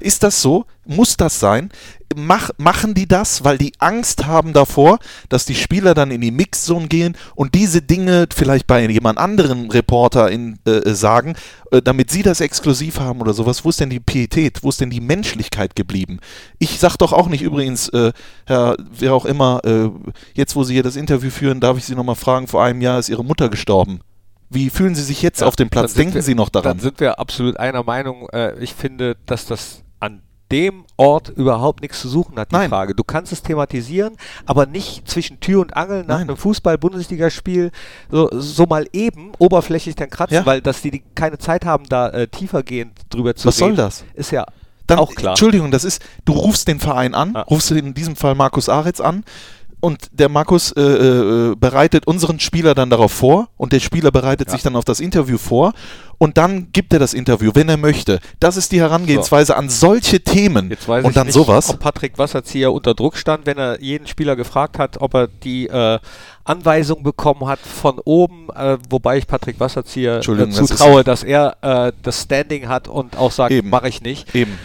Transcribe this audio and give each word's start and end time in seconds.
Ist 0.00 0.22
das 0.22 0.40
so? 0.42 0.64
Muss 0.86 1.16
das 1.16 1.38
sein? 1.38 1.70
Mach, 2.16 2.50
machen 2.58 2.94
die 2.94 3.06
das, 3.06 3.44
weil 3.44 3.56
die 3.56 3.72
Angst 3.78 4.26
haben 4.26 4.52
davor, 4.52 4.98
dass 5.28 5.44
die 5.44 5.54
Spieler 5.54 5.94
dann 5.94 6.10
in 6.10 6.20
die 6.20 6.32
Mixzone 6.32 6.88
gehen 6.88 7.16
und 7.36 7.54
diese 7.54 7.82
Dinge 7.82 8.26
vielleicht 8.34 8.66
bei 8.66 8.84
jemand 8.88 9.18
anderen 9.18 9.70
Reporter 9.70 10.28
in, 10.30 10.58
äh, 10.66 10.90
sagen, 10.92 11.36
äh, 11.70 11.80
damit 11.80 12.10
sie 12.10 12.22
das 12.24 12.40
exklusiv 12.40 12.98
haben 12.98 13.20
oder 13.20 13.32
sowas? 13.32 13.64
Wo 13.64 13.68
ist 13.68 13.78
denn 13.78 13.90
die 13.90 14.00
Pietät? 14.00 14.64
Wo 14.64 14.70
ist 14.70 14.80
denn 14.80 14.90
die 14.90 15.00
Menschlichkeit 15.00 15.76
geblieben? 15.76 16.18
Ich 16.58 16.80
sag 16.80 16.96
doch 16.96 17.12
auch 17.12 17.28
nicht 17.28 17.42
übrigens, 17.42 17.88
äh, 17.90 18.12
Herr, 18.46 18.76
wer 18.90 19.14
auch 19.14 19.24
immer, 19.24 19.60
äh, 19.64 19.90
jetzt 20.34 20.56
wo 20.56 20.64
Sie 20.64 20.72
hier 20.74 20.82
das 20.82 20.96
Interview 20.96 21.30
führen, 21.30 21.60
darf 21.60 21.78
ich 21.78 21.84
Sie 21.84 21.94
nochmal 21.94 22.16
fragen, 22.16 22.48
vor 22.48 22.64
einem 22.64 22.80
Jahr 22.80 22.98
ist 22.98 23.08
Ihre 23.08 23.24
Mutter 23.24 23.48
gestorben. 23.50 24.00
Wie 24.52 24.68
fühlen 24.68 24.96
Sie 24.96 25.04
sich 25.04 25.22
jetzt 25.22 25.42
Ja, 25.42 25.46
auf 25.46 25.54
dem 25.54 25.70
Platz? 25.70 25.94
Denken 25.94 26.14
wir- 26.14 26.22
Sie 26.22 26.34
noch 26.34 26.48
daran? 26.48 26.72
Dann 26.78 26.80
sind 26.80 26.98
wir 26.98 27.20
absolut 27.20 27.56
einer 27.56 27.84
Meinung. 27.84 28.28
Äh, 28.30 28.58
ich 28.58 28.74
finde, 28.74 29.16
dass 29.26 29.46
das 29.46 29.84
dem 30.52 30.84
Ort 30.96 31.28
überhaupt 31.30 31.80
nichts 31.80 32.00
zu 32.00 32.08
suchen 32.08 32.38
hat, 32.38 32.50
die 32.50 32.56
Nein. 32.56 32.68
Frage. 32.70 32.94
Du 32.94 33.04
kannst 33.04 33.32
es 33.32 33.42
thematisieren, 33.42 34.16
aber 34.46 34.66
nicht 34.66 35.08
zwischen 35.08 35.40
Tür 35.40 35.60
und 35.60 35.76
Angel 35.76 36.00
nach 36.04 36.18
Nein. 36.18 36.28
einem 36.28 36.36
Fußball-Bundesligaspiel 36.36 37.70
so, 38.10 38.28
so 38.32 38.66
mal 38.66 38.86
eben 38.92 39.32
oberflächlich 39.38 39.94
dann 39.94 40.10
kratzen, 40.10 40.34
Ja. 40.36 40.46
weil 40.46 40.60
dass 40.60 40.82
die, 40.82 40.90
die 40.90 41.02
keine 41.14 41.38
Zeit 41.38 41.64
haben, 41.64 41.84
da 41.88 42.08
äh, 42.10 42.28
tiefergehend 42.28 42.92
drüber 43.10 43.34
zu 43.34 43.48
Was 43.48 43.56
soll 43.58 43.68
reden. 43.70 43.76
das? 43.78 44.04
Ist 44.14 44.32
ja 44.32 44.46
Dann, 44.86 44.98
auch 44.98 45.14
klar. 45.14 45.32
Entschuldigung, 45.32 45.70
das 45.70 45.84
ist, 45.84 46.02
du 46.24 46.32
rufst 46.32 46.66
den 46.68 46.80
Verein 46.80 47.14
an, 47.14 47.32
Ja. 47.34 47.42
rufst 47.42 47.70
in 47.70 47.94
diesem 47.94 48.16
Fall 48.16 48.34
Markus 48.34 48.68
Aretz 48.68 49.00
an 49.00 49.24
und 49.80 50.08
der 50.12 50.28
Markus 50.28 50.72
äh, 50.72 50.80
äh, 50.80 51.54
bereitet 51.56 52.06
unseren 52.06 52.38
Spieler 52.40 52.74
dann 52.74 52.90
darauf 52.90 53.12
vor 53.12 53.48
und 53.56 53.72
der 53.72 53.80
Spieler 53.80 54.10
bereitet 54.10 54.48
Ja. 54.48 54.52
sich 54.52 54.62
dann 54.62 54.76
auf 54.76 54.84
das 54.84 55.00
Interview 55.00 55.38
vor 55.38 55.72
und 56.18 56.36
dann 56.36 56.68
gibt 56.72 56.92
er 56.92 56.98
das 56.98 57.14
Interview, 57.14 57.50
wenn 57.54 57.68
er 57.68 57.76
möchte. 57.78 58.20
Das 58.40 58.56
ist 58.56 58.72
die 58.72 58.80
Herangehensweise 58.80 59.56
an 59.56 59.68
solche 59.70 60.20
Themen 60.20 60.68
Jetzt 60.70 60.86
weiß 60.86 61.04
und 61.04 61.10
ich 61.10 61.14
dann 61.14 61.26
nicht, 61.26 61.34
sowas. 61.34 61.70
ob 61.70 61.80
Patrick 61.80 62.18
Wasserzieher 62.18 62.72
unter 62.72 62.94
Druck 62.94 63.16
stand, 63.16 63.46
wenn 63.46 63.56
er 63.58 63.80
jeden 63.82 64.06
Spieler 64.06 64.36
gefragt 64.36 64.78
hat, 64.78 65.00
ob 65.00 65.14
er 65.14 65.28
die 65.28 65.66
äh, 65.68 65.98
Anweisung 66.44 67.02
bekommen 67.02 67.46
hat 67.46 67.60
von 67.60 67.98
oben, 68.04 68.48
äh, 68.54 68.76
wobei 68.90 69.18
ich 69.18 69.26
Patrick 69.26 69.60
Wasserzieher 69.60 70.12
äh, 70.12 70.16
Entschuldigung, 70.16 70.50
das 70.54 70.66
zutraue, 70.66 71.04
dass 71.04 71.22
er 71.22 71.56
äh, 71.62 71.92
das 72.02 72.22
Standing 72.22 72.68
hat 72.68 72.88
und 72.88 73.16
auch 73.16 73.32
sagt, 73.32 73.54
mache 73.64 73.88
ich 73.88 74.02
nicht. 74.02 74.34
Eben. 74.34 74.58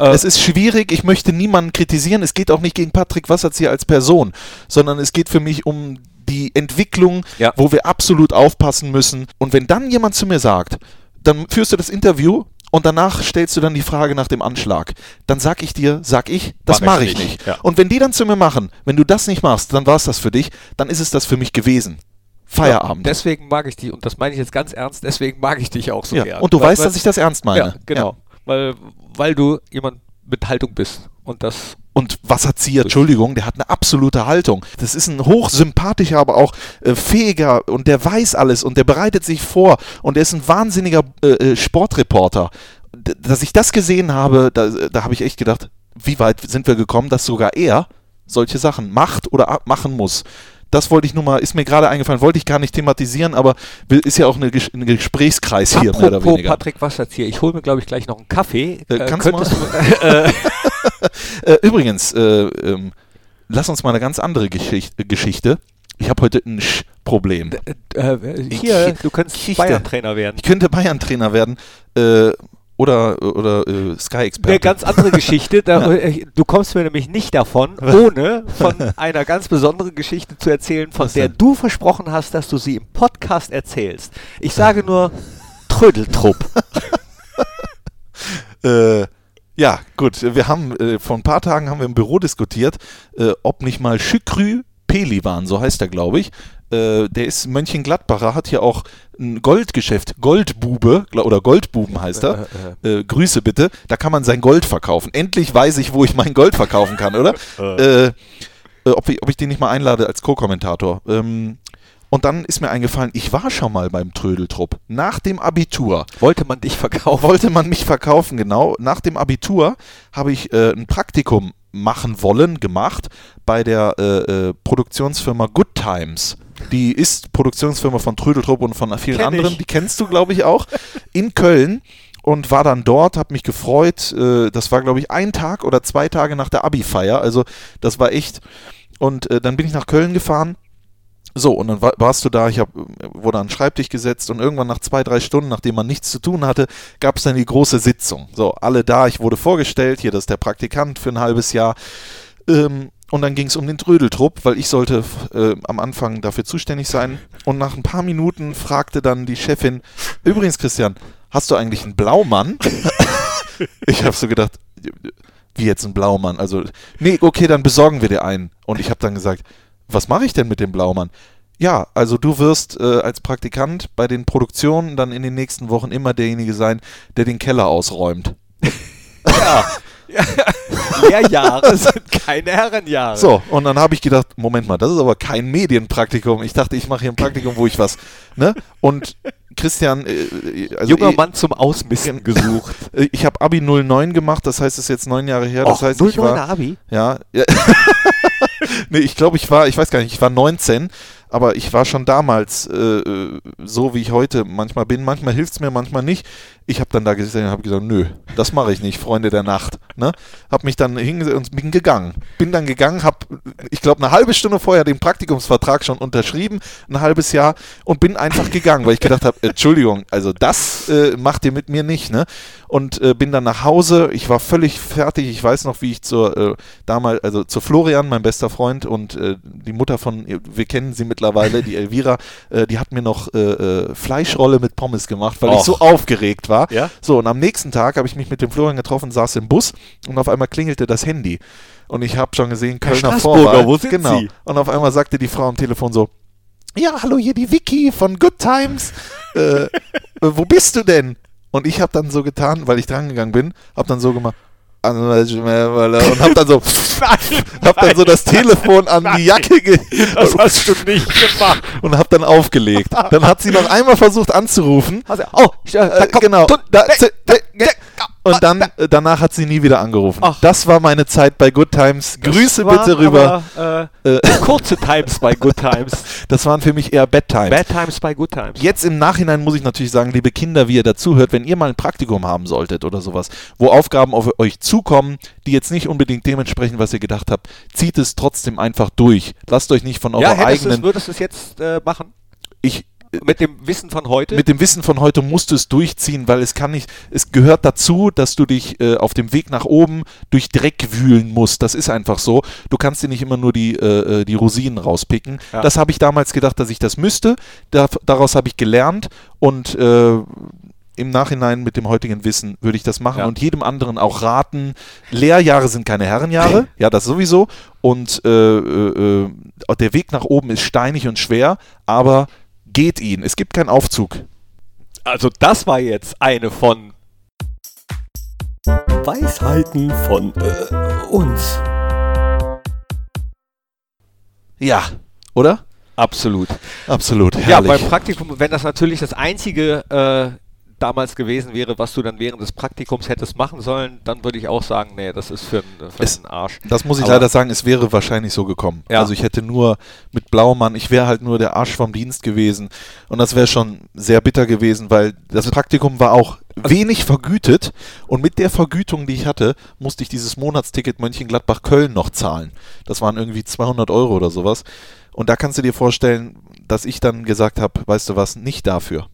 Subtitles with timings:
[0.00, 2.22] Äh, Es ist schwierig, ich möchte niemanden kritisieren.
[2.22, 4.32] Es geht auch nicht gegen Patrick Wasserzieher als Person,
[4.68, 5.98] sondern es geht für mich um
[6.28, 7.52] die Entwicklung, Ja.
[7.56, 9.26] wo wir absolut aufpassen müssen.
[9.38, 10.78] Und wenn dann jemand zu mir sagt,
[11.22, 14.92] dann führst du das Interview und danach stellst du dann die Frage nach dem Anschlag,
[15.26, 17.46] dann sag ich dir, sag ich, das Mach mache ich ich nicht.
[17.46, 17.58] Ja.
[17.62, 20.04] Und wenn die dann zu mir machen, wenn du das nicht machst, dann war es
[20.04, 21.98] das für dich, dann ist es das für mich gewesen.
[22.46, 23.06] Feierabend.
[23.06, 25.70] Ja, deswegen mag ich dich, und das meine ich jetzt ganz ernst, deswegen mag ich
[25.70, 26.24] dich auch so ja.
[26.24, 26.40] gern.
[26.42, 27.58] Und du Weil- weißt, weil- dass ich das ernst meine.
[27.60, 28.16] Ja, genau.
[28.44, 28.74] Weil,
[29.16, 31.08] weil du jemand mit Haltung bist.
[31.24, 34.64] Und das Und Wasserzieher, Entschuldigung, der hat eine absolute Haltung.
[34.78, 39.24] Das ist ein hochsympathischer, aber auch äh, fähiger und der weiß alles und der bereitet
[39.24, 42.50] sich vor und der ist ein wahnsinniger äh, äh, Sportreporter.
[42.94, 46.66] D dass ich das gesehen habe, da, da habe ich echt gedacht, wie weit sind
[46.66, 47.86] wir gekommen, dass sogar er
[48.26, 50.24] solche Sachen macht oder machen muss.
[50.70, 53.54] Das wollte ich nur mal, ist mir gerade eingefallen, wollte ich gar nicht thematisieren, aber
[53.88, 56.50] ist ja auch eine, ein Gesprächskreis hier, mehr oder Apropos weniger.
[56.50, 58.78] Patrick Wasserzieher, ich hole mir, glaube ich, gleich noch einen Kaffee.
[58.88, 60.32] Äh, kannst du könntest du, äh,
[61.42, 62.92] Äh, übrigens, äh, ähm,
[63.48, 65.58] lass uns mal eine ganz andere Geschicht Geschichte.
[65.98, 67.50] Ich habe heute ein Sch-Problem.
[67.94, 68.16] äh,
[68.50, 69.62] hier, Ich- du kannst Geschichte.
[69.62, 70.36] Bayern-Trainer werden.
[70.36, 71.58] Ich könnte Bayern-Trainer werden
[71.96, 72.30] äh,
[72.80, 74.48] oder, oder äh, Sky-Experte.
[74.48, 75.62] Eine ganz andere Geschichte.
[75.62, 80.48] Da, äh, Du kommst mir nämlich nicht davon, ohne von einer ganz besonderen Geschichte zu
[80.48, 81.36] erzählen, von Was der denn?
[81.36, 84.14] du versprochen hast, dass du sie im Podcast erzählst.
[84.40, 85.12] Ich sage nur
[85.68, 86.36] Trödeltrupp.
[88.62, 89.06] Äh,
[89.56, 90.20] ja, gut.
[90.34, 92.76] Wir haben äh, vor ein paar Tagen haben wir im Büro diskutiert,
[93.16, 96.30] äh, ob nicht mal Chikry Pelivan, so heißt er, glaube ich,
[96.70, 98.84] Äh, der ist Mönchengladbacher, hat hier auch
[99.18, 102.46] ein Goldgeschäft, Goldbube oder Goldbuben heißt er.
[102.82, 103.70] Äh, Grüße bitte.
[103.88, 105.10] Da kann man sein Gold verkaufen.
[105.12, 107.34] Endlich weiß ich, wo ich mein Gold verkaufen kann, oder?
[107.58, 108.12] äh, äh,
[108.84, 111.02] ob, ich, ob ich den nicht mal einlade als Co-Kommentator.
[111.06, 111.58] Ähm,
[112.08, 114.78] und dann ist mir eingefallen, ich war schon mal beim Trödeltrupp.
[114.88, 117.22] Nach dem Abitur Wollte man dich verkaufen?
[117.22, 118.74] wollte man mich verkaufen, genau.
[118.80, 119.76] Nach dem Abitur
[120.12, 123.08] habe ich äh, ein Praktikum machen wollen, gemacht
[123.46, 126.36] bei der äh, äh, Produktionsfirma Good Times.
[126.70, 129.52] Die ist Produktionsfirma von Trödeltrupp und von vielen Kenn anderen.
[129.52, 129.58] ich.
[129.58, 130.66] Die kennst du, glaube ich, auch.
[131.12, 131.82] In Köln.
[132.22, 134.12] Und war dann dort, habe mich gefreut.
[134.12, 137.22] Äh, das war, glaube ich, ein Tag oder zwei Tage nach der Abi-Feier.
[137.22, 137.44] Also
[137.80, 138.40] das war echt.
[138.98, 140.56] Und äh, dann bin ich nach Köln gefahren.
[141.34, 144.40] So, und dann wa- warst du da, ich hab, wurde an den Schreibtisch gesetzt und
[144.40, 146.66] irgendwann nach zwei, drei Stunden, nachdem man nichts zu tun hatte,
[146.98, 148.28] gab es dann die große Sitzung.
[148.34, 151.74] So, alle da, ich wurde vorgestellt, hier, das ist der Praktikant für ein halbes Jahr.
[152.48, 155.04] Ähm, und dann ging es um den Trödeltrupp, weil ich sollte
[155.34, 157.18] äh, am Anfang dafür zuständig sein.
[157.44, 159.82] Und nach ein paar Minuten fragte dann die Chefin,
[160.24, 160.94] übrigens Christian,
[161.30, 162.58] hast du eigentlich einen Blaumann?
[163.86, 164.52] ich habe so gedacht,
[165.54, 166.38] wie jetzt ein Blaumann?
[166.38, 166.64] Also,
[166.98, 168.50] nee, okay, dann besorgen wir dir einen.
[168.66, 169.42] Und ich habe dann gesagt,
[169.88, 171.10] was mache ich denn mit dem Blaumann?
[171.58, 175.90] Ja, also du wirst äh, als Praktikant bei den Produktionen dann in den nächsten Wochen
[175.90, 176.80] immer derjenige sein,
[177.16, 178.34] der den Keller ausräumt.
[181.08, 183.16] Lehrjahre sind keine Herrenjahre.
[183.16, 186.42] So, und dann habe ich gedacht, Moment mal, das ist aber kein Medienpraktikum.
[186.42, 187.96] Ich dachte, ich mache hier ein Praktikum, wo ich was,
[188.36, 188.54] ne?
[188.80, 189.16] Und
[189.56, 192.74] Christian, äh, also Junger Mann zum Ausmisten gesucht.
[192.92, 195.64] äh, ich habe Abi 09 gemacht, das heißt, es ist jetzt neun Jahre her.
[195.64, 196.76] Das Och, heißt, ich 09er war, Abi?
[196.90, 197.44] ja, ja.
[198.90, 200.88] nee, ich glaube, ich war, ich weiß gar nicht, ich war 19,
[201.28, 205.04] aber ich war schon damals äh, äh, so, wie ich heute manchmal bin.
[205.04, 206.26] Manchmal hilft es mir, manchmal nicht.
[206.70, 208.04] Ich habe dann da gesessen und habe gesagt, nö,
[208.36, 209.80] das mache ich nicht, Freunde der Nacht.
[209.96, 210.12] Ne?
[210.52, 212.14] Habe mich dann hingesetzt und bin gegangen.
[212.38, 213.18] Bin dann gegangen, habe,
[213.72, 218.16] ich glaube, eine halbe Stunde vorher den Praktikumsvertrag schon unterschrieben, ein halbes Jahr, und bin
[218.16, 222.12] einfach gegangen, weil ich gedacht habe, Entschuldigung, also das äh, macht ihr mit mir nicht.
[222.12, 222.24] Ne?
[222.68, 224.10] Und äh, bin dann nach Hause.
[224.12, 225.28] Ich war völlig fertig.
[225.28, 226.54] Ich weiß noch, wie ich zur äh,
[226.86, 231.04] damals, also zu Florian, mein bester Freund, und äh, die Mutter von, wir kennen sie
[231.04, 232.18] mittlerweile, die Elvira,
[232.50, 235.64] äh, die hat mir noch äh, Fleischrolle mit Pommes gemacht, weil ich Och.
[235.64, 236.59] so aufgeregt war.
[236.70, 236.90] Ja?
[237.00, 239.72] So, und am nächsten Tag habe ich mich mit dem Florian getroffen, saß im Bus
[240.08, 241.38] und auf einmal klingelte das Handy.
[241.88, 243.66] Und ich habe schon gesehen, Kölner Vorwahl.
[243.66, 244.18] wo sind genau.
[244.18, 244.28] Sie?
[244.44, 246.08] Und auf einmal sagte die Frau am Telefon so,
[246.76, 248.92] ja, hallo, hier die Vicky von Good Times.
[249.34, 249.68] äh, äh,
[250.20, 251.16] wo bist du denn?
[251.50, 254.36] Und ich habe dann so getan, weil ich drangegangen bin, habe dann so gemacht,
[254.82, 256.62] und hab dann so,
[257.64, 259.78] hab dann so das Telefon an die Jacke ge
[260.14, 261.62] Das hast du nicht gemacht.
[261.82, 262.88] und hab dann aufgelegt.
[263.10, 265.04] Dann hat sie noch einmal versucht anzurufen.
[265.06, 266.46] Also, oh, ich, äh, da Äh, kommt- genau.
[266.46, 267.66] Da, da- äh, nee,
[268.22, 270.20] und dann danach hat sie nie wieder angerufen.
[270.22, 270.38] Ach.
[270.40, 272.18] Das war meine Zeit bei Good Times.
[272.20, 273.42] Grüße bitte rüber.
[273.56, 275.92] Aber, Äh, äh, kurze Times bei Good Times.
[276.28, 277.50] das waren für mich eher Bad Times.
[277.50, 278.62] Bad Times bei Good Times.
[278.62, 281.68] Jetzt im Nachhinein muss ich natürlich sagen, liebe Kinder, wie ihr dazuhört, wenn ihr mal
[281.70, 283.28] ein Praktikum haben solltet oder sowas,
[283.58, 287.98] wo Aufgaben auf euch zukommen, die jetzt nicht unbedingt dementsprechend, was ihr gedacht habt, zieht
[287.98, 289.34] es trotzdem einfach durch.
[289.48, 290.82] Lasst euch nicht von ja, eurer du es, eigenen.
[290.82, 292.12] würdest du es jetzt äh, machen?
[292.62, 292.86] Ich,
[293.24, 294.36] Mit dem Wissen von heute?
[294.36, 297.64] mit dem Wissen von heute musst du es durchziehen, weil es kann nicht, es gehört
[297.64, 301.62] dazu, dass du dich äh, auf dem Weg nach oben durch Dreck wühlen musst.
[301.62, 302.42] Das ist einfach so.
[302.68, 305.40] Du kannst dir nicht immer nur die, äh, äh, die Rosinen rauspicken.
[305.52, 305.60] Ja.
[305.60, 307.34] Das habe ich damals gedacht, dass ich das müsste.
[307.72, 309.08] Da, daraus habe ich gelernt
[309.40, 310.18] und äh,
[310.96, 313.26] im Nachhinein mit dem heutigen Wissen würde ich das machen Ja.
[313.26, 314.74] und jedem anderen auch raten.
[315.10, 317.48] Lehrjahre sind keine Herrenjahre, ja, das sowieso.
[317.80, 322.26] Und äh, äh, äh, der Weg nach oben ist steinig und schwer, aber
[322.72, 323.22] geht ihn.
[323.22, 324.24] Es gibt keinen Aufzug.
[325.04, 326.92] also das war jetzt eine von
[328.66, 331.58] Weisheiten von äh, uns.
[334.58, 334.82] Ja,
[335.34, 335.64] oder?
[335.96, 336.48] absolut.
[336.86, 337.34] Absolut.
[337.34, 337.68] Ja, Herrlich.
[337.68, 340.49] beim Praktikum, wenn das natürlich das einzige äh,
[340.80, 344.48] damals gewesen wäre, was du dann während des Praktikums hättest machen sollen, dann würde ich
[344.48, 346.58] auch sagen, nee, das ist für, einen- für Es- einen Arsch.
[346.68, 348.82] das muss ich Aber- leider sagen, es wäre wahrscheinlich so gekommen.
[348.90, 349.00] Ja.
[349.00, 349.76] Also ich hätte nur
[350.12, 352.68] mit Blaumann, ich wäre halt nur der Arsch vom Dienst gewesen
[353.08, 357.72] und das wäre schon sehr bitter gewesen, weil das Praktikum war auch wenig vergütet
[358.08, 362.52] und mit der Vergütung, die ich hatte, musste ich dieses Monatsticket Mönchengladbach-Köln noch zahlen.
[362.86, 364.64] Das waren irgendwie 200 Euro oder sowas.
[365.12, 368.66] Und da kannst du dir vorstellen, dass ich dann gesagt habe, weißt du was, nicht
[368.66, 369.06] dafür.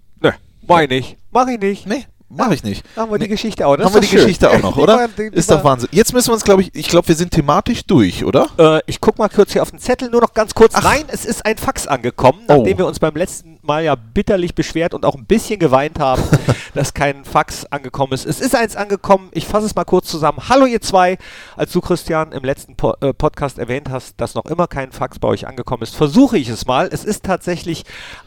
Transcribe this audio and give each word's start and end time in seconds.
Mach 0.68 0.80
ich 0.80 0.88
nicht. 0.88 1.16
Mach 1.30 1.46
ich 1.48 1.60
nicht. 1.60 1.86
Nee, 1.86 2.04
Mache 2.28 2.54
ich 2.54 2.64
nicht. 2.64 2.84
Haben 2.96 3.12
wir 3.12 3.18
die. 3.18 3.28
Geschichte 3.28 3.64
auch. 3.66 3.76
das 3.76 3.86
Haben 3.86 3.94
wir 3.94 4.00
die 4.00 4.08
schön. 4.08 4.18
Geschichte 4.20 4.50
auch 4.50 4.58
noch, 4.60 4.74
Die 4.74 4.80
oder? 4.80 4.96
war- 4.96 5.08
die- 5.08 5.30
die 5.30 5.36
Ist 5.36 5.48
doch 5.50 5.62
Wahnsinn. 5.62 5.88
Jetzt 5.92 6.12
müssen 6.12 6.28
wir 6.28 6.34
uns, 6.34 6.42
glaube 6.42 6.62
ich, 6.62 6.74
ich 6.74 6.88
glaube, 6.88 7.06
wir 7.06 7.14
sind 7.14 7.30
thematisch 7.30 7.84
durch, 7.86 8.24
oder? 8.24 8.48
Äh, 8.58 8.80
ich 8.86 9.00
guck 9.00 9.16
mal 9.18 9.28
kurz 9.28 9.52
hier 9.52 9.62
auf 9.62 9.70
den 9.70 9.78
Zettel, 9.78 10.10
nur 10.10 10.20
noch 10.22 10.34
ganz 10.34 10.52
kurz. 10.52 10.74
Nein, 10.74 11.04
es 11.06 11.24
ist 11.24 11.46
ein 11.46 11.56
Fax 11.56 11.86
angekommen, 11.86 12.40
Oh. 12.48 12.56
nachdem 12.56 12.78
wir 12.78 12.86
uns 12.86 12.98
beim 12.98 13.14
letzten 13.14 13.58
Mal 13.62 13.84
ja 13.84 13.94
bitterlich 13.94 14.54
beschwert 14.56 14.92
und 14.94 15.04
auch 15.04 15.14
ein 15.14 15.24
bisschen 15.26 15.60
geweint 15.60 16.00
haben, 16.00 16.20
dass 16.74 16.94
kein 16.94 17.24
Fax 17.24 17.64
angekommen 17.66 18.12
ist. 18.12 18.26
Es 18.26 18.40
ist 18.40 18.56
eins 18.56 18.74
angekommen. 18.74 19.28
Ich 19.32 19.46
fasse 19.46 19.66
es 19.66 19.74
mal 19.76 19.84
kurz 19.84 20.08
zusammen. 20.08 20.38
Hallo 20.48 20.66
ihr 20.66 20.80
zwei. 20.80 21.18
Als 21.56 21.70
du, 21.72 21.80
Christian, 21.80 22.32
im 22.32 22.42
letzten 22.42 22.74
po 22.74 22.94
äh, 23.02 23.12
Podcast 23.14 23.58
erwähnt 23.58 23.88
hast, 23.88 24.20
dass 24.20 24.34
noch 24.34 24.46
immer 24.46 24.66
kein 24.66 24.90
Fax 24.90 25.20
bei 25.20 25.28
euch 25.28 25.46
angekommen 25.46 25.82
ist, 25.84 25.94
versuche 25.94 26.38
ich 26.38 26.48
es 26.48 26.66
mal. 26.66 26.88
Es 26.90 27.04
ist 27.04 27.24
tatsächlich 27.24 27.84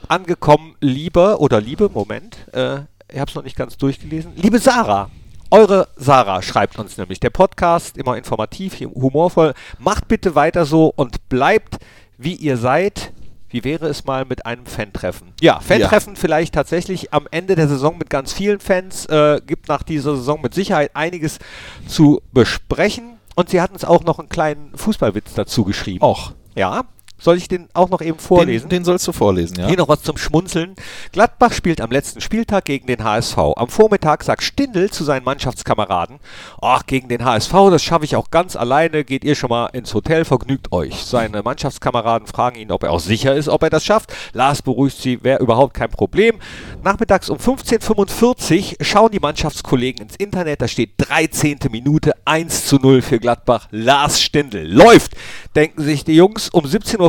angekommen, 0.08 0.76
lieber 0.80 1.41
oder 1.41 1.60
liebe, 1.60 1.89
Moment, 1.93 2.38
äh, 2.54 2.80
ich 3.12 3.20
habe 3.20 3.30
es 3.30 3.36
noch 3.36 3.43
nicht 3.43 3.55
ganz 3.55 3.78
durchgelesen. 3.78 4.34
Liebe 4.36 4.60
Sarah, 4.60 5.10
eure 5.51 5.88
Sarah 5.95 6.41
schreibt 6.41 6.78
uns 6.78 6.97
nämlich, 6.97 7.20
der 7.20 7.32
Podcast, 7.32 7.97
immer 7.97 8.18
informativ, 8.18 8.80
humorvoll. 8.80 9.53
Macht 9.80 10.07
bitte 10.07 10.36
weiter 10.36 10.66
so 10.66 10.93
und 10.95 11.28
bleibt, 11.30 11.78
wie 12.18 12.36
ihr 12.36 12.57
seid. 12.57 13.14
Wie 13.51 13.64
wäre 13.64 13.88
es 13.88 14.05
mal 14.05 14.26
mit 14.26 14.45
einem 14.45 14.68
Fan-Treffen? 14.68 15.34
Ja, 15.41 15.60
Fan-Treffen 15.60 16.16
vielleicht 16.16 16.53
tatsächlich 16.53 17.14
am 17.14 17.28
Ende 17.32 17.55
der 17.55 17.68
Saison 17.68 17.97
mit 17.97 18.12
ganz 18.12 18.32
vielen 18.32 18.60
Fans. 18.60 19.07
Äh, 19.07 19.41
gibt 19.45 19.68
nach 19.68 19.82
dieser 19.82 20.16
Saison 20.16 20.39
mit 20.41 20.53
Sicherheit 20.53 20.91
einiges 20.93 21.39
zu 21.88 22.22
besprechen. 22.32 23.18
Und 23.36 23.49
sie 23.49 23.60
hat 23.60 23.72
uns 23.72 23.84
auch 23.84 24.03
noch 24.03 24.20
einen 24.20 24.30
kleinen 24.30 24.78
Fußballwitz 24.78 25.34
dazu 25.34 25.64
geschrieben. 25.64 26.03
Och. 26.03 26.34
Ja, 26.55 26.84
soll 27.20 27.38
ich 27.38 27.47
den 27.47 27.67
auch 27.74 27.89
noch 27.89 28.01
eben 28.01 28.17
vorlesen? 28.17 28.70
Den, 28.70 28.80
den 28.80 28.86
sollst 28.86 29.07
du 29.07 29.11
vorlesen, 29.11 29.59
ja. 29.59 29.67
Hier 29.67 29.78
noch 29.78 29.89
was 29.89 30.01
zum 30.01 30.17
Schmunzeln. 30.17 30.76
Gladbach 31.11 31.53
spielt 31.53 31.82
am 31.82 31.91
letzten 31.91 32.22
Spieltag 32.22 32.65
gegen 32.65 32.88
den 32.88 33.03
HSV. 33.03 33.38
Am 33.55 33.67
Vormittag 33.67 34.24
sagt 34.24 34.43
Stindl 34.43 34.89
zu 34.89 35.03
seinen 35.03 35.24
Mannschaftskameraden, 35.24 36.20
ach, 36.61 36.86
gegen 36.86 37.09
den 37.09 37.26
HSV, 37.26 37.53
das 37.72 37.84
schaffe 37.84 38.05
ich 38.05 38.15
auch 38.15 38.32
ganz 38.32 38.55
alleine, 38.55 39.03
geht 39.03 39.24
ihr 39.24 39.36
schon 39.36 39.49
mal 39.49 39.67
ins 39.67 39.93
Hotel, 39.93 40.26
vergnügt 40.26 40.72
euch. 40.72 41.03
Seine 41.03 41.43
Mannschaftskameraden 41.43 42.28
fragen 42.28 42.57
ihn, 42.57 42.72
ob 42.72 42.84
er 42.84 42.91
auch 42.91 42.99
sicher 42.99 43.36
ist, 43.36 43.49
ob 43.49 43.63
er 43.63 43.70
das 43.70 43.86
schafft. 43.86 44.13
Lars 44.34 44.61
beruhigt 44.61 44.97
sie, 44.97 45.24
wäre 45.24 45.41
überhaupt 45.41 45.74
kein 45.74 45.89
Problem. 45.89 46.39
Nachmittags 46.84 47.30
um 47.30 47.38
15.45 47.38 48.80
Uhr 48.80 48.86
schauen 48.86 49.11
die 49.11 49.20
Mannschaftskollegen 49.20 50.03
ins 50.05 50.15
Internet, 50.15 50.61
da 50.61 50.67
steht 50.67 50.91
13. 50.97 51.59
Minute 51.70 52.13
1 52.26 52.65
zu 52.65 52.78
0 52.78 53.01
für 53.01 53.20
Gladbach. 53.20 53.67
Lars 53.72 54.22
Stindl 54.22 54.65
läuft, 54.65 55.13
denken 55.55 55.84
sich 55.84 56.03
die 56.03 56.15
Jungs. 56.15 56.49
Um 56.49 56.65
17.15 56.65 56.99
Uhr 56.99 57.09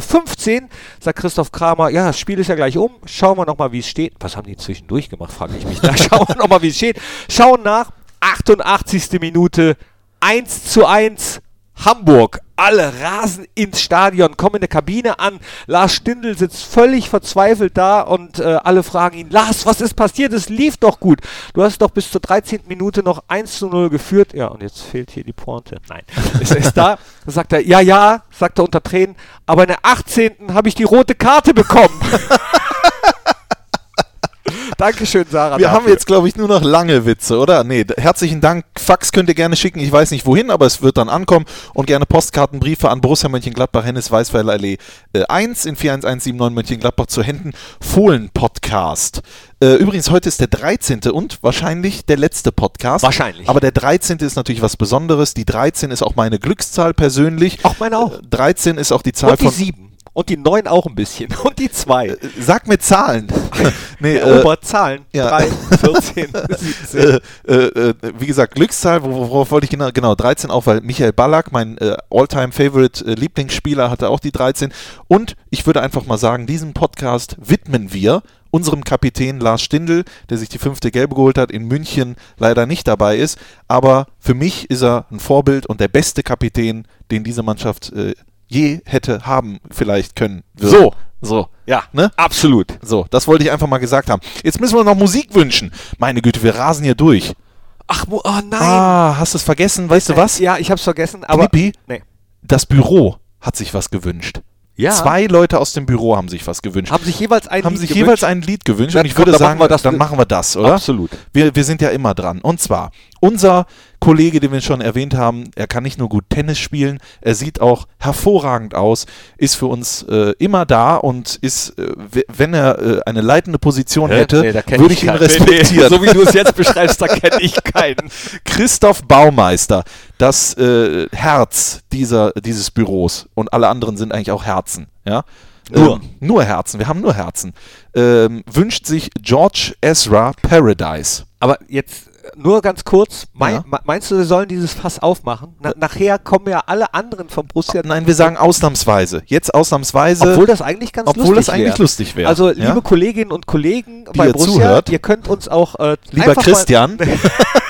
sagt 1.01 1.19
Christoph 1.19 1.53
Kramer, 1.53 1.91
ja, 1.91 2.07
das 2.07 2.19
Spiel 2.19 2.39
ist 2.39 2.49
ja 2.49 2.55
gleich 2.55 2.77
um, 2.77 2.91
schauen 3.05 3.39
wir 3.39 3.47
nochmal, 3.47 3.73
wie 3.73 3.81
es 3.81 3.89
steht. 3.89 4.15
Was 4.21 4.37
haben 4.37 4.47
die 4.47 4.57
zwischendurch 4.57 5.09
gemacht, 5.09 5.33
frage 5.33 5.57
ich 5.57 5.67
mich. 5.67 5.81
Da 5.81 5.97
schauen 5.97 6.27
wir 6.29 6.37
nochmal, 6.37 6.63
wie 6.63 6.69
es 6.69 6.77
steht. 6.77 7.01
Schauen 7.29 7.63
nach, 7.63 7.91
88. 8.21 9.21
Minute, 9.21 9.77
1 10.21 10.65
zu 10.65 10.87
1, 10.87 11.41
Hamburg. 11.85 12.41
Alle 12.57 12.93
rasen 13.01 13.47
ins 13.55 13.81
Stadion, 13.81 14.37
kommen 14.37 14.57
in 14.57 14.61
der 14.61 14.69
Kabine 14.69 15.19
an. 15.19 15.41
Lars 15.67 15.95
Stindl 15.95 16.37
sitzt 16.37 16.63
völlig 16.63 17.09
verzweifelt 17.09 17.79
da 17.79 18.03
und 18.03 18.39
äh, 18.39 18.59
alle 18.63 18.83
fragen 18.83 19.17
ihn, 19.17 19.31
Lars, 19.31 19.65
was 19.65 19.81
ist 19.81 19.95
passiert? 19.95 20.35
Es 20.35 20.51
lief 20.51 20.77
doch 20.77 21.01
gut. 21.01 21.21
Du 21.55 21.63
hast 21.63 21.81
doch 21.81 21.91
bis 21.91 22.11
zur 22.11 22.21
13. 22.21 22.61
Minute 22.67 23.03
noch 23.03 23.25
1 23.29 23.59
zu 23.59 23.69
0 23.69 23.89
geführt. 23.89 24.35
Ja, 24.35 24.49
und 24.49 24.63
jetzt 24.63 24.83
fehlt 24.83 25.11
hier 25.11 25.25
die 25.25 25.33
Pointe. 25.33 25.81
Nein, 25.89 26.03
es 26.43 26.51
ist 26.51 26.77
da. 26.77 26.99
Sagt 27.27 27.55
er, 27.55 27.67
ja, 27.67 27.81
ja, 27.81 28.25
sagt 28.31 28.59
er 28.59 28.65
unter 28.65 28.83
Tränen, 28.83 29.17
aber 29.47 29.63
in 29.63 29.69
der 29.69 29.79
18. 29.83 30.53
habe 30.53 30.69
ich 30.69 30.75
die 30.75 30.85
rote 30.85 31.15
Karte 31.15 31.55
bekommen. 31.55 31.99
Dankeschön, 34.81 35.27
Sarah. 35.31 35.59
Wir 35.59 35.67
dafür. 35.67 35.77
haben 35.83 35.89
jetzt, 35.89 36.07
glaube 36.07 36.27
ich, 36.27 36.37
nur 36.37 36.49
noch 36.49 36.63
lange 36.63 37.05
Witze, 37.05 37.39
oder? 37.39 37.65
Nee, 37.65 37.85
herzlichen 37.99 38.41
Dank. 38.41 38.65
Fax 38.79 39.13
könnt 39.13 39.29
ihr 39.29 39.35
gerne 39.35 39.55
schicken. 39.55 39.79
Ich 39.79 39.93
weiß 39.93 40.11
nicht 40.11 40.25
wohin, 40.25 40.51
aber 40.51 40.65
es 40.65 40.81
wird 40.81 40.97
dann 40.97 41.11
ankommen. 41.11 41.45
Und 41.75 41.85
gerne 41.85 42.07
Postkarten, 42.07 42.61
Briefe 42.61 42.89
an 42.89 43.03
Borussia 43.03 43.29
Mönchengladbach, 43.29 43.85
Hennes 43.85 44.11
Weißweiler 44.11 44.53
Allee 44.53 44.79
äh, 45.13 45.25
1 45.25 45.67
in 45.67 45.77
41179 45.77 46.55
Mönchengladbach 46.55 47.07
zu 47.07 47.23
Händen. 47.23 47.53
Fohlen 47.79 48.31
Podcast. 48.33 49.21
Äh, 49.63 49.75
übrigens, 49.75 50.11
heute 50.11 50.31
ist 50.31 50.41
der 50.41 50.49
13. 50.49 51.01
und 51.13 51.43
wahrscheinlich 51.43 52.07
der 52.07 52.17
letzte 52.17 52.51
Podcast. 52.51 53.05
Wahrscheinlich. 53.05 53.51
Aber 53.51 53.61
der 53.61 53.73
13. 53.73 54.17
ist 54.21 54.37
natürlich 54.37 54.63
was 54.63 54.79
Besonderes. 54.79 55.35
Die 55.35 55.45
13 55.45 55.91
ist 55.91 56.03
auch 56.03 56.17
meine 56.17 56.39
Glückszahl 56.39 56.95
persönlich. 56.95 57.59
Auch 57.65 57.79
meine 57.81 57.99
auch. 57.99 58.15
Äh, 58.15 58.23
13 58.31 58.79
ist 58.79 58.93
auch 58.93 59.03
die 59.03 59.13
Zahl 59.13 59.33
Und 59.33 59.41
die 59.41 59.45
von. 59.45 59.53
sieben. 59.53 59.93
Und 60.15 60.29
die 60.29 60.39
neun 60.39 60.67
auch 60.67 60.87
ein 60.87 60.95
bisschen. 60.95 61.29
Und 61.45 61.59
die 61.59 61.71
zwei. 61.71 62.17
Sag 62.41 62.67
mir 62.67 62.79
Zahlen. 62.79 63.29
Nee, 64.01 64.17
Erobert 64.17 64.65
Zahlen. 64.65 65.03
ja. 65.13 65.29
Drei, 65.29 65.49
14, 65.81 66.29
17. 66.59 67.01
äh, 67.49 67.55
äh, 67.55 67.95
wie 68.19 68.27
gesagt, 68.27 68.55
Glückszahl, 68.55 69.03
wo- 69.03 69.29
worauf 69.29 69.51
wollte 69.51 69.65
ich 69.65 69.71
genau, 69.71 69.91
genau, 69.93 70.15
13 70.15 70.51
auch, 70.51 70.67
weil 70.67 70.81
Michael 70.81 71.13
Ballack, 71.13 71.53
mein 71.53 71.79
äh, 71.79 71.97
All-Time-Favorite 72.11 73.05
äh, 73.07 73.81
hatte 73.91 74.09
auch 74.09 74.21
die 74.21 74.33
13. 74.33 74.73
Und 75.09 75.37
ich 75.51 75.67
würde 75.67 75.83
einfach 75.83 76.07
mal 76.07 76.19
sagen, 76.19 76.47
diesen 76.47 76.73
Podcast 76.75 77.37
widmen 77.41 77.93
wir 77.93 78.23
unserem 78.51 78.83
Kapitän 78.85 79.41
Lars 79.41 79.63
Stindl, 79.63 80.05
der 80.29 80.39
sich 80.39 80.49
die 80.49 80.59
fünfte 80.59 80.91
Gelbe 80.91 81.15
geholt 81.15 81.39
hat, 81.39 81.51
in 81.51 81.67
München 81.67 82.17
leider 82.39 82.67
nicht 82.67 82.89
dabei 82.89 83.17
ist. 83.17 83.39
Aber 83.69 84.07
für 84.19 84.35
mich 84.35 84.69
ist 84.71 84.83
er 84.83 85.07
ein 85.11 85.21
Vorbild 85.21 85.67
und 85.67 85.81
der 85.81 85.89
beste 85.89 86.23
Kapitän, 86.23 86.87
den 87.11 87.25
diese 87.25 87.43
Mannschaft 87.43 87.93
äh, 87.93 88.15
je 88.49 88.81
hätte 88.85 89.27
haben, 89.27 89.61
vielleicht 89.71 90.17
können. 90.17 90.43
würde. 90.57 90.77
So. 90.77 90.93
So. 91.21 91.49
Ja, 91.67 91.85
Ne? 91.93 92.11
absolut. 92.17 92.79
So, 92.83 93.07
das 93.11 93.27
wollte 93.29 93.45
ich 93.45 93.51
einfach 93.51 93.67
mal 93.67 93.79
gesagt 93.79 94.09
haben. 94.11 94.21
Jetzt 94.43 94.61
müssen 94.61 94.77
wir 94.77 94.85
noch 94.85 94.95
Musik 94.95 95.35
wünschen. 95.35 95.73
Meine 95.99 96.23
Güte, 96.23 96.43
wir 96.43 96.55
rasen 96.55 96.85
hier 96.85 96.95
durch. 96.95 97.35
Ach, 97.87 98.07
oh 98.11 98.21
nein. 98.25 98.61
Ah, 98.63 99.17
hast 99.19 99.35
du 99.35 99.39
es 99.39 99.43
vergessen? 99.45 99.91
Weißt 99.91 100.09
du 100.09 100.17
was? 100.17 100.39
Ja, 100.39 100.59
ich 100.59 100.71
hab's 100.71 100.83
vergessen, 100.85 101.25
aber. 101.25 101.49
Knippi, 101.49 101.73
Nee. 101.87 102.03
das 102.43 102.65
Büro 102.67 103.17
hat 103.41 103.57
sich 103.57 103.75
was 103.75 103.91
gewünscht. 103.91 104.41
Ja. 104.77 104.93
Zwei 104.93 105.27
Leute 105.27 105.59
aus 105.59 105.75
dem 105.75 105.85
Büro 105.85 106.17
haben 106.17 106.29
sich 106.31 106.47
was 106.47 106.63
gewünscht. 106.63 106.91
haben 106.91 107.05
sich 107.05 107.21
jeweils 107.21 107.49
ein 107.49 107.65
haben 107.65 107.73
Lied 107.73 107.81
sich 107.81 107.89
gewünscht. 107.91 108.07
jeweils 108.07 108.25
ein 108.25 108.41
Lied 108.41 108.65
gewünscht 108.65 108.95
Dann 108.95 109.01
und 109.03 109.07
ich 109.07 109.15
komm, 109.15 109.27
würde 109.27 109.33
dann 109.33 109.39
sagen, 109.39 109.59
machen 109.59 109.79
dann 109.83 109.97
machen 109.99 110.19
wir 110.19 110.25
das, 110.25 110.57
oder? 110.57 110.73
Absolut. 110.75 111.11
Wir, 111.35 111.55
wir 111.55 111.65
sind 111.65 111.83
ja 111.83 111.91
immer 111.91 112.15
dran. 112.15 112.41
Und 112.41 112.61
zwar, 112.61 112.91
unser 113.21 113.67
Kollege, 114.01 114.41
den 114.41 114.51
wir 114.53 114.61
schon 114.61 114.81
erwähnt 114.81 115.15
haben, 115.15 115.51
er 115.55 115.67
kann 115.67 115.83
nicht 115.83 115.99
nur 115.99 116.09
gut 116.09 116.25
Tennis 116.31 116.59
spielen, 116.59 116.99
er 117.21 117.35
sieht 117.35 117.61
auch 117.61 117.87
hervorragend 117.99 118.75
aus, 118.75 119.07
ist 119.37 119.57
für 119.57 119.67
uns 119.67 120.03
äh, 120.09 120.33
immer 120.39 120.67
da 120.67 120.97
und 120.97 121.37
ist, 121.37 121.79
äh, 121.79 121.93
wenn 122.29 122.55
er 122.55 122.79
äh, 122.79 123.01
eine 123.05 123.21
leitende 123.21 123.59
Position 123.59 124.11
hätte, 124.11 124.41
Nee, 124.41 124.79
würde 124.79 124.95
ich 124.95 125.03
ihn 125.03 125.09
keinen. 125.09 125.19
Nee, 125.19 125.25
respektieren. 125.25 125.89
so 125.91 126.03
wie 126.03 126.09
du 126.09 126.23
es 126.23 126.33
jetzt 126.33 126.57
beschreibst, 126.57 127.01
da 127.01 127.07
kenne 127.09 127.41
ich 127.41 127.63
keinen. 127.63 128.11
Christoph 128.45 129.03
Baumeister, 129.05 129.85
das 130.19 130.55
äh, 130.55 131.07
Herz 131.13 131.83
dieser, 131.93 132.33
dieses 132.33 132.71
Büros 132.71 133.29
und 133.35 133.53
alle 133.53 133.69
anderen 133.69 133.97
sind 133.97 134.13
eigentlich 134.13 134.31
auch 134.31 134.45
Herzen. 134.45 134.87
Ja? 135.05 135.25
Nur. 135.71 135.97
Ähm, 135.97 136.01
nur 136.21 136.45
Herzen, 136.45 136.79
wir 136.79 136.89
haben 136.89 137.01
nur 137.01 137.15
Herzen. 137.15 137.55
Ähm, 137.95 138.43
wünscht 138.51 138.87
sich 138.87 139.11
George 139.21 139.75
Ezra 139.81 140.33
Paradise. 140.43 141.25
Aber 141.39 141.59
jetzt 141.69 142.10
nur 142.43 142.61
ganz 142.63 142.85
kurz, 142.85 143.27
mein, 143.33 143.55
Ja. 143.55 143.65
me- 143.67 143.81
meinst 143.85 144.11
du, 144.11 144.17
wir 144.19 144.25
sollen 144.25 144.49
dieses 144.49 144.73
Fass 144.73 144.99
aufmachen? 144.99 145.55
Na, 145.61 145.73
nachher 145.77 146.19
kommen 146.19 146.49
ja 146.49 146.63
alle 146.67 146.93
anderen 146.95 147.29
vom 147.29 147.47
Borussia. 147.47 147.83
Nein, 147.85 148.07
wir 148.07 148.15
sagen 148.15 148.37
ausnahmsweise. 148.37 149.23
Jetzt 149.27 149.55
ausnahmsweise. 149.55 150.31
Obwohl 150.33 150.47
das 150.47 150.63
eigentlich 150.63 150.93
ganz 150.93 151.09
obwohl 151.09 151.25
lustig 151.35 151.47
das 151.47 151.49
eigentlich 151.55 151.73
wär. 151.75 151.79
lustig 151.79 152.17
wäre. 152.17 152.29
Also, 152.29 152.51
ja? 152.51 152.69
liebe 152.69 152.83
Kolleginnen 152.83 153.33
und 153.33 153.47
Kollegen 153.47 154.05
bei 154.17 154.27
ihr 154.27 154.33
Borussia, 154.33 154.53
zuhört. 154.55 154.89
ihr 154.91 154.99
könnt 154.99 155.29
uns 155.29 155.49
auch 155.49 155.75
äh, 155.79 155.97
Lieber 156.11 156.35
Christian. 156.35 156.99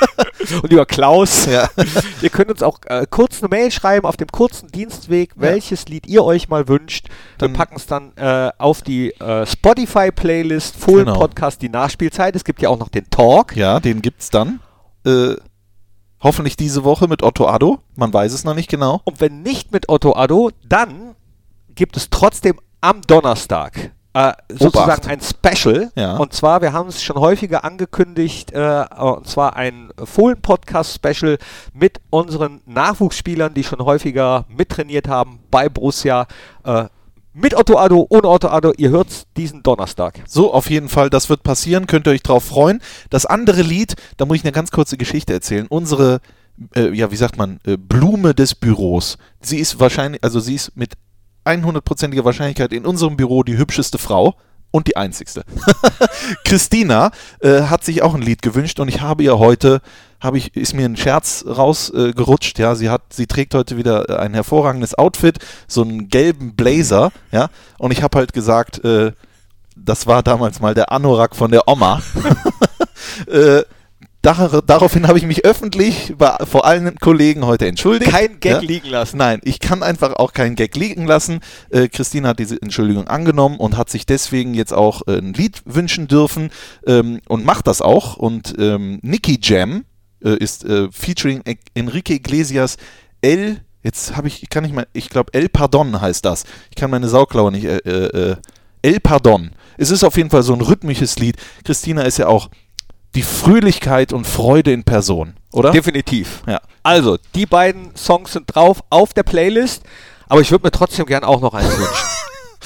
und 0.62 0.70
lieber 0.70 0.86
Klaus, 0.86 1.46
Ja. 1.46 1.68
ihr 2.22 2.30
könnt 2.30 2.50
uns 2.50 2.62
auch 2.62 2.78
äh, 2.86 3.06
kurz 3.08 3.42
eine 3.42 3.48
Mail 3.48 3.70
schreiben 3.70 4.06
auf 4.06 4.16
dem 4.16 4.28
kurzen 4.28 4.68
Dienstweg, 4.68 5.32
welches 5.36 5.86
Lied 5.88 6.06
ihr 6.06 6.24
euch 6.24 6.48
mal 6.48 6.68
wünscht. 6.68 7.08
Dann- 7.38 7.50
Wir 7.52 7.56
packen 7.58 7.76
es 7.76 7.86
dann 7.86 8.12
äh, 8.16 8.50
auf 8.58 8.82
die 8.82 9.10
äh, 9.20 9.46
Spotify-Playlist, 9.46 10.76
Fohlen 10.76 11.06
Genau. 11.06 11.18
Podcast, 11.18 11.62
die 11.62 11.68
Nachspielzeit. 11.68 12.36
Es 12.36 12.44
gibt 12.44 12.62
ja 12.62 12.68
auch 12.68 12.78
noch 12.78 12.88
den 12.88 13.08
Talk. 13.10 13.56
ja, 13.56 13.80
den 13.80 14.02
gibt's 14.02 14.30
dann. 14.30 14.60
Äh, 15.04 15.34
hoffentlich 16.22 16.56
diese 16.56 16.84
Woche 16.84 17.08
mit 17.08 17.22
Otto 17.22 17.46
Addo. 17.48 17.78
Man 17.96 18.12
weiß 18.12 18.32
es 18.32 18.44
noch 18.44 18.54
nicht 18.54 18.68
genau. 18.68 19.00
Und 19.04 19.20
wenn 19.20 19.42
nicht 19.42 19.72
mit 19.72 19.88
Otto 19.88 20.14
Addo, 20.14 20.50
dann 20.68 21.14
gibt 21.74 21.96
es 21.96 22.10
trotzdem 22.10 22.58
am 22.82 23.00
Donnerstag 23.02 23.92
äh, 24.12 24.32
sozusagen 24.48 24.90
Obacht. 24.90 25.06
ein 25.06 25.20
Special. 25.20 25.90
Ja. 25.94 26.16
Und 26.16 26.32
zwar, 26.32 26.62
wir 26.62 26.72
haben 26.72 26.88
es 26.88 27.02
schon 27.02 27.16
häufiger 27.16 27.64
angekündigt, 27.64 28.52
äh, 28.52 28.84
und 28.98 29.28
zwar 29.28 29.56
ein 29.56 29.90
Fohlen-Podcast-Special 30.02 31.38
mit 31.72 32.00
unseren 32.10 32.60
Nachwuchsspielern, 32.66 33.54
die 33.54 33.62
schon 33.62 33.80
häufiger 33.80 34.46
mittrainiert 34.48 35.08
haben 35.08 35.38
bei 35.50 35.68
Borussia. 35.68 36.26
Äh, 36.64 36.86
mit 37.32 37.54
Otto 37.54 37.78
Addo, 37.78 38.06
ohne 38.08 38.28
Otto 38.28 38.48
Addo, 38.48 38.72
ihr 38.76 38.90
hört 38.90 39.08
es 39.08 39.26
diesen 39.36 39.62
Donnerstag. 39.62 40.20
So, 40.26 40.52
auf 40.52 40.68
jeden 40.68 40.88
Fall, 40.88 41.10
das 41.10 41.30
wird 41.30 41.44
passieren, 41.44 41.86
könnt 41.86 42.08
ihr 42.08 42.10
euch 42.10 42.24
drauf 42.24 42.44
freuen. 42.44 42.80
Das 43.08 43.24
andere 43.24 43.62
Lied, 43.62 43.94
da 44.16 44.26
muss 44.26 44.38
ich 44.38 44.44
eine 44.44 44.52
ganz 44.52 44.72
kurze 44.72 44.96
Geschichte 44.96 45.32
erzählen. 45.32 45.68
Unsere, 45.68 46.20
äh, 46.74 46.90
ja, 46.92 47.12
wie 47.12 47.16
sagt 47.16 47.38
man, 47.38 47.60
äh, 47.64 47.76
Blume 47.76 48.34
des 48.34 48.56
Büros. 48.56 49.16
Sie 49.40 49.58
ist 49.58 49.78
wahrscheinlich, 49.78 50.24
also 50.24 50.40
sie 50.40 50.56
ist 50.56 50.76
mit 50.76 50.94
100%iger 51.44 52.24
Wahrscheinlichkeit 52.24 52.72
in 52.72 52.86
unserem 52.86 53.16
Büro 53.16 53.42
die 53.42 53.56
hübscheste 53.56 53.98
Frau. 53.98 54.36
und 54.72 54.86
die 54.86 54.96
einzigste. 54.96 55.42
Christina 56.44 57.10
äh, 57.40 57.62
hat 57.62 57.82
sich 57.82 58.02
auch 58.02 58.14
ein 58.14 58.22
Lied 58.22 58.40
gewünscht 58.40 58.78
und 58.78 58.86
ich 58.86 59.00
habe 59.00 59.24
ihr 59.24 59.36
heute, 59.38 59.80
habe 60.20 60.38
ich, 60.38 60.54
ist 60.54 60.74
mir 60.74 60.84
ein 60.84 60.96
Scherz 60.96 61.44
rausgerutscht, 61.44 62.58
ja, 62.60 62.76
sie 62.76 62.88
hat, 62.88 63.02
sie 63.12 63.26
trägt 63.26 63.54
heute 63.54 63.76
wieder 63.76 64.20
ein 64.20 64.32
hervorragendes 64.32 64.96
Outfit, 64.96 65.38
so 65.66 65.82
einen 65.82 66.08
gelben 66.08 66.54
Blazer, 66.54 67.10
ja, 67.32 67.48
und 67.78 67.90
ich 67.90 68.04
habe 68.04 68.16
halt 68.16 68.32
gesagt, 68.32 68.84
äh, 68.84 69.10
das 69.76 70.06
war 70.06 70.22
damals 70.22 70.60
mal 70.60 70.74
der 70.74 70.92
Anorak 70.92 71.34
von 71.34 71.50
der 71.50 71.66
Oma. 71.66 72.00
Dar 74.22 74.60
daraufhin 74.62 75.08
habe 75.08 75.16
ich 75.16 75.24
mich 75.24 75.46
öffentlich 75.46 76.14
bei, 76.18 76.36
vor 76.44 76.66
allen 76.66 76.94
Kollegen 76.96 77.46
heute 77.46 77.66
entschuldigt. 77.66 78.10
Kein 78.10 78.38
Gag 78.38 78.52
ja? 78.52 78.58
liegen 78.58 78.88
lassen. 78.88 79.16
Nein, 79.16 79.40
ich 79.44 79.60
kann 79.60 79.82
einfach 79.82 80.12
auch 80.12 80.34
keinen 80.34 80.56
Gag 80.56 80.76
liegen 80.76 81.06
lassen. 81.06 81.40
Äh, 81.70 81.88
Christine 81.88 82.28
hat 82.28 82.38
diese 82.38 82.60
Entschuldigung 82.60 83.08
angenommen 83.08 83.56
und 83.56 83.78
hat 83.78 83.88
sich 83.88 84.04
deswegen 84.04 84.52
jetzt 84.52 84.74
auch 84.74 85.06
äh, 85.06 85.18
ein 85.18 85.32
Lied 85.32 85.62
wünschen 85.64 86.06
dürfen 86.06 86.50
ähm, 86.86 87.20
und 87.28 87.46
macht 87.46 87.66
das 87.66 87.80
auch. 87.80 88.18
Und 88.18 88.54
ähm, 88.58 88.98
Nicky 89.00 89.38
Jam 89.40 89.84
äh, 90.22 90.36
ist 90.36 90.66
äh, 90.66 90.88
featuring 90.92 91.42
Enrique 91.72 92.10
Iglesias 92.10 92.76
El, 93.22 93.62
jetzt 93.82 94.16
habe 94.16 94.28
ich, 94.28 94.50
kann 94.50 94.66
ich 94.66 94.72
mal, 94.74 94.86
ich 94.92 95.08
glaube 95.08 95.32
El 95.32 95.48
Pardon 95.48 95.98
heißt 95.98 96.26
das. 96.26 96.44
Ich 96.68 96.76
kann 96.76 96.90
meine 96.90 97.08
Sauklaue 97.08 97.52
nicht, 97.52 97.64
äh, 97.64 97.78
äh, 97.78 98.36
El 98.82 99.00
Pardon. 99.00 99.52
Es 99.78 99.90
ist 99.90 100.04
auf 100.04 100.18
jeden 100.18 100.28
Fall 100.28 100.42
so 100.42 100.52
ein 100.52 100.60
rhythmisches 100.60 101.18
Lied. 101.18 101.36
Christina 101.64 102.02
ist 102.02 102.18
ja 102.18 102.26
auch 102.26 102.50
die 103.14 103.22
Fröhlichkeit 103.22 104.12
und 104.12 104.26
Freude 104.26 104.72
in 104.72 104.84
Person, 104.84 105.34
oder? 105.52 105.70
Definitiv. 105.72 106.42
Ja. 106.46 106.60
Also, 106.82 107.18
die 107.34 107.46
beiden 107.46 107.94
Songs 107.96 108.32
sind 108.32 108.54
drauf 108.54 108.82
auf 108.90 109.12
der 109.12 109.22
Playlist, 109.24 109.82
aber 110.28 110.40
ich 110.40 110.50
würde 110.50 110.66
mir 110.66 110.70
trotzdem 110.70 111.06
gern 111.06 111.24
auch 111.24 111.40
noch 111.40 111.54
eins 111.54 111.76
wünschen. 111.76 111.94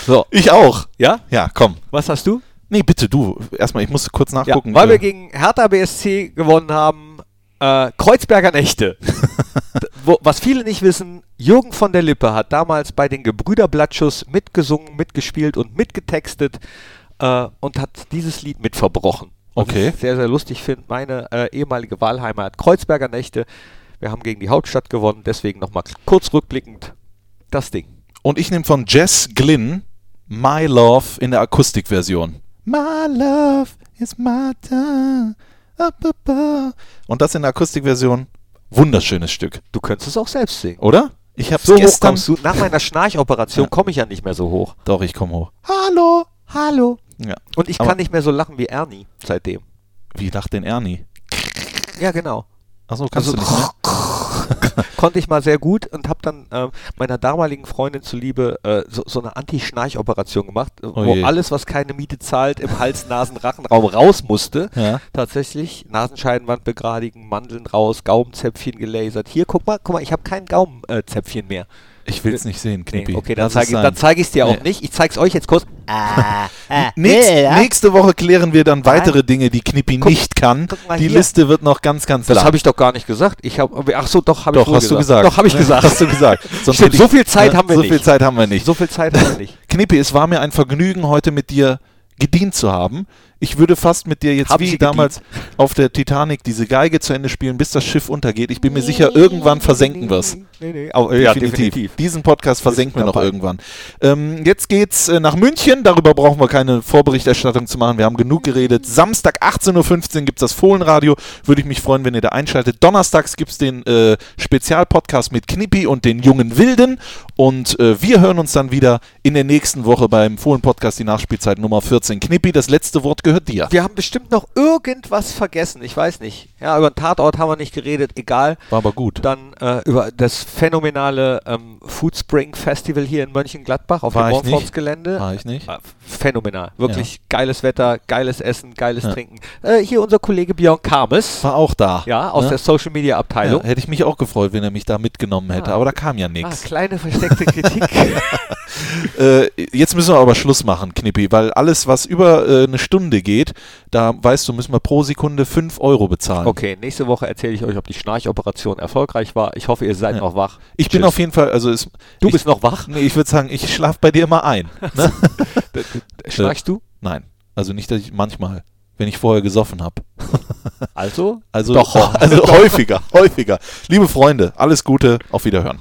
So. 0.06 0.26
Ich 0.30 0.50
auch. 0.50 0.86
Ja? 0.98 1.20
Ja, 1.30 1.48
komm. 1.54 1.76
Was 1.92 2.08
hast 2.08 2.26
du? 2.26 2.42
Nee, 2.68 2.82
bitte 2.82 3.08
du. 3.08 3.38
Erstmal, 3.56 3.84
ich 3.84 3.90
muss 3.90 4.10
kurz 4.10 4.32
Ja, 4.32 4.38
nachgucken. 4.40 4.74
weil 4.74 4.88
äh, 4.88 4.90
wir 4.90 4.98
gegen 4.98 5.30
Hertha 5.30 5.68
BSC 5.68 6.30
gewonnen 6.30 6.72
haben, 6.72 7.18
äh, 7.60 7.92
Kreuzberger 7.96 8.50
Nächte. 8.50 8.98
Wo, 10.04 10.18
was 10.20 10.40
viele 10.40 10.64
nicht 10.64 10.82
wissen, 10.82 11.22
Jürgen 11.38 11.72
von 11.72 11.92
der 11.92 12.02
Lippe 12.02 12.34
hat 12.34 12.52
damals 12.52 12.90
bei 12.90 13.08
den 13.08 13.22
Gebrüder 13.22 13.68
Blattschuss 13.68 14.26
mitgesungen, 14.26 14.96
mitgespielt 14.96 15.56
und 15.56 15.76
mitgetextet 15.76 16.58
äh, 17.20 17.46
und 17.60 17.78
hat 17.78 17.90
dieses 18.10 18.42
Lied 18.42 18.60
mitverbrochen. 18.60 19.30
Was 19.54 19.68
Okay. 19.68 19.88
ich 19.88 20.00
sehr, 20.00 20.16
sehr 20.16 20.28
lustig 20.28 20.62
finde. 20.62 20.84
Meine 20.88 21.30
äh, 21.30 21.48
ehemalige 21.56 22.00
Wahlheimat 22.00 22.58
Kreuzberger 22.58 23.08
Nächte. 23.08 23.44
Wir 24.00 24.10
haben 24.10 24.22
gegen 24.22 24.40
die 24.40 24.48
Hauptstadt 24.48 24.90
gewonnen, 24.90 25.22
deswegen 25.24 25.60
nochmal 25.60 25.84
kurz 26.04 26.32
rückblickend 26.32 26.92
das 27.50 27.70
Ding. 27.70 27.86
Und 28.22 28.38
ich 28.38 28.50
nehme 28.50 28.64
von 28.64 28.84
Jess 28.88 29.28
Glynn 29.34 29.82
My 30.26 30.66
Love 30.66 31.20
in 31.20 31.30
der 31.30 31.40
Akustikversion. 31.40 32.40
My 32.64 33.06
love 33.08 33.70
is 33.98 34.18
my 34.18 34.52
time. 34.66 35.36
Up, 35.78 35.94
up, 36.04 36.16
up. 36.28 36.74
Und 37.06 37.20
das 37.22 37.34
in 37.34 37.42
der 37.42 37.50
Akustikversion. 37.50 38.26
Wunderschönes 38.70 39.30
Stück, 39.30 39.60
Du 39.70 39.80
könntest 39.80 40.08
es 40.08 40.16
auch 40.16 40.26
selbst 40.26 40.60
singen. 40.60 40.78
oder? 40.80 41.12
Ich 41.36 41.52
habe 41.52 41.62
So 41.64 41.74
hoch 41.74 41.80
gestern. 41.80 42.08
kommst 42.10 42.26
du. 42.28 42.36
Nach 42.42 42.56
meiner 42.56 42.80
Schnarchoperation 42.80 43.64
Ja. 43.66 43.68
komme 43.70 43.90
ich 43.90 43.96
ja 43.96 44.06
nicht 44.06 44.24
mehr 44.24 44.34
so 44.34 44.50
hoch. 44.50 44.74
Doch, 44.84 45.00
ich 45.02 45.12
komme 45.14 45.32
hoch. 45.34 45.52
Hallo, 45.68 46.24
hallo. 46.48 46.98
Ja. 47.18 47.34
Und 47.56 47.68
ich 47.68 47.80
Aber- 47.80 47.90
kann 47.90 47.98
nicht 47.98 48.12
mehr 48.12 48.22
so 48.22 48.30
lachen 48.30 48.58
wie 48.58 48.66
Ernie 48.66 49.06
seitdem. 49.24 49.60
Wie 50.16 50.30
lacht 50.30 50.52
denn 50.52 50.64
Ernie? 50.64 51.04
Ja, 52.00 52.10
genau. 52.12 52.46
Achso, 52.86 53.06
kannst 53.10 53.28
Also- 53.28 53.36
du 53.36 53.42
nicht 53.42 53.50
mehr? 53.50 53.70
Konnte 54.96 55.18
ich 55.18 55.28
mal 55.28 55.42
sehr 55.42 55.58
gut 55.58 55.86
und 55.86 56.08
habe 56.08 56.18
dann 56.22 56.46
ähm, 56.50 56.70
meiner 56.96 57.18
damaligen 57.18 57.64
Freundin 57.66 58.02
zuliebe 58.02 58.58
äh, 58.64 58.82
so, 58.88 59.02
so 59.06 59.20
eine 59.20 59.36
Anti-Schnarch-Operation 59.36 60.46
gemacht, 60.46 60.72
äh, 60.82 60.86
wo 60.86 61.00
Oh 61.02 61.14
je. 61.14 61.22
alles, 61.24 61.50
was 61.50 61.66
keine 61.66 61.94
Miete 61.94 62.18
zahlt, 62.18 62.58
im 62.60 62.78
Hals-Nasen-Rachenraum 62.78 63.84
raus 63.86 64.24
musste. 64.24 64.70
Ja. 64.74 65.00
Tatsächlich 65.12 65.86
Nasenscheidenwand 65.88 66.64
begradigen, 66.64 67.28
Mandeln 67.28 67.66
raus, 67.66 68.04
Gaumenzäpfchen 68.04 68.78
gelasert. 68.78 69.28
Hier, 69.28 69.44
guck 69.46 69.66
mal, 69.66 69.78
guck 69.82 69.94
mal, 69.94 70.02
ich 70.02 70.12
habe 70.12 70.22
kein 70.22 70.46
Gaumenzäpfchen 70.46 71.46
mehr. 71.46 71.66
Ich 72.06 72.22
will 72.22 72.34
es 72.34 72.44
nicht 72.44 72.60
sehen, 72.60 72.84
Nee, 72.92 73.02
Knippi. 73.02 73.14
okay, 73.16 73.34
dann 73.34 73.50
zeige 73.50 73.78
ich 73.78 73.94
zeig 73.94 74.18
ich 74.18 74.24
es 74.26 74.30
dir 74.30 74.44
auch 74.46 74.56
Nee. 74.56 74.62
nicht. 74.64 74.82
Ich 74.84 74.92
zeige 74.92 75.12
es 75.12 75.18
euch 75.18 75.32
jetzt 75.32 75.46
kurz. 75.48 75.64
Ah, 75.86 76.48
ah, 76.68 76.90
Nächst, 76.96 77.30
ja. 77.30 77.58
Nächste 77.58 77.92
Woche 77.94 78.12
klären 78.12 78.52
wir 78.52 78.62
dann 78.64 78.84
weitere 78.84 79.22
Dinge, 79.22 79.48
die 79.48 79.60
Knippi 79.60 79.96
Guck- 79.98 80.10
nicht 80.10 80.36
kann. 80.36 80.68
Die 80.98 81.08
hier. 81.08 81.10
Liste 81.18 81.48
wird 81.48 81.62
noch 81.62 81.80
ganz, 81.80 82.04
ganz 82.06 82.26
Das 82.26 82.36
lang. 82.36 82.44
habe 82.46 82.56
ich 82.58 82.62
doch 82.62 82.76
gar 82.76 82.92
nicht 82.92 83.06
gesagt. 83.06 83.38
Ich 83.42 83.58
habe, 83.58 83.96
ach 83.96 84.06
so, 84.06 84.20
doch, 84.20 84.44
habe 84.44 84.60
ich 84.60 84.66
hast 84.66 84.90
du 84.90 84.96
gesagt. 84.96 85.26
Doch, 85.26 85.36
habe 85.36 85.48
ich 85.48 85.56
gesagt. 85.56 85.84
Hast 85.84 86.00
du 86.00 86.06
gesagt. 86.06 86.44
Stimmt, 86.62 86.78
hätte 86.80 86.96
so 86.96 87.04
ich- 87.04 87.10
viel 87.10 87.24
Zeit 87.26 87.54
haben 87.54 87.68
wir 87.68 87.76
so 87.76 87.80
nicht. 87.82 87.90
viel 87.90 88.02
Zeit 88.02 88.20
haben 88.22 88.36
wir 88.36 88.46
nicht. 88.46 88.66
So 88.66 88.74
viel 88.74 88.88
Zeit 88.90 89.16
haben 89.16 89.30
wir 89.30 89.38
nicht. 89.38 89.56
Knippi, 89.68 89.98
es 89.98 90.12
war 90.12 90.26
mir 90.26 90.40
ein 90.40 90.52
Vergnügen, 90.52 91.06
heute 91.06 91.30
mit 91.30 91.48
dir 91.50 91.80
gedient 92.18 92.54
zu 92.54 92.70
haben. 92.70 93.06
Ich 93.44 93.58
würde 93.58 93.76
fast 93.76 94.06
mit 94.06 94.22
dir 94.22 94.34
jetzt 94.34 94.48
Hab 94.48 94.60
wie 94.60 94.78
damals 94.78 95.20
auf 95.58 95.74
der 95.74 95.92
Titanic 95.92 96.42
diese 96.42 96.66
Geige 96.66 96.98
zu 96.98 97.12
Ende 97.12 97.28
spielen, 97.28 97.58
bis 97.58 97.72
das 97.72 97.84
Schiff 97.84 98.08
untergeht. 98.08 98.50
Ich 98.50 98.62
bin 98.62 98.72
mir 98.72 98.80
sicher, 98.80 99.14
irgendwann 99.14 99.60
versenken 99.60 100.08
wir 100.08 100.16
es. 100.16 100.38
Nee, 100.60 100.72
nee. 100.72 100.90
Oh, 100.94 101.12
ja, 101.12 101.34
definitiv. 101.34 101.94
Diesen 101.96 102.22
Podcast 102.22 102.62
versenken 102.62 102.98
wir 102.98 103.04
noch 103.04 103.12
dabei. 103.12 103.26
irgendwann. 103.26 103.58
Ähm, 104.00 104.46
jetzt 104.46 104.70
geht's 104.70 105.08
äh, 105.08 105.20
nach 105.20 105.36
München. 105.36 105.82
Darüber 105.82 106.14
brauchen 106.14 106.40
wir 106.40 106.48
keine 106.48 106.80
Vorberichterstattung 106.80 107.66
zu 107.66 107.76
machen. 107.76 107.98
Wir 107.98 108.06
haben 108.06 108.16
genug 108.16 108.44
geredet. 108.44 108.86
Samstag 108.86 109.42
18.15 109.42 110.20
Uhr 110.20 110.22
gibt's 110.22 110.40
das 110.40 110.54
Fohlenradio. 110.54 111.14
Würde 111.44 111.60
ich 111.60 111.66
mich 111.66 111.82
freuen, 111.82 112.02
wenn 112.06 112.14
ihr 112.14 112.22
da 112.22 112.30
einschaltet. 112.30 112.82
Donnerstags 112.82 113.36
gibt's 113.36 113.58
den 113.58 113.84
äh, 113.84 114.16
Spezialpodcast 114.38 115.32
mit 115.32 115.48
Knippi 115.48 115.86
und 115.86 116.06
den 116.06 116.20
jungen 116.20 116.56
Wilden. 116.56 116.98
Und 117.36 117.78
äh, 117.78 118.00
wir 118.00 118.22
hören 118.22 118.38
uns 118.38 118.52
dann 118.52 118.70
wieder 118.70 119.00
in 119.22 119.34
der 119.34 119.44
nächsten 119.44 119.84
Woche 119.84 120.08
beim 120.08 120.38
Fohlen-Podcast, 120.38 120.98
die 120.98 121.04
Nachspielzeit 121.04 121.58
Nummer 121.58 121.82
14. 121.82 122.20
Knippi, 122.20 122.52
das 122.52 122.70
letzte 122.70 123.04
Wort 123.04 123.22
gehört 123.22 123.33
dir. 123.40 123.68
Wir 123.70 123.82
haben 123.82 123.94
bestimmt 123.94 124.30
noch 124.30 124.46
irgendwas 124.54 125.32
vergessen. 125.32 125.82
Ich 125.82 125.96
weiß 125.96 126.20
nicht. 126.20 126.48
Ja, 126.60 126.76
über 126.78 126.90
den 126.90 126.94
Tatort 126.96 127.38
haben 127.38 127.48
wir 127.50 127.56
nicht 127.56 127.74
geredet. 127.74 128.12
Egal. 128.16 128.56
War 128.70 128.78
aber 128.78 128.92
gut. 128.92 129.20
Dann 129.22 129.52
äh, 129.60 129.80
über 129.84 130.10
das 130.16 130.42
phänomenale 130.42 131.40
ähm, 131.46 131.78
Food 131.84 132.16
Spring 132.16 132.54
Festival 132.54 133.04
hier 133.04 133.24
in 133.24 133.32
Mönchengladbach 133.32 134.02
auf 134.02 134.14
War 134.14 134.28
dem. 134.30 134.32
Montforts-Gelände. 134.50 135.20
War 135.20 135.34
ich 135.34 135.44
nicht. 135.44 135.68
Äh, 135.68 135.78
Phänomenal. 136.00 136.72
Wirklich 136.76 137.20
geiles 137.28 137.62
Wetter, 137.62 137.98
geiles 138.06 138.40
Essen, 138.40 138.74
geiles 138.74 139.04
Trinken. 139.04 139.36
Äh, 139.62 139.78
hier 139.80 140.00
unser 140.02 140.18
Kollege 140.18 140.54
Björn 140.54 140.80
Kames. 140.82 141.42
War 141.44 141.54
auch 141.56 141.74
da. 141.74 142.02
Ja, 142.06 142.30
aus 142.30 142.44
Ne? 142.44 142.50
der 142.50 142.58
Social 142.58 142.92
Media 142.92 143.14
Ja, 143.14 143.18
Abteilung. 143.18 143.62
hätte 143.62 143.78
ich 143.80 143.88
mich 143.88 144.04
auch 144.04 144.16
gefreut, 144.16 144.52
wenn 144.52 144.62
er 144.64 144.70
mich 144.70 144.84
da 144.84 144.98
mitgenommen 144.98 145.50
hätte. 145.50 145.70
Ah. 145.70 145.74
Aber 145.74 145.84
da 145.86 145.92
kam 145.92 146.18
ja 146.18 146.26
Ah, 146.26 146.30
nichts. 146.30 146.62
kleine 146.62 146.98
versteckte 146.98 147.44
Kritik. 147.44 147.84
Äh, 149.18 149.50
jetzt 149.72 149.94
müssen 149.94 150.14
wir 150.14 150.18
aber 150.18 150.34
Schluss 150.34 150.64
machen, 150.64 150.94
Knippi, 150.94 151.30
weil 151.30 151.52
alles, 151.52 151.86
was 151.86 152.06
über 152.06 152.48
äh, 152.48 152.64
eine 152.64 152.78
Stunde 152.78 153.22
geht, 153.24 153.54
da 153.90 154.14
weißt 154.16 154.46
du, 154.48 154.52
müssen 154.52 154.72
wir 154.72 154.80
pro 154.80 155.02
Sekunde 155.02 155.44
5 155.46 155.80
Euro 155.80 156.06
bezahlen. 156.08 156.46
okay, 156.46 156.76
nächste 156.80 157.06
Woche 157.08 157.26
erzähle 157.26 157.54
ich 157.54 157.64
euch, 157.64 157.76
ob 157.76 157.86
die 157.86 157.94
Schnarchoperation 157.94 158.78
erfolgreich 158.78 159.34
war. 159.34 159.56
Ich 159.56 159.66
hoffe, 159.68 159.84
ihr 159.86 159.94
seid 159.94 160.14
Ja. 160.16 160.20
noch 160.20 160.36
wach. 160.36 160.58
Ich 160.76 160.88
bin 160.90 161.00
Tschüss. 161.00 161.08
auf 161.08 161.18
jeden 161.18 161.32
Fall, 161.32 161.50
also 161.50 161.70
es, 161.70 161.88
Du 162.20 162.28
ich, 162.28 162.32
bist 162.32 162.46
noch 162.46 162.62
wach? 162.62 162.86
Nee, 162.86 163.00
ich 163.00 163.16
würde 163.16 163.28
sagen, 163.28 163.48
ich 163.50 163.74
schlafe 163.74 163.98
bei 164.00 164.10
dir 164.12 164.24
immer 164.24 164.44
ein. 164.44 164.68
Ne? 164.94 165.12
Schnarchst 166.28 166.68
du? 166.68 166.80
Nein, 167.00 167.24
also 167.56 167.72
nicht, 167.72 167.90
dass 167.90 168.00
ich 168.00 168.12
manchmal, 168.12 168.62
wenn 168.98 169.08
ich 169.08 169.18
vorher 169.18 169.42
gesoffen 169.42 169.82
habe. 169.82 170.02
Also? 170.94 171.40
Also, 171.52 171.74
Doch. 171.74 171.94
also 172.14 172.42
häufiger, 172.48 173.00
häufiger. 173.12 173.58
Liebe 173.88 174.06
Freunde, 174.08 174.52
alles 174.56 174.84
Gute, 174.84 175.18
auf 175.30 175.44
Wiederhören. 175.44 175.80